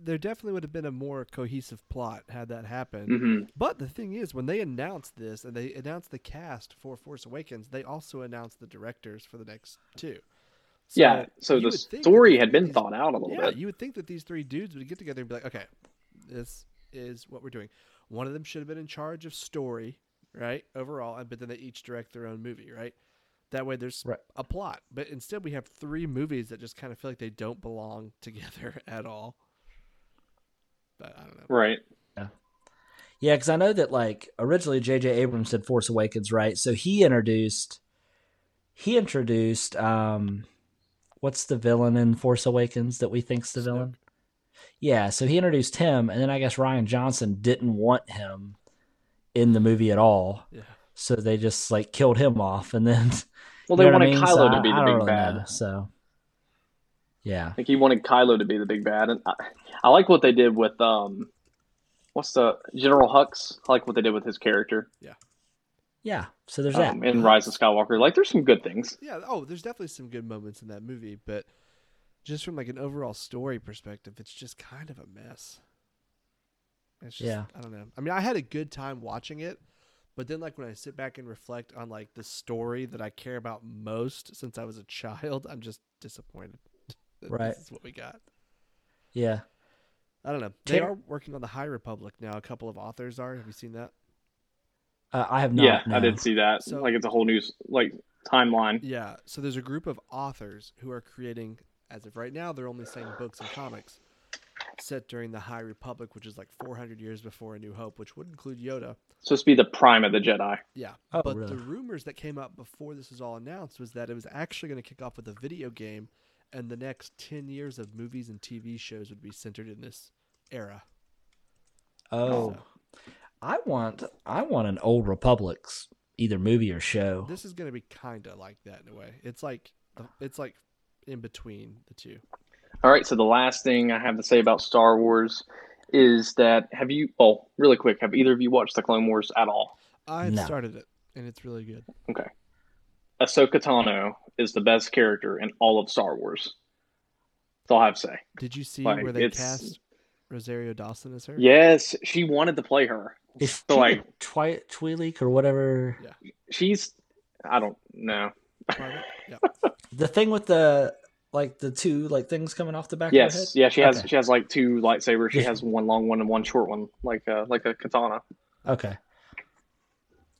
there 0.00 0.18
definitely 0.18 0.52
would 0.52 0.64
have 0.64 0.72
been 0.72 0.84
a 0.84 0.90
more 0.92 1.24
cohesive 1.24 1.86
plot 1.88 2.24
had 2.28 2.48
that 2.48 2.66
happened. 2.66 3.08
hmm 3.08 3.40
But 3.56 3.78
the 3.78 3.88
thing 3.88 4.12
is, 4.12 4.34
when 4.34 4.46
they 4.46 4.60
announced 4.60 5.16
this 5.16 5.44
and 5.44 5.56
they 5.56 5.72
announced 5.72 6.10
the 6.10 6.18
cast 6.18 6.74
for 6.74 6.96
Force 6.96 7.24
Awakens, 7.26 7.68
they 7.68 7.82
also 7.82 8.20
announced 8.22 8.60
the 8.60 8.66
directors 8.66 9.24
for 9.24 9.38
the 9.38 9.44
next 9.44 9.78
two. 9.96 10.18
So 10.88 11.00
yeah, 11.00 11.26
so 11.40 11.58
the 11.58 11.72
story 11.72 12.38
had 12.38 12.52
been 12.52 12.66
these- 12.66 12.74
thought 12.74 12.92
out 12.92 13.14
a 13.14 13.18
little 13.18 13.34
Yeah, 13.34 13.46
bit. 13.46 13.56
you 13.56 13.66
would 13.66 13.78
think 13.78 13.94
that 13.94 14.06
these 14.06 14.22
three 14.24 14.42
dudes 14.44 14.74
would 14.76 14.88
get 14.88 14.98
together 14.98 15.22
and 15.22 15.28
be 15.28 15.34
like, 15.36 15.46
okay, 15.46 15.64
this 16.28 16.66
is 16.92 17.26
what 17.28 17.42
we're 17.42 17.50
doing. 17.50 17.70
One 18.08 18.26
of 18.26 18.34
them 18.34 18.44
should 18.44 18.60
have 18.60 18.68
been 18.68 18.76
in 18.78 18.86
charge 18.86 19.24
of 19.24 19.32
story, 19.34 19.98
right? 20.34 20.64
Overall, 20.74 21.16
and 21.16 21.30
but 21.30 21.38
then 21.40 21.48
they 21.48 21.56
each 21.56 21.82
direct 21.82 22.12
their 22.12 22.26
own 22.26 22.42
movie, 22.42 22.70
right? 22.70 22.94
That 23.52 23.64
way 23.64 23.76
there's 23.76 24.02
Right. 24.04 24.18
a 24.36 24.44
plot. 24.44 24.82
But 24.90 25.08
instead 25.08 25.44
we 25.44 25.52
have 25.52 25.66
three 25.66 26.06
movies 26.06 26.50
that 26.50 26.60
just 26.60 26.76
kind 26.76 26.92
of 26.92 26.98
feel 26.98 27.10
like 27.10 27.18
they 27.18 27.30
don't 27.30 27.60
belong 27.60 28.12
together 28.20 28.80
at 28.86 29.06
all. 29.06 29.36
But 31.02 31.16
I 31.18 31.20
don't 31.22 31.36
know. 31.38 31.44
Right. 31.48 31.78
Yeah, 32.16 32.26
Yeah, 33.20 33.34
because 33.34 33.48
I 33.48 33.56
know 33.56 33.72
that 33.72 33.90
like 33.92 34.28
originally 34.38 34.78
J.J. 34.80 35.10
Abrams 35.10 35.50
did 35.50 35.66
Force 35.66 35.88
Awakens, 35.88 36.30
right? 36.32 36.56
So 36.56 36.72
he 36.72 37.02
introduced, 37.02 37.80
he 38.72 38.96
introduced, 38.96 39.74
um, 39.76 40.44
what's 41.20 41.44
the 41.44 41.56
villain 41.56 41.96
in 41.96 42.14
Force 42.14 42.46
Awakens 42.46 42.98
that 42.98 43.10
we 43.10 43.20
think's 43.20 43.52
the 43.52 43.60
Snoke. 43.60 43.64
villain? 43.64 43.96
Yeah, 44.80 45.10
so 45.10 45.26
he 45.26 45.38
introduced 45.38 45.76
him, 45.76 46.08
and 46.10 46.20
then 46.20 46.30
I 46.30 46.38
guess 46.38 46.56
Rian 46.56 46.84
Johnson 46.84 47.38
didn't 47.40 47.74
want 47.74 48.08
him 48.10 48.56
in 49.34 49.52
the 49.52 49.60
movie 49.60 49.90
at 49.92 49.98
all, 49.98 50.44
Yeah. 50.52 50.62
so 50.94 51.16
they 51.16 51.36
just 51.36 51.70
like 51.70 51.92
killed 51.92 52.18
him 52.18 52.40
off, 52.40 52.74
and 52.74 52.86
then 52.86 53.10
Well, 53.68 53.76
they 53.76 53.84
know 53.84 53.92
what 53.92 54.02
I 54.02 54.06
wanted 54.06 54.14
mean? 54.16 54.24
Kylo 54.24 54.34
So 54.36 54.48
to 54.48 54.56
I- 54.56 54.60
be 54.60 54.68
the 54.70 54.74
don't 54.76 54.84
big 54.86 54.94
really 54.94 55.06
bad. 55.06 55.34
know, 55.36 55.44
so 55.46 55.88
yeah, 57.22 57.48
I 57.48 57.52
think 57.52 57.68
he 57.68 57.76
wanted 57.76 58.02
Kylo 58.02 58.38
to 58.38 58.44
be 58.44 58.58
the 58.58 58.66
big 58.66 58.84
bad, 58.84 59.08
and 59.10 59.20
I, 59.26 59.34
I 59.84 59.88
like 59.90 60.08
what 60.08 60.22
they 60.22 60.32
did 60.32 60.54
with 60.54 60.80
um, 60.80 61.28
what's 62.12 62.32
the 62.32 62.58
General 62.74 63.08
Hux? 63.12 63.58
I 63.68 63.72
like 63.72 63.86
what 63.86 63.96
they 63.96 64.02
did 64.02 64.12
with 64.14 64.24
his 64.24 64.38
character 64.38 64.88
yeah. 65.00 65.14
Yeah. 66.02 66.26
So 66.48 66.62
there's 66.62 66.74
that. 66.74 66.90
um, 66.90 67.04
in 67.04 67.22
Rise 67.22 67.46
of 67.46 67.54
Skywalker. 67.54 67.98
Like, 67.98 68.14
there's 68.14 68.28
some 68.28 68.42
good 68.42 68.62
things. 68.62 68.98
Yeah. 69.00 69.20
Oh, 69.26 69.44
there's 69.44 69.62
definitely 69.62 69.88
some 69.88 70.08
good 70.08 70.28
moments 70.28 70.60
in 70.62 70.68
that 70.68 70.82
movie, 70.82 71.16
but 71.24 71.46
just 72.24 72.44
from 72.44 72.56
like 72.56 72.68
an 72.68 72.78
overall 72.78 73.14
story 73.14 73.58
perspective, 73.58 74.14
it's 74.18 74.32
just 74.32 74.58
kind 74.58 74.90
of 74.90 74.98
a 74.98 75.06
mess. 75.06 75.60
It's 77.02 77.16
just, 77.16 77.28
Yeah. 77.28 77.44
I 77.56 77.60
don't 77.60 77.72
know. 77.72 77.84
I 77.96 78.00
mean, 78.00 78.12
I 78.12 78.20
had 78.20 78.36
a 78.36 78.42
good 78.42 78.70
time 78.70 79.00
watching 79.00 79.40
it, 79.40 79.60
but 80.16 80.26
then 80.28 80.40
like 80.40 80.58
when 80.58 80.68
I 80.68 80.74
sit 80.74 80.96
back 80.96 81.18
and 81.18 81.28
reflect 81.28 81.72
on 81.76 81.88
like 81.88 82.14
the 82.14 82.24
story 82.24 82.84
that 82.86 83.00
I 83.00 83.10
care 83.10 83.36
about 83.36 83.62
most 83.64 84.36
since 84.36 84.58
I 84.58 84.64
was 84.64 84.78
a 84.78 84.84
child, 84.84 85.46
I'm 85.48 85.60
just 85.60 85.80
disappointed. 86.00 86.58
That 87.22 87.30
Right. 87.30 87.54
This 87.54 87.58
is 87.64 87.72
what 87.72 87.82
we 87.82 87.92
got. 87.92 88.20
Yeah, 89.12 89.40
I 90.24 90.32
don't 90.32 90.40
know. 90.40 90.52
They 90.66 90.78
Ter- 90.78 90.84
are 90.90 90.98
working 91.06 91.34
on 91.34 91.40
the 91.40 91.46
High 91.48 91.64
Republic 91.64 92.14
now. 92.20 92.32
A 92.36 92.40
couple 92.40 92.68
of 92.68 92.76
authors 92.78 93.18
are. 93.18 93.36
Have 93.36 93.46
you 93.46 93.52
seen 93.52 93.72
that? 93.72 93.90
uh, 95.12 95.26
I 95.30 95.40
have 95.40 95.52
not. 95.52 95.64
yeah, 95.64 95.82
no. 95.86 95.96
I 95.96 96.00
did 96.00 96.18
see 96.20 96.34
that. 96.34 96.62
So- 96.62 96.80
like, 96.80 96.94
it's 96.94 97.04
a 97.06 97.10
whole 97.10 97.24
new 97.24 97.40
like 97.68 97.92
timeline. 98.30 98.80
Yeah. 98.82 99.16
So 99.26 99.40
there's 99.40 99.56
a 99.56 99.62
group 99.62 99.86
of 99.86 100.00
authors 100.10 100.72
who 100.78 100.90
are 100.90 101.00
creating, 101.00 101.58
as 101.90 102.06
of 102.06 102.16
right 102.16 102.32
now, 102.32 102.52
they're 102.52 102.68
only 102.68 102.86
saying 102.86 103.06
books 103.18 103.40
and 103.40 103.48
comics 103.50 104.00
set 104.80 105.08
during 105.08 105.32
the 105.32 105.40
High 105.40 105.60
Republic, 105.60 106.14
which 106.14 106.24
is 106.26 106.38
like 106.38 106.48
400 106.64 107.00
years 107.00 107.20
before 107.20 107.56
A 107.56 107.58
New 107.58 107.74
Hope, 107.74 107.98
which 107.98 108.16
would 108.16 108.28
include 108.28 108.58
Yoda. 108.60 108.96
supposed 109.22 109.42
to 109.42 109.46
be 109.46 109.54
the 109.54 109.64
prime 109.64 110.04
of 110.04 110.12
the 110.12 110.20
Jedi. 110.20 110.56
Yeah. 110.74 110.92
Oh, 111.12 111.20
but 111.22 111.36
really? 111.36 111.48
the 111.54 111.60
rumors 111.62 112.04
that 112.04 112.14
came 112.14 112.38
out 112.38 112.56
before 112.56 112.94
this 112.94 113.10
was 113.10 113.20
all 113.20 113.36
announced 113.36 113.78
was 113.80 113.92
that 113.92 114.08
it 114.08 114.14
was 114.14 114.26
actually 114.30 114.68
going 114.70 114.80
to 114.82 114.88
kick 114.88 115.02
off 115.02 115.16
with 115.16 115.26
a 115.28 115.34
video 115.40 115.68
game, 115.68 116.08
and 116.52 116.68
the 116.68 116.76
next 116.76 117.16
10 117.18 117.48
years 117.48 117.78
of 117.78 117.94
movies 117.94 118.28
and 118.28 118.40
TV 118.40 118.78
shows 118.78 119.08
would 119.10 119.22
be 119.22 119.30
centered 119.32 119.68
in 119.68 119.80
this 119.80 120.10
era. 120.50 120.82
Oh, 122.10 122.52
So 122.52 122.56
I 123.40 123.58
want 123.66 124.04
I 124.26 124.42
want 124.42 124.68
an 124.68 124.78
old 124.80 125.08
Republic's 125.08 125.88
either 126.18 126.38
movie 126.38 126.70
or 126.72 126.80
show. 126.80 127.26
this 127.28 127.44
is 127.44 127.52
going 127.54 127.68
to 127.68 127.72
be 127.72 127.80
kind 127.90 128.26
of 128.26 128.38
like 128.38 128.58
that 128.66 128.82
in 128.86 128.92
a 128.92 128.94
way. 128.94 129.14
It's 129.22 129.42
like 129.42 129.72
it's 130.20 130.38
like 130.38 130.54
in 131.06 131.20
between 131.20 131.76
the 131.88 131.94
two. 131.94 132.18
All 132.84 132.90
right, 132.90 133.06
so 133.06 133.14
the 133.14 133.22
last 133.22 133.62
thing 133.64 133.92
I 133.92 133.98
have 133.98 134.16
to 134.16 134.22
say 134.22 134.38
about 134.40 134.60
Star 134.60 134.98
Wars 134.98 135.42
is 135.92 136.34
that 136.34 136.68
have 136.72 136.90
you? 136.90 137.08
Oh, 137.18 137.46
really 137.58 137.76
quick, 137.76 137.98
have 138.00 138.14
either 138.14 138.32
of 138.32 138.40
you 138.40 138.50
watched 138.50 138.74
the 138.76 138.82
Clone 138.82 139.06
Wars 139.06 139.30
at 139.36 139.48
all? 139.48 139.78
I've 140.06 140.32
No. 140.34 140.44
started 140.44 140.74
it, 140.76 140.84
and 141.14 141.26
it's 141.26 141.44
really 141.44 141.64
good. 141.64 141.84
Okay. 142.10 142.26
Ahsoka 143.20 143.54
Tano 143.62 144.14
is 144.38 144.52
the 144.52 144.60
best 144.60 144.92
character 144.92 145.38
in 145.38 145.50
all 145.58 145.80
of 145.80 145.90
Star 145.90 146.16
Wars. 146.16 146.54
That's 147.62 147.70
all 147.72 147.80
I 147.80 147.86
have 147.86 147.94
to 147.94 148.00
say. 148.00 148.18
Did 148.38 148.56
you 148.56 148.64
see 148.64 148.82
Like, 148.82 149.02
where 149.02 149.12
they 149.12 149.24
it's- 149.24 149.38
cast 149.40 149.80
Rosario 150.30 150.72
Dawson 150.72 151.14
as 151.14 151.26
her? 151.26 151.34
Yes, 151.38 151.94
she 152.02 152.24
wanted 152.24 152.56
to 152.56 152.62
play 152.62 152.86
her. 152.86 153.16
Is 153.38 153.62
So, 153.68 153.78
like- 153.78 154.02
Twi- 154.18 154.60
Twi'lek 154.70 155.22
or 155.22 155.30
whatever 155.30 155.96
Yeah. 156.02 156.30
She's, 156.50 156.94
I 157.44 157.60
don't 157.60 157.76
know. 157.94 158.30
Twilight? 158.70 159.04
Yeah. 159.28 159.38
the 159.92 160.08
thing 160.08 160.30
with 160.30 160.46
the 160.46 160.94
like 161.32 161.58
the 161.58 161.70
two 161.70 162.08
like 162.08 162.28
things 162.28 162.52
coming 162.52 162.74
off 162.74 162.88
the 162.88 162.96
back 162.96 163.08
of 163.12 163.14
her 163.16 163.22
head? 163.22 163.32
Yes, 163.32 163.56
yeah, 163.56 163.68
she 163.70 163.80
has. 163.80 163.98
Okay. 164.00 164.08
She 164.08 164.16
has 164.16 164.28
like 164.28 164.48
two 164.50 164.80
lightsabers. 164.82 165.30
She 165.32 165.42
has 165.42 165.62
one 165.62 165.86
long 165.86 166.06
one 166.08 166.20
and 166.20 166.28
one 166.28 166.44
short 166.44 166.68
one, 166.68 166.88
like 167.02 167.26
uh, 167.26 167.46
like 167.48 167.64
a 167.64 167.74
katana. 167.74 168.20
Okay. 168.66 168.96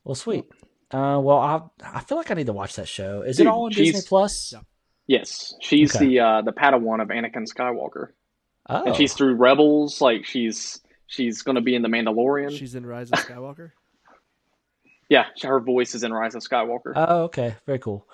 Well, 0.03 0.13
sweet. 0.15 0.45
Uh, 0.93 1.19
well, 1.19 1.39
I 1.39 1.61
I 1.83 2.01
feel 2.01 2.17
like 2.17 2.29
I 2.31 2.35
need 2.35 2.45
to 2.45 2.53
watch 2.53 2.75
that 2.75 2.87
show. 2.87 3.21
Is 3.23 3.37
Dude, 3.37 3.47
it 3.47 3.49
all 3.49 3.65
on 3.65 3.71
Disney 3.71 4.01
Plus? 4.07 4.53
Yes, 5.07 5.53
she's 5.59 5.95
Okay. 5.95 6.05
the 6.05 6.19
uh, 6.19 6.41
the 6.43 6.53
Padawan 6.53 7.01
of 7.01 7.09
Anakin 7.09 7.45
Skywalker, 7.51 8.09
Oh, 8.69 8.83
and 8.85 8.95
she's 8.95 9.13
through 9.13 9.35
Rebels. 9.35 9.99
Like 10.01 10.23
she's 10.25 10.79
she's 11.07 11.41
going 11.41 11.55
to 11.55 11.61
be 11.61 11.75
in 11.75 11.81
the 11.81 11.89
Mandalorian. 11.89 12.57
She's 12.57 12.75
in 12.75 12.85
Rise 12.85 13.11
of 13.11 13.19
Skywalker. 13.27 13.71
yeah, 15.09 15.25
her 15.41 15.59
voice 15.59 15.95
is 15.95 16.03
in 16.03 16.13
Rise 16.13 16.35
of 16.35 16.41
Skywalker. 16.43 16.93
Oh, 16.95 17.23
okay. 17.23 17.55
Very 17.65 17.79
cool. 17.79 18.07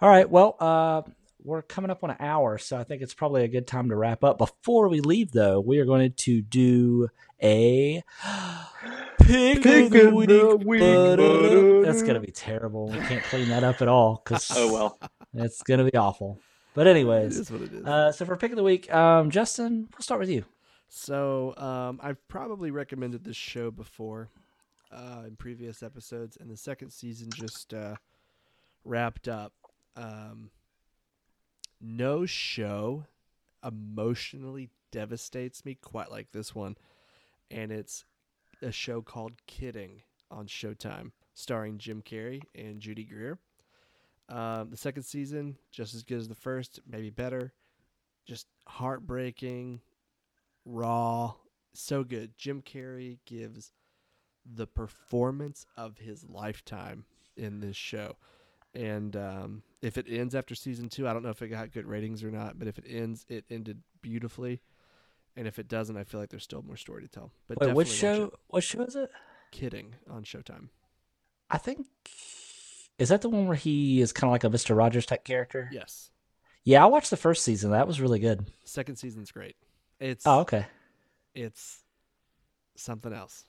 All 0.00 0.08
right. 0.08 0.28
Well, 0.30 0.56
uh, 0.60 1.02
we're 1.48 1.62
coming 1.62 1.90
up 1.90 2.04
on 2.04 2.10
an 2.10 2.18
hour, 2.20 2.58
so 2.58 2.76
I 2.76 2.84
think 2.84 3.00
it's 3.00 3.14
probably 3.14 3.42
a 3.42 3.48
good 3.48 3.66
time 3.66 3.88
to 3.88 3.96
wrap 3.96 4.22
up. 4.22 4.36
Before 4.36 4.88
we 4.88 5.00
leave, 5.00 5.32
though, 5.32 5.60
we 5.60 5.78
are 5.78 5.86
going 5.86 6.12
to 6.12 6.42
do 6.42 7.08
a 7.42 8.02
pick, 9.18 9.64
of 9.64 9.90
the 9.90 10.60
week. 10.62 10.80
Ba-da-da. 10.80 11.82
That's 11.82 12.02
gonna 12.02 12.20
be 12.20 12.32
terrible. 12.32 12.88
We 12.88 12.98
can't 12.98 13.24
clean 13.24 13.48
that 13.48 13.64
up 13.64 13.80
at 13.80 13.88
all 13.88 14.20
because 14.22 14.50
oh 14.54 14.72
well. 14.72 14.98
it's 15.32 15.62
gonna 15.62 15.84
be 15.84 15.96
awful. 15.96 16.38
But 16.74 16.86
anyways, 16.86 17.38
is 17.38 17.50
what 17.50 17.62
it 17.62 17.72
is. 17.72 17.84
uh, 17.84 18.12
so 18.12 18.26
for 18.26 18.36
pick 18.36 18.52
of 18.52 18.56
the 18.56 18.62
week, 18.62 18.92
um, 18.92 19.30
Justin, 19.30 19.88
we'll 19.92 20.02
start 20.02 20.20
with 20.20 20.30
you. 20.30 20.44
So 20.90 21.54
um, 21.56 21.98
I've 22.02 22.28
probably 22.28 22.70
recommended 22.70 23.24
this 23.24 23.36
show 23.36 23.70
before 23.70 24.28
uh, 24.92 25.22
in 25.26 25.36
previous 25.36 25.82
episodes, 25.82 26.36
and 26.38 26.50
the 26.50 26.56
second 26.58 26.90
season 26.90 27.30
just 27.34 27.72
uh, 27.72 27.96
wrapped 28.84 29.28
up. 29.28 29.54
Um, 29.96 30.50
no 31.80 32.26
show 32.26 33.06
emotionally 33.64 34.70
devastates 34.90 35.64
me 35.64 35.74
quite 35.74 36.10
like 36.10 36.32
this 36.32 36.54
one, 36.54 36.76
and 37.50 37.70
it's 37.72 38.04
a 38.62 38.72
show 38.72 39.02
called 39.02 39.32
Kidding 39.46 40.02
on 40.30 40.46
Showtime. 40.46 41.12
starring 41.34 41.78
Jim 41.78 42.02
Carrey 42.02 42.42
and 42.54 42.80
Judy 42.80 43.04
Greer. 43.04 43.38
Um, 44.28 44.70
the 44.70 44.76
second 44.76 45.04
season, 45.04 45.56
just 45.70 45.94
as 45.94 46.02
good 46.02 46.18
as 46.18 46.28
the 46.28 46.34
first, 46.34 46.80
maybe 46.86 47.10
better. 47.10 47.52
Just 48.26 48.46
heartbreaking, 48.66 49.80
raw, 50.64 51.34
so 51.72 52.02
good. 52.04 52.36
Jim 52.36 52.60
Carrey 52.60 53.18
gives 53.24 53.72
the 54.44 54.66
performance 54.66 55.64
of 55.76 55.98
his 55.98 56.24
lifetime 56.24 57.04
in 57.36 57.60
this 57.60 57.76
show. 57.76 58.16
And 58.74 59.16
um, 59.16 59.62
if 59.82 59.96
it 59.98 60.06
ends 60.08 60.34
after 60.34 60.54
season 60.54 60.88
two, 60.88 61.08
I 61.08 61.12
don't 61.12 61.22
know 61.22 61.30
if 61.30 61.42
it 61.42 61.48
got 61.48 61.72
good 61.72 61.86
ratings 61.86 62.22
or 62.22 62.30
not, 62.30 62.58
but 62.58 62.68
if 62.68 62.78
it 62.78 62.84
ends, 62.88 63.24
it 63.28 63.44
ended 63.50 63.80
beautifully. 64.02 64.60
And 65.36 65.46
if 65.46 65.58
it 65.58 65.68
doesn't, 65.68 65.96
I 65.96 66.04
feel 66.04 66.20
like 66.20 66.30
there's 66.30 66.44
still 66.44 66.62
more 66.62 66.76
story 66.76 67.02
to 67.02 67.08
tell. 67.08 67.30
But 67.46 67.60
Wait, 67.60 67.74
which 67.74 67.88
show? 67.88 68.32
What 68.48 68.64
show 68.64 68.82
is 68.82 68.96
it? 68.96 69.04
it. 69.04 69.10
Kidding 69.50 69.94
on 70.10 70.24
Showtime. 70.24 70.68
I 71.50 71.58
think 71.58 71.86
is 72.98 73.08
that 73.08 73.22
the 73.22 73.30
one 73.30 73.46
where 73.46 73.56
he 73.56 74.00
is 74.00 74.12
kind 74.12 74.28
of 74.28 74.32
like 74.32 74.44
a 74.44 74.50
Mister 74.50 74.74
Rogers 74.74 75.06
type 75.06 75.24
character. 75.24 75.70
Yes. 75.72 76.10
Yeah, 76.64 76.82
I 76.84 76.86
watched 76.86 77.10
the 77.10 77.16
first 77.16 77.44
season. 77.44 77.70
That 77.70 77.86
was 77.86 78.00
really 78.00 78.18
good. 78.18 78.50
Second 78.64 78.96
season's 78.96 79.30
great. 79.30 79.56
It's 80.00 80.26
Oh, 80.26 80.40
okay. 80.40 80.66
it's 81.34 81.82
something 82.76 83.12
else. 83.12 83.46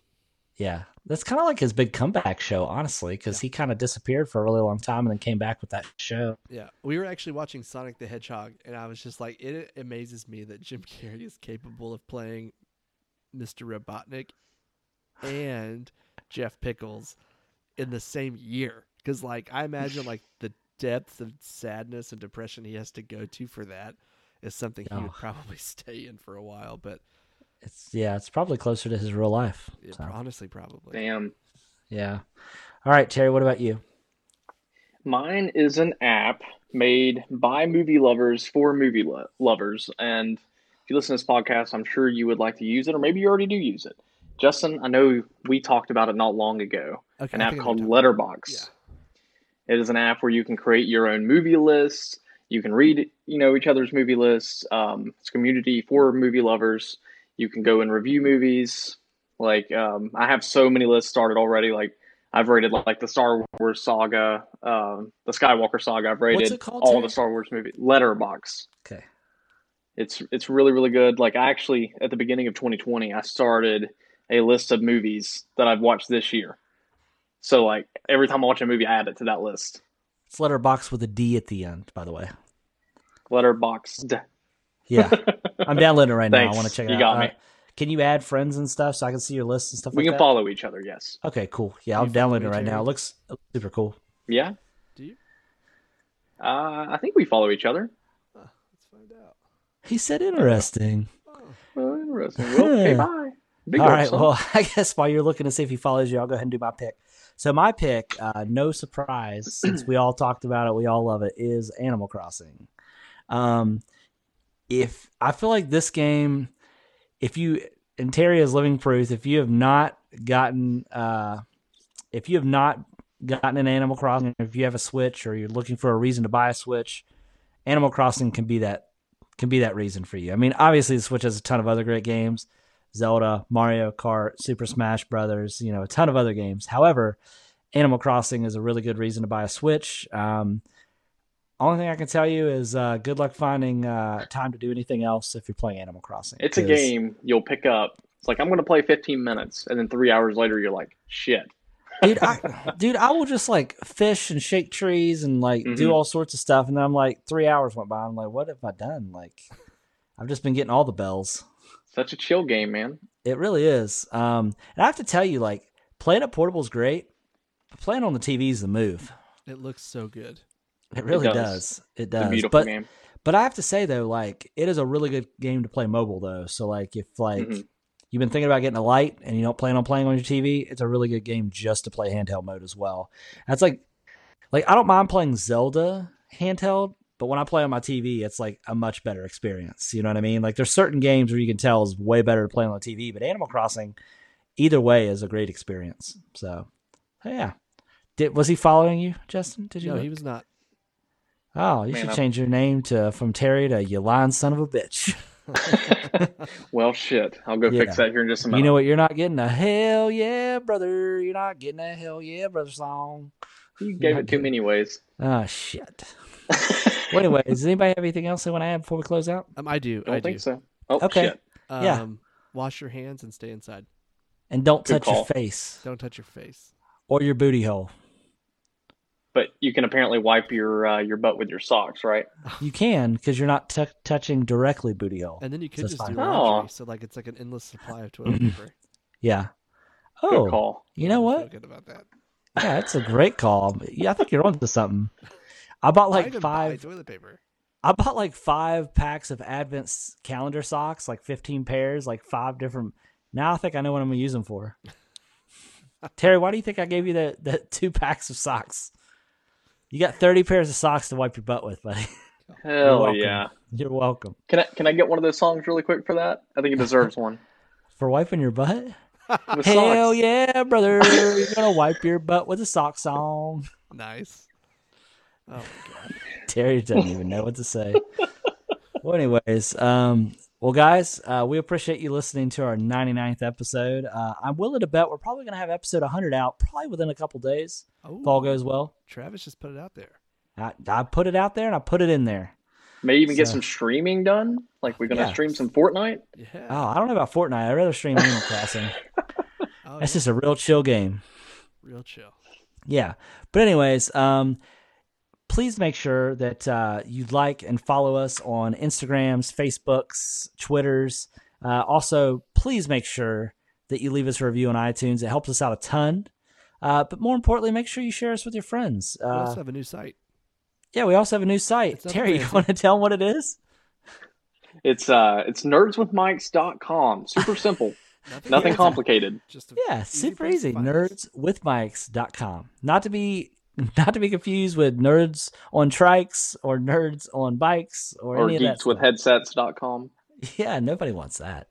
Yeah, 0.60 0.84
that's 1.06 1.24
kind 1.24 1.40
of 1.40 1.46
like 1.48 1.58
his 1.60 1.72
big 1.74 1.94
comeback 1.94 2.42
show, 2.42 2.66
honestly, 2.66 3.16
because 3.16 3.40
he 3.40 3.50
kind 3.50 3.72
of 3.72 3.78
disappeared 3.78 4.30
for 4.30 4.42
a 4.42 4.44
really 4.44 4.60
long 4.62 4.78
time 4.78 5.00
and 5.08 5.12
then 5.12 5.18
came 5.18 5.38
back 5.38 5.62
with 5.62 5.70
that 5.72 5.86
show. 5.98 6.38
Yeah, 6.50 6.68
we 6.84 6.98
were 7.00 7.06
actually 7.06 7.32
watching 7.32 7.64
Sonic 7.64 7.98
the 7.98 8.08
Hedgehog, 8.08 8.54
and 8.66 8.76
I 8.76 8.88
was 8.88 9.02
just 9.02 9.22
like, 9.22 9.40
it 9.42 9.72
amazes 9.78 10.28
me 10.28 10.44
that 10.44 10.62
Jim 10.62 10.82
Carrey 10.82 11.26
is 11.26 11.38
capable 11.38 11.94
of 11.94 12.06
playing 12.08 12.52
Mr. 13.36 13.66
Robotnik 13.66 14.32
and 15.22 15.92
Jeff 16.30 16.60
Pickles 16.60 17.16
in 17.78 17.90
the 17.90 18.00
same 18.00 18.38
year. 18.40 18.86
Because, 18.98 19.24
like, 19.24 19.50
I 19.54 19.64
imagine 19.64 20.06
like 20.06 20.24
the 20.40 20.52
depth 20.78 21.22
of 21.22 21.32
sadness 21.40 22.12
and 22.12 22.20
depression 22.20 22.66
he 22.66 22.76
has 22.76 22.92
to 22.92 23.02
go 23.02 23.26
to 23.26 23.48
for 23.48 23.66
that 23.66 23.96
is 24.42 24.56
something 24.56 24.86
he 24.92 24.96
would 24.98 25.06
Oh. 25.06 25.14
probably 25.18 25.58
stay 25.58 26.06
in 26.06 26.18
for 26.18 26.36
a 26.36 26.44
while. 26.44 26.76
But 26.78 27.00
It's 27.62 27.90
yeah, 27.92 28.16
it's 28.16 28.30
probably 28.30 28.58
closer 28.58 28.90
to 28.90 28.98
his 28.98 29.14
real 29.14 29.30
life. 29.30 29.70
it, 29.84 29.96
so, 29.96 30.10
honestly, 30.12 30.48
probably. 30.48 30.94
Damn. 30.94 31.34
yeah. 31.90 32.20
All 32.86 32.94
right, 32.94 33.10
Terry. 33.10 33.30
What 33.30 33.42
about 33.42 33.60
you? 33.60 33.82
Mine 35.04 35.52
is 35.56 35.78
an 35.78 35.94
app 36.02 36.42
made 36.74 37.24
by 37.30 37.66
movie 37.66 38.00
lovers 38.00 38.48
for 38.48 38.74
movie 38.74 39.04
lo- 39.04 39.28
lovers. 39.40 39.90
And 40.00 40.38
if 40.38 40.90
you 40.90 40.96
listen 40.96 41.18
to 41.18 41.24
this 41.24 41.28
podcast, 41.28 41.74
I'm 41.74 41.84
sure 41.84 42.08
you 42.08 42.28
would 42.28 42.40
like 42.40 42.58
to 42.58 42.66
use 42.66 42.88
it, 42.88 42.96
or 42.96 43.00
maybe 43.00 43.20
you 43.20 43.28
already 43.28 43.48
do 43.48 43.56
use 43.56 43.86
it. 43.86 43.98
Justin, 44.40 44.80
I 44.84 44.88
know 44.88 45.24
we 45.48 45.60
talked 45.60 45.92
about 45.92 46.10
it 46.10 46.16
not 46.16 46.36
long 46.36 46.62
ago. 46.62 47.04
Okay, 47.20 47.36
An 47.36 47.42
I 47.42 47.46
app 47.46 47.52
think 47.52 47.62
I 47.62 47.66
know 47.66 47.74
called 47.76 47.86
Letterbox. 47.86 48.54
Yeah. 49.68 49.76
It 49.76 49.80
is 49.80 49.90
an 49.90 49.98
app 49.98 50.24
where 50.24 50.32
you 50.32 50.44
can 50.44 50.56
create 50.56 50.88
your 50.88 51.08
own 51.08 51.28
movie 51.28 51.58
lists. 51.58 52.20
You 52.48 52.62
can 52.62 52.74
read, 52.74 53.12
you 53.28 53.38
know, 53.38 53.56
each 53.56 53.68
other's 53.68 53.94
movie 53.94 54.16
lists. 54.16 54.66
Um, 54.72 55.14
it's 55.20 55.30
a 55.30 55.32
community 55.32 55.82
for 55.88 56.12
movie 56.12 56.42
lovers. 56.42 56.98
You 57.40 57.48
can 57.48 57.64
go 57.64 57.80
and 57.80 57.90
review 57.90 58.22
movies. 58.22 58.98
Like 59.40 59.72
um, 59.72 60.12
I 60.14 60.28
have 60.28 60.44
so 60.44 60.70
many 60.70 60.86
lists 60.86 61.10
started 61.10 61.38
already. 61.38 61.72
Like 61.72 61.94
I've 62.34 62.50
rated 62.50 62.74
like 62.74 63.00
the 63.00 63.08
Star 63.08 63.46
Wars 63.58 63.82
saga, 63.82 64.44
um, 64.62 65.14
the 65.26 65.32
Skywalker 65.32 65.82
saga. 65.82 66.10
I've 66.10 66.20
rated 66.20 66.60
called, 66.60 66.84
all 66.84 67.02
the 67.02 67.08
Star 67.08 67.32
Wars 67.32 67.48
movies. 67.50 67.76
Letterbox. 67.78 68.68
Okay. 68.86 69.06
It's 69.96 70.22
it's 70.34 70.50
really 70.50 70.74
really 70.74 70.90
good. 70.90 71.18
Like 71.18 71.38
I 71.38 71.50
actually 71.50 71.94
at 72.02 72.10
the 72.10 72.18
beginning 72.18 72.48
of 72.48 72.56
2020, 72.56 73.14
I 73.14 73.22
started 73.22 73.88
a 74.30 74.42
list 74.42 74.74
of 74.74 74.82
movies 74.82 75.46
that 75.56 75.66
I've 75.66 75.80
watched 75.80 76.10
this 76.10 76.34
year. 76.34 76.58
So 77.40 77.64
like 77.64 77.88
every 78.10 78.28
time 78.28 78.44
I 78.44 78.48
watch 78.48 78.60
a 78.60 78.66
movie, 78.66 78.86
I 78.86 79.00
add 79.00 79.08
it 79.08 79.16
to 79.20 79.24
that 79.24 79.40
list. 79.40 79.82
It's 80.28 80.42
letterbox 80.42 80.92
with 80.92 81.02
a 81.04 81.08
D 81.08 81.38
at 81.38 81.48
the 81.48 81.64
end, 81.64 81.90
by 81.94 82.04
the 82.04 82.12
way. 82.12 82.30
Letterboxd. 83.32 84.22
Yeah, 84.90 85.10
I'm 85.60 85.78
downloading 85.86 86.12
it 86.14 86.18
right 86.18 86.30
now. 86.32 86.52
I 86.52 86.54
want 86.56 86.68
to 86.68 86.74
check 86.74 86.86
it 86.86 86.90
You 86.90 86.96
out. 86.98 87.00
got 87.00 87.16
Uh, 87.18 87.20
me. 87.22 87.32
can 87.78 87.90
you 87.90 88.02
add 88.02 88.24
friends 88.24 88.58
and 88.58 88.70
stuff 88.70 88.96
so 88.96 89.08
I 89.08 89.12
can 89.12 89.20
see 89.22 89.36
your 89.36 89.46
list 89.46 89.72
and 89.72 89.80
stuff 89.80 89.94
We 89.94 90.04
like 90.04 90.08
can 90.08 90.12
that? 90.14 90.18
follow 90.20 90.48
each 90.50 90.64
other. 90.66 90.82
Yes. 90.84 91.18
Okay, 91.24 91.48
cool. 91.52 91.76
Yeah, 91.86 92.02
I'm 92.02 92.12
downloading 92.12 92.48
it 92.48 92.52
me, 92.52 92.58
right 92.58 92.66
now. 92.66 92.82
It 92.82 92.84
looks 92.84 93.14
super 93.54 93.70
cool. 93.70 93.96
Yeah. 94.28 94.54
Do 94.96 95.06
you? 95.06 95.16
Uh, 96.44 96.88
I 96.90 96.98
think 97.02 97.16
we 97.16 97.26
follow 97.26 97.50
each 97.52 97.66
other. 97.66 97.90
Let's 98.36 98.86
find 98.92 99.12
out. 99.26 99.36
He 99.86 99.98
said 99.98 100.22
interesting. 100.22 101.08
Well, 101.76 101.96
interesting. 102.02 102.46
Well, 102.54 102.66
okay, 102.80 102.94
bye. 102.96 103.30
Big 103.70 103.82
All 103.82 103.88
work, 103.90 104.12
Well, 104.12 104.40
I 104.54 104.64
guess 104.64 104.98
while 104.98 105.08
you're 105.08 105.22
looking 105.22 105.44
to 105.46 105.52
see 105.52 105.64
if 105.64 105.70
he 105.70 105.76
follows 105.76 106.12
you, 106.12 106.18
I'll 106.20 106.28
go 106.28 106.34
ahead 106.34 106.44
and 106.44 106.52
do 106.52 106.58
my 106.60 106.72
pick. 106.72 106.96
So 107.36 107.54
my 107.54 107.72
pick, 107.72 108.16
uh, 108.20 108.44
no 108.48 108.72
surprise, 108.72 109.54
since 109.54 109.86
we 109.86 109.96
all 109.96 110.12
talked 110.14 110.44
about 110.44 110.68
it, 110.68 110.74
we 110.76 110.88
all 110.88 111.06
love 111.06 111.22
it, 111.22 111.34
is 111.38 111.70
Animal 111.80 112.08
Crossing. 112.08 112.68
Um, 113.30 113.82
if 114.70 115.10
I 115.20 115.32
feel 115.32 115.50
like 115.50 115.70
this 115.70 115.90
game, 115.90 116.50
if 117.20 117.38
you 117.38 117.62
and 117.98 118.14
Terry 118.14 118.40
is 118.40 118.54
living 118.54 118.78
proof, 118.78 119.12
if 119.12 119.26
you 119.26 119.40
have 119.40 119.50
not 119.50 119.98
gotten, 120.24 120.86
uh, 120.92 121.40
if 122.12 122.30
you 122.30 122.38
have 122.38 122.46
not 122.46 122.80
gotten 123.26 123.58
an 123.58 123.68
Animal 123.68 123.98
Crossing, 123.98 124.34
if 124.40 124.56
you 124.56 124.64
have 124.64 124.76
a 124.76 124.80
Switch 124.80 125.28
or 125.28 125.36
you're 125.36 125.50
looking 125.50 125.76
for 125.76 125.92
a 125.92 125.98
reason 125.98 126.24
to 126.24 126.30
buy 126.30 126.50
a 126.50 126.54
Switch, 126.54 127.04
Animal 127.66 127.90
Crossing 127.90 128.32
can 128.32 128.46
be 128.46 128.60
that 128.60 128.88
can 129.38 129.50
be 129.50 129.60
that 129.60 129.76
reason 129.76 130.04
for 130.04 130.18
you. 130.18 130.34
I 130.34 130.36
mean, 130.36 130.54
obviously 130.54 130.98
the 130.98 131.02
Switch 131.02 131.24
has 131.24 131.38
a 131.38 131.42
ton 131.42 131.60
of 131.60 131.68
other 131.68 131.84
great 131.84 132.04
games. 132.04 132.48
Zelda, 132.96 133.46
Mario 133.50 133.92
Kart, 133.92 134.32
Super 134.40 134.66
Smash 134.66 135.06
Brothers, 135.06 135.62
you 135.62 135.72
know, 135.72 135.84
a 135.84 135.88
ton 135.88 136.10
of 136.10 136.16
other 136.16 136.34
games. 136.34 136.66
However, 136.66 137.18
Animal 137.74 138.00
Crossing 138.00 138.46
is 138.46 138.56
a 138.56 138.62
really 138.62 138.82
good 138.82 138.98
reason 138.98 139.22
to 139.22 139.28
buy 139.28 139.44
a 139.44 139.48
Switch. 139.48 140.08
Um, 140.12 140.62
only 141.60 141.80
thing 141.80 141.90
I 141.90 141.96
can 141.96 142.08
tell 142.08 142.28
you 142.28 142.48
is 142.48 142.76
uh, 142.76 142.98
good 142.98 143.20
luck 143.20 143.34
finding 143.36 143.86
uh, 143.86 144.26
time 144.30 144.52
to 144.54 144.58
do 144.58 144.72
anything 144.72 145.04
else 145.04 145.36
if 145.36 145.48
you're 145.48 145.56
playing 145.56 145.80
Animal 145.80 146.02
Crossing. 146.02 146.40
it's 146.42 146.58
a 146.58 146.64
game 146.64 147.16
you'll 147.24 147.42
pick 147.42 147.66
up. 147.66 147.96
It's 148.20 148.28
like 148.28 148.40
I'm 148.40 148.48
going 148.48 148.58
to 148.58 148.64
play 148.64 148.82
15 148.82 149.24
minutes, 149.24 149.68
and 149.68 149.78
then 149.80 149.88
three 149.90 150.12
hours 150.12 150.36
later, 150.36 150.60
you're 150.60 150.72
like, 150.72 150.96
shit. 151.08 151.44
dude. 152.02 152.20
I, 152.22 152.74
dude, 152.78 152.96
I 152.96 153.12
will 153.12 153.26
just 153.26 153.48
like 153.50 153.76
fish 153.86 154.30
and 154.32 154.42
shake 154.42 154.72
trees 154.72 155.24
and 155.24 155.40
like 155.42 155.64
do 155.64 155.88
Mhm. 155.90 155.92
all 155.94 156.04
sorts 156.04 156.34
of 156.34 156.40
stuff, 156.40 156.68
and 156.68 156.76
then 156.78 156.84
I'm 156.84 156.94
like, 156.94 157.26
three 157.28 157.48
hours 157.48 157.76
went 157.76 157.90
by. 157.90 158.04
I'm 158.06 158.16
like, 158.16 158.30
what 158.30 158.48
have 158.48 158.64
I 158.64 158.72
done? 158.72 159.12
Like, 159.14 159.40
I've 160.18 160.28
just 160.28 160.44
been 160.44 160.54
getting 160.54 160.70
all 160.72 160.84
the 160.86 160.92
bells. 160.92 161.44
Such 161.94 162.14
a 162.14 162.18
chill 162.18 162.44
game, 162.46 162.72
man. 162.72 163.00
It 163.26 163.38
really 163.38 163.66
is. 163.66 164.06
Um, 164.12 164.54
and 164.76 164.84
I 164.84 164.86
have 164.86 164.98
to 164.98 165.04
tell 165.04 165.26
you, 165.26 165.40
like, 165.40 165.64
playing 165.98 166.24
at 166.24 166.32
portable 166.32 166.62
is 166.62 166.70
great, 166.70 167.10
but 167.72 167.80
playing 167.82 168.04
on 168.04 168.14
the 168.14 168.20
TV 168.20 168.50
is 168.50 168.62
the 168.62 168.68
move. 168.68 169.12
It 169.48 169.60
looks 169.60 169.84
so 169.84 170.08
good. 170.08 170.42
It 170.96 171.04
really 171.06 171.28
does. 171.28 171.36
does. 171.36 171.82
It 171.96 172.02
It's 172.04 172.14
a 172.14 172.20
does. 172.20 172.30
beautiful 172.30 172.60
But 172.60 172.66
game. 172.68 172.86
but 173.24 173.36
I 173.36 173.44
have 173.44 173.56
to 173.56 173.62
say 173.62 173.86
though, 173.86 174.08
like, 174.08 174.52
it 174.56 174.70
is 174.70 174.78
a 174.78 174.86
really 174.86 175.10
good 175.10 175.28
game 175.40 175.64
to 175.64 175.70
play 175.70 175.86
mobile 175.88 176.20
though. 176.20 176.46
So 176.48 176.68
like, 176.68 176.96
if 176.96 177.06
like 177.20 177.48
Mhm. 177.48 177.68
you've 178.10 178.20
been 178.20 178.30
thinking 178.30 178.46
about 178.48 178.62
getting 178.62 178.78
a 178.78 178.82
light 178.84 179.20
and 179.22 179.36
you 179.36 179.44
don't 179.44 179.58
plan 179.58 179.76
on 179.76 179.84
playing 179.84 180.08
on 180.08 180.16
your 180.16 180.24
TV, 180.24 180.68
it's 180.70 180.82
a 180.82 180.88
really 180.88 181.08
good 181.10 181.24
game 181.24 181.50
just 181.52 181.84
to 181.84 181.92
play 181.92 182.12
handheld 182.12 182.44
mode 182.44 182.64
as 182.64 182.76
well. 182.76 183.12
That's 183.48 183.62
like, 183.62 183.82
like 184.52 184.66
I 184.68 184.76
don't 184.76 184.88
mind 184.88 185.10
playing 185.10 185.36
Zelda 185.36 186.12
handheld, 186.36 186.96
but 187.20 187.28
when 187.28 187.38
I 187.38 187.44
play 187.44 187.64
on 187.64 187.70
my 187.70 187.80
TV, 187.82 188.24
it's 188.24 188.40
like 188.40 188.60
a 188.68 188.74
much 188.74 189.04
better 189.04 189.26
experience. 189.26 189.94
You 189.94 190.02
know 190.02 190.10
what 190.10 190.18
I 190.18 190.22
mean? 190.22 190.42
Like 190.42 190.56
there's 190.56 190.72
certain 190.72 191.00
games 191.00 191.32
where 191.32 191.40
you 191.40 191.48
can 191.48 191.58
tell 191.58 191.84
is 191.84 191.98
way 192.00 192.22
better 192.24 192.44
to 192.48 192.50
play 192.52 192.66
on 192.66 192.74
the 192.74 192.80
TV, 192.80 193.14
but 193.14 193.22
Animal 193.22 193.48
Crossing, 193.48 193.96
either 194.58 194.82
way, 194.82 195.08
is 195.08 195.22
a 195.22 195.28
great 195.28 195.50
experience. 195.52 196.18
So, 196.34 196.68
yeah. 197.24 197.54
Did 198.18 198.36
was 198.36 198.48
he 198.48 198.56
following 198.56 199.00
you, 199.00 199.16
Justin? 199.28 199.68
Did 199.68 199.84
you? 199.84 199.90
No, 199.90 199.96
look? 199.96 200.04
he 200.04 200.10
was 200.10 200.24
not. 200.24 200.46
Oh, 201.56 201.84
you 201.84 201.94
Man, 201.94 202.02
should 202.02 202.10
I'm- 202.10 202.16
change 202.16 202.38
your 202.38 202.48
name 202.48 202.82
to 202.84 203.12
from 203.12 203.34
Terry 203.34 203.68
to 203.70 203.84
you 203.84 204.00
lying 204.02 204.32
son 204.32 204.54
of 204.54 204.60
a 204.60 204.68
bitch. 204.68 205.16
well, 206.72 206.94
shit. 206.94 207.40
I'll 207.48 207.58
go 207.58 207.70
Yeah. 207.72 207.82
fix 207.82 207.96
that 207.98 208.12
here 208.12 208.22
in 208.22 208.28
just 208.28 208.46
a 208.46 208.50
minute. 208.50 208.60
You 208.60 208.64
know 208.66 208.74
what? 208.74 208.86
You're 208.86 208.98
not 208.98 209.16
getting 209.16 209.40
a 209.40 209.48
hell 209.48 210.12
yeah, 210.12 210.60
brother. 210.60 211.20
You're 211.22 211.34
not 211.34 211.60
getting 211.60 211.80
a 211.80 211.96
hell 211.96 212.22
yeah, 212.22 212.48
brother 212.50 212.70
song. 212.72 213.32
You 213.80 213.94
gave 213.94 214.18
it 214.18 214.28
too 214.28 214.40
many 214.40 214.60
ways. 214.60 215.02
Oh 215.20 215.46
shit. 215.46 216.04
well, 217.14 217.20
anyway, 217.20 217.44
does 217.48 217.66
anybody 217.66 217.90
have 217.90 217.98
anything 218.00 218.28
else 218.28 218.44
they 218.44 218.52
want 218.52 218.62
to 218.62 218.66
add 218.66 218.82
before 218.82 218.98
we 218.98 219.04
close 219.04 219.30
out? 219.30 219.48
Um, 219.58 219.68
I 219.68 219.80
do. 219.80 220.02
Don't 220.02 220.16
I 220.16 220.20
think 220.20 220.36
do. 220.38 220.40
so. 220.40 220.62
Oh, 220.90 221.00
Okay. 221.04 221.24
shit. 221.30 221.42
Um, 221.70 221.84
Yeah. 221.84 222.06
Wash 222.54 222.82
your 222.82 222.90
hands 222.90 223.24
and 223.24 223.34
stay 223.34 223.52
inside. 223.52 223.86
And 224.50 224.66
don't 224.66 224.84
Good 224.86 225.04
touch 225.04 225.14
your 225.16 225.26
face 225.26 225.80
Don't 225.84 226.00
touch 226.00 226.18
your 226.18 226.26
face. 226.26 226.74
or 227.08 227.22
your 227.22 227.36
booty 227.36 227.62
hole. 227.64 227.90
But 229.40 229.56
you 229.62 229.74
can 229.74 229.86
apparently 229.86 230.20
wipe 230.20 230.52
your 230.52 230.86
uh, 230.86 231.00
your 231.00 231.16
butt 231.16 231.38
with 231.38 231.48
your 231.48 231.60
socks, 231.60 232.04
right? 232.04 232.26
You 232.60 232.74
can 232.74 233.14
because 233.14 233.40
you're 233.40 233.48
not 233.48 233.70
t- 233.70 233.86
touching 234.04 234.44
directly 234.44 234.94
booty 234.94 235.22
hole. 235.22 235.40
And 235.42 235.54
then 235.54 235.62
you 235.62 235.70
could 235.70 235.86
That's 235.86 235.94
just 235.94 236.02
fine. 236.06 236.16
do 236.16 236.20
laundry. 236.22 236.66
Oh. 236.66 236.68
So 236.68 236.84
like 236.84 237.04
it's 237.04 237.16
like 237.16 237.28
an 237.28 237.38
endless 237.40 237.64
supply 237.64 238.02
of 238.02 238.12
toilet 238.12 238.42
paper. 238.42 238.74
Yeah. 239.22 239.48
Good 240.22 240.34
Oh, 240.34 240.50
call. 240.50 240.86
you 240.94 241.08
know 241.08 241.22
what? 241.22 241.52
good 241.52 241.64
about 241.64 241.86
that. 241.86 242.04
Yeah, 242.58 242.82
that's 242.82 242.96
a 242.96 243.02
great 243.02 243.38
call. 243.38 243.78
Yeah, 243.90 244.12
I 244.12 244.14
think 244.14 244.34
you're 244.34 244.46
onto 244.46 244.68
something. 244.68 245.10
I 245.82 245.92
bought 245.92 246.10
Why 246.10 246.18
like 246.18 246.28
even 246.28 246.42
buy 246.42 246.72
five. 246.72 246.82
toilet 246.82 247.06
paper. 247.06 247.40
I 247.82 247.94
bought 247.94 248.18
like 248.18 248.34
five 248.34 248.94
packs 248.94 249.32
of 249.32 249.40
Advent 249.40 249.90
calendar 250.24 250.62
socks, 250.64 251.08
like 251.08 251.24
15 251.24 251.64
pairs, 251.64 252.06
like 252.06 252.26
five 252.26 252.58
different. 252.58 252.94
Now 253.32 253.54
I 253.54 253.58
think 253.58 253.76
I 253.76 253.80
know 253.82 253.94
what 253.94 254.02
I'm 254.02 254.10
gonna 254.10 254.18
use 254.20 254.34
them 254.34 254.44
for. 254.44 254.76
Terry, 256.18 256.38
why 256.38 256.52
do 256.52 256.58
you 256.58 256.64
think 256.64 256.80
I 256.80 256.86
gave 256.86 257.08
you 257.08 257.14
the, 257.14 257.36
the 257.42 257.58
two 257.72 257.90
packs 257.92 258.30
of 258.30 258.36
socks? 258.36 258.92
You 259.92 260.00
got 260.00 260.16
30 260.16 260.44
pairs 260.44 260.70
of 260.70 260.76
socks 260.76 261.10
to 261.10 261.16
wipe 261.16 261.36
your 261.38 261.44
butt 261.44 261.66
with, 261.66 261.82
buddy. 261.82 262.06
Hell 262.64 263.00
welcome. 263.02 263.16
yeah! 263.16 263.48
You're 263.72 263.92
welcome. 263.92 264.36
Can 264.48 264.60
I 264.60 264.66
can 264.76 264.88
I 264.88 264.92
get 264.92 265.08
one 265.08 265.20
of 265.20 265.24
those 265.24 265.38
songs 265.38 265.68
really 265.68 265.84
quick 265.84 266.06
for 266.06 266.16
that? 266.16 266.44
I 266.58 266.62
think 266.62 266.74
it 266.74 266.78
deserves 266.80 267.16
one. 267.16 267.40
For 267.98 268.10
wiping 268.10 268.40
your 268.40 268.52
butt? 268.52 268.86
With 269.58 269.66
Hell 269.66 270.10
socks. 270.14 270.18
yeah, 270.18 270.64
brother. 270.64 271.02
You're 271.04 271.46
going 271.54 271.74
to 271.74 271.78
wipe 271.78 272.02
your 272.04 272.18
butt 272.18 272.48
with 272.48 272.62
a 272.62 272.66
sock 272.66 272.98
song. 272.98 273.68
Nice. 273.94 274.48
Oh 275.52 275.58
my 275.58 275.62
god. 275.94 276.14
Terry 276.48 276.82
doesn't 276.82 277.10
even 277.10 277.28
know 277.28 277.44
what 277.44 277.56
to 277.56 277.64
say. 277.66 277.94
well, 279.04 279.16
anyways, 279.16 279.78
um, 279.78 280.32
well, 280.62 280.72
guys, 280.74 281.22
uh, 281.26 281.46
we 281.48 281.58
appreciate 281.58 282.00
you 282.02 282.12
listening 282.12 282.50
to 282.52 282.64
our 282.64 282.76
99th 282.76 283.42
episode. 283.42 284.06
Uh, 284.06 284.34
I'm 284.44 284.58
willing 284.58 284.82
to 284.82 284.88
bet 284.88 285.10
we're 285.10 285.18
probably 285.18 285.46
going 285.46 285.54
to 285.54 285.60
have 285.60 285.70
episode 285.70 286.02
100 286.02 286.34
out 286.34 286.60
probably 286.60 286.88
within 286.88 287.10
a 287.10 287.16
couple 287.16 287.40
days 287.40 287.86
Oh, 288.04 288.20
if 288.22 288.28
all 288.28 288.42
goes 288.42 288.64
well. 288.64 288.94
Travis 289.08 289.44
just 289.44 289.60
put 289.60 289.72
it 289.72 289.78
out 289.78 289.96
there. 289.96 290.20
I, 290.58 290.74
I 290.88 291.04
put 291.04 291.28
it 291.28 291.36
out 291.36 291.56
there 291.56 291.66
and 291.68 291.76
I 291.76 291.80
put 291.80 292.02
it 292.02 292.10
in 292.10 292.26
there. 292.26 292.56
May 293.02 293.16
even 293.18 293.38
get 293.38 293.48
some 293.48 293.62
streaming 293.62 294.26
done. 294.26 294.58
Like 294.82 295.00
we're 295.00 295.08
gonna 295.08 295.22
Yeah. 295.22 295.32
stream 295.32 295.52
some 295.52 295.70
Fortnite. 295.70 296.18
Yeah. 296.36 296.68
Oh, 296.70 296.88
I 296.88 296.96
don't 296.96 297.08
know 297.08 297.14
about 297.14 297.32
Fortnite. 297.32 297.54
I'd 297.70 297.74
rather 297.74 297.94
stream 297.94 298.18
Animal 298.18 298.42
Crossing. 298.42 298.90
Oh, 299.92 299.98
That's 300.00 300.12
yeah. 300.14 300.18
just 300.18 300.28
a 300.28 300.34
real 300.36 300.56
chill 300.56 300.84
game. 300.84 301.24
real 301.82 302.04
chill. 302.04 302.30
Yeah. 302.86 303.14
But 303.52 303.64
anyways, 303.64 304.14
um, 304.14 304.60
please 305.50 305.78
make 305.78 305.96
sure 305.96 306.36
that 306.36 306.66
uh, 306.68 307.02
you 307.06 307.26
like 307.32 307.62
and 307.64 307.82
follow 307.82 308.16
us 308.16 308.40
on 308.42 308.74
Instagrams, 308.76 309.54
Facebooks, 309.54 310.48
Twitters. 310.58 311.28
Uh, 311.64 311.82
also, 311.82 312.44
please 312.56 312.88
make 312.88 313.04
sure 313.04 313.54
that 313.90 314.02
you 314.02 314.12
leave 314.12 314.28
us 314.28 314.40
a 314.40 314.46
review 314.46 314.70
on 314.70 314.76
iTunes. 314.76 315.22
It 315.24 315.28
helps 315.28 315.50
us 315.50 315.62
out 315.62 315.74
a 315.74 315.76
ton. 315.76 316.28
Uh, 316.82 317.04
but 317.04 317.20
more 317.20 317.36
importantly, 317.36 317.72
make 317.72 317.88
sure 317.88 318.02
you 318.04 318.12
share 318.12 318.32
us 318.32 318.46
with 318.46 318.54
your 318.54 318.64
friends. 318.64 319.18
We 319.20 319.28
Uh, 319.30 319.34
also 319.40 319.56
have 319.58 319.68
a 319.68 319.72
new 319.74 319.84
site. 319.84 320.16
yeah, 320.94 321.04
we 321.04 321.14
also 321.16 321.36
have 321.36 321.44
a 321.44 321.46
new 321.46 321.60
site. 321.60 321.94
It's 321.96 322.06
not 322.06 322.14
Terry, 322.14 322.40
you 322.40 322.46
want 322.54 322.68
to 322.68 322.74
tell 322.74 322.96
them 322.96 323.02
what 323.02 323.12
it 323.12 323.22
is? 323.22 323.58
It's 324.84 325.10
uh 325.10 325.44
it's 325.48 325.64
nerdswithmics.com. 325.64 327.28
Super 327.28 327.56
simple. 327.56 327.96
Nothing, 328.32 328.52
Nothing 328.52 328.76
complicated. 328.76 329.42
Just 329.50 329.72
a 329.72 329.76
Yeah, 329.88 330.02
easy 330.02 330.18
super 330.20 330.44
place 330.46 330.62
to 330.62 330.68
easy. 330.68 330.72
find 330.74 330.88
us. 330.88 331.28
Nerdswithmics.com. 331.36 332.70
Not 332.84 333.04
to 333.04 333.10
be 333.10 333.52
not 333.98 334.14
to 334.14 334.20
be 334.20 334.30
confused 334.30 334.78
with 334.78 335.00
nerds 335.00 335.52
on 335.74 335.90
trikes 335.90 336.56
or 336.64 336.78
nerds 336.78 337.28
on 337.34 337.58
bikes 337.58 338.14
or, 338.22 338.38
Or 338.38 338.44
any 338.50 338.56
of 338.58 338.62
that. 338.64 338.82
stuff. 338.82 338.98
geekswithheadsets.com. 338.98 340.10
Yeah, 340.58 340.80
nobody 340.80 341.12
wants 341.12 341.40
that. 341.40 341.68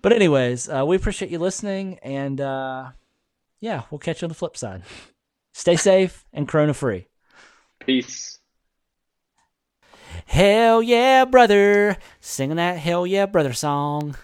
But 0.00 0.12
anyways, 0.14 0.68
uh, 0.70 0.84
we 0.86 0.96
appreciate 0.96 1.30
you 1.30 1.38
listening, 1.38 1.98
and 2.02 2.40
uh, 2.40 2.92
yeah, 3.60 3.82
we'll 3.90 3.98
catch 3.98 4.22
you 4.22 4.26
on 4.26 4.30
the 4.30 4.34
flip 4.34 4.56
side. 4.56 4.82
Stay 5.52 5.76
safe 5.90 6.24
and 6.32 6.48
corona 6.48 6.72
free. 6.74 7.08
Peace. 7.78 8.38
Hell 10.26 10.82
yeah, 10.82 11.24
brother! 11.26 11.98
Singing 12.20 12.56
that 12.56 12.78
hell 12.78 13.06
yeah, 13.06 13.26
brother 13.26 13.52
song. 13.52 14.16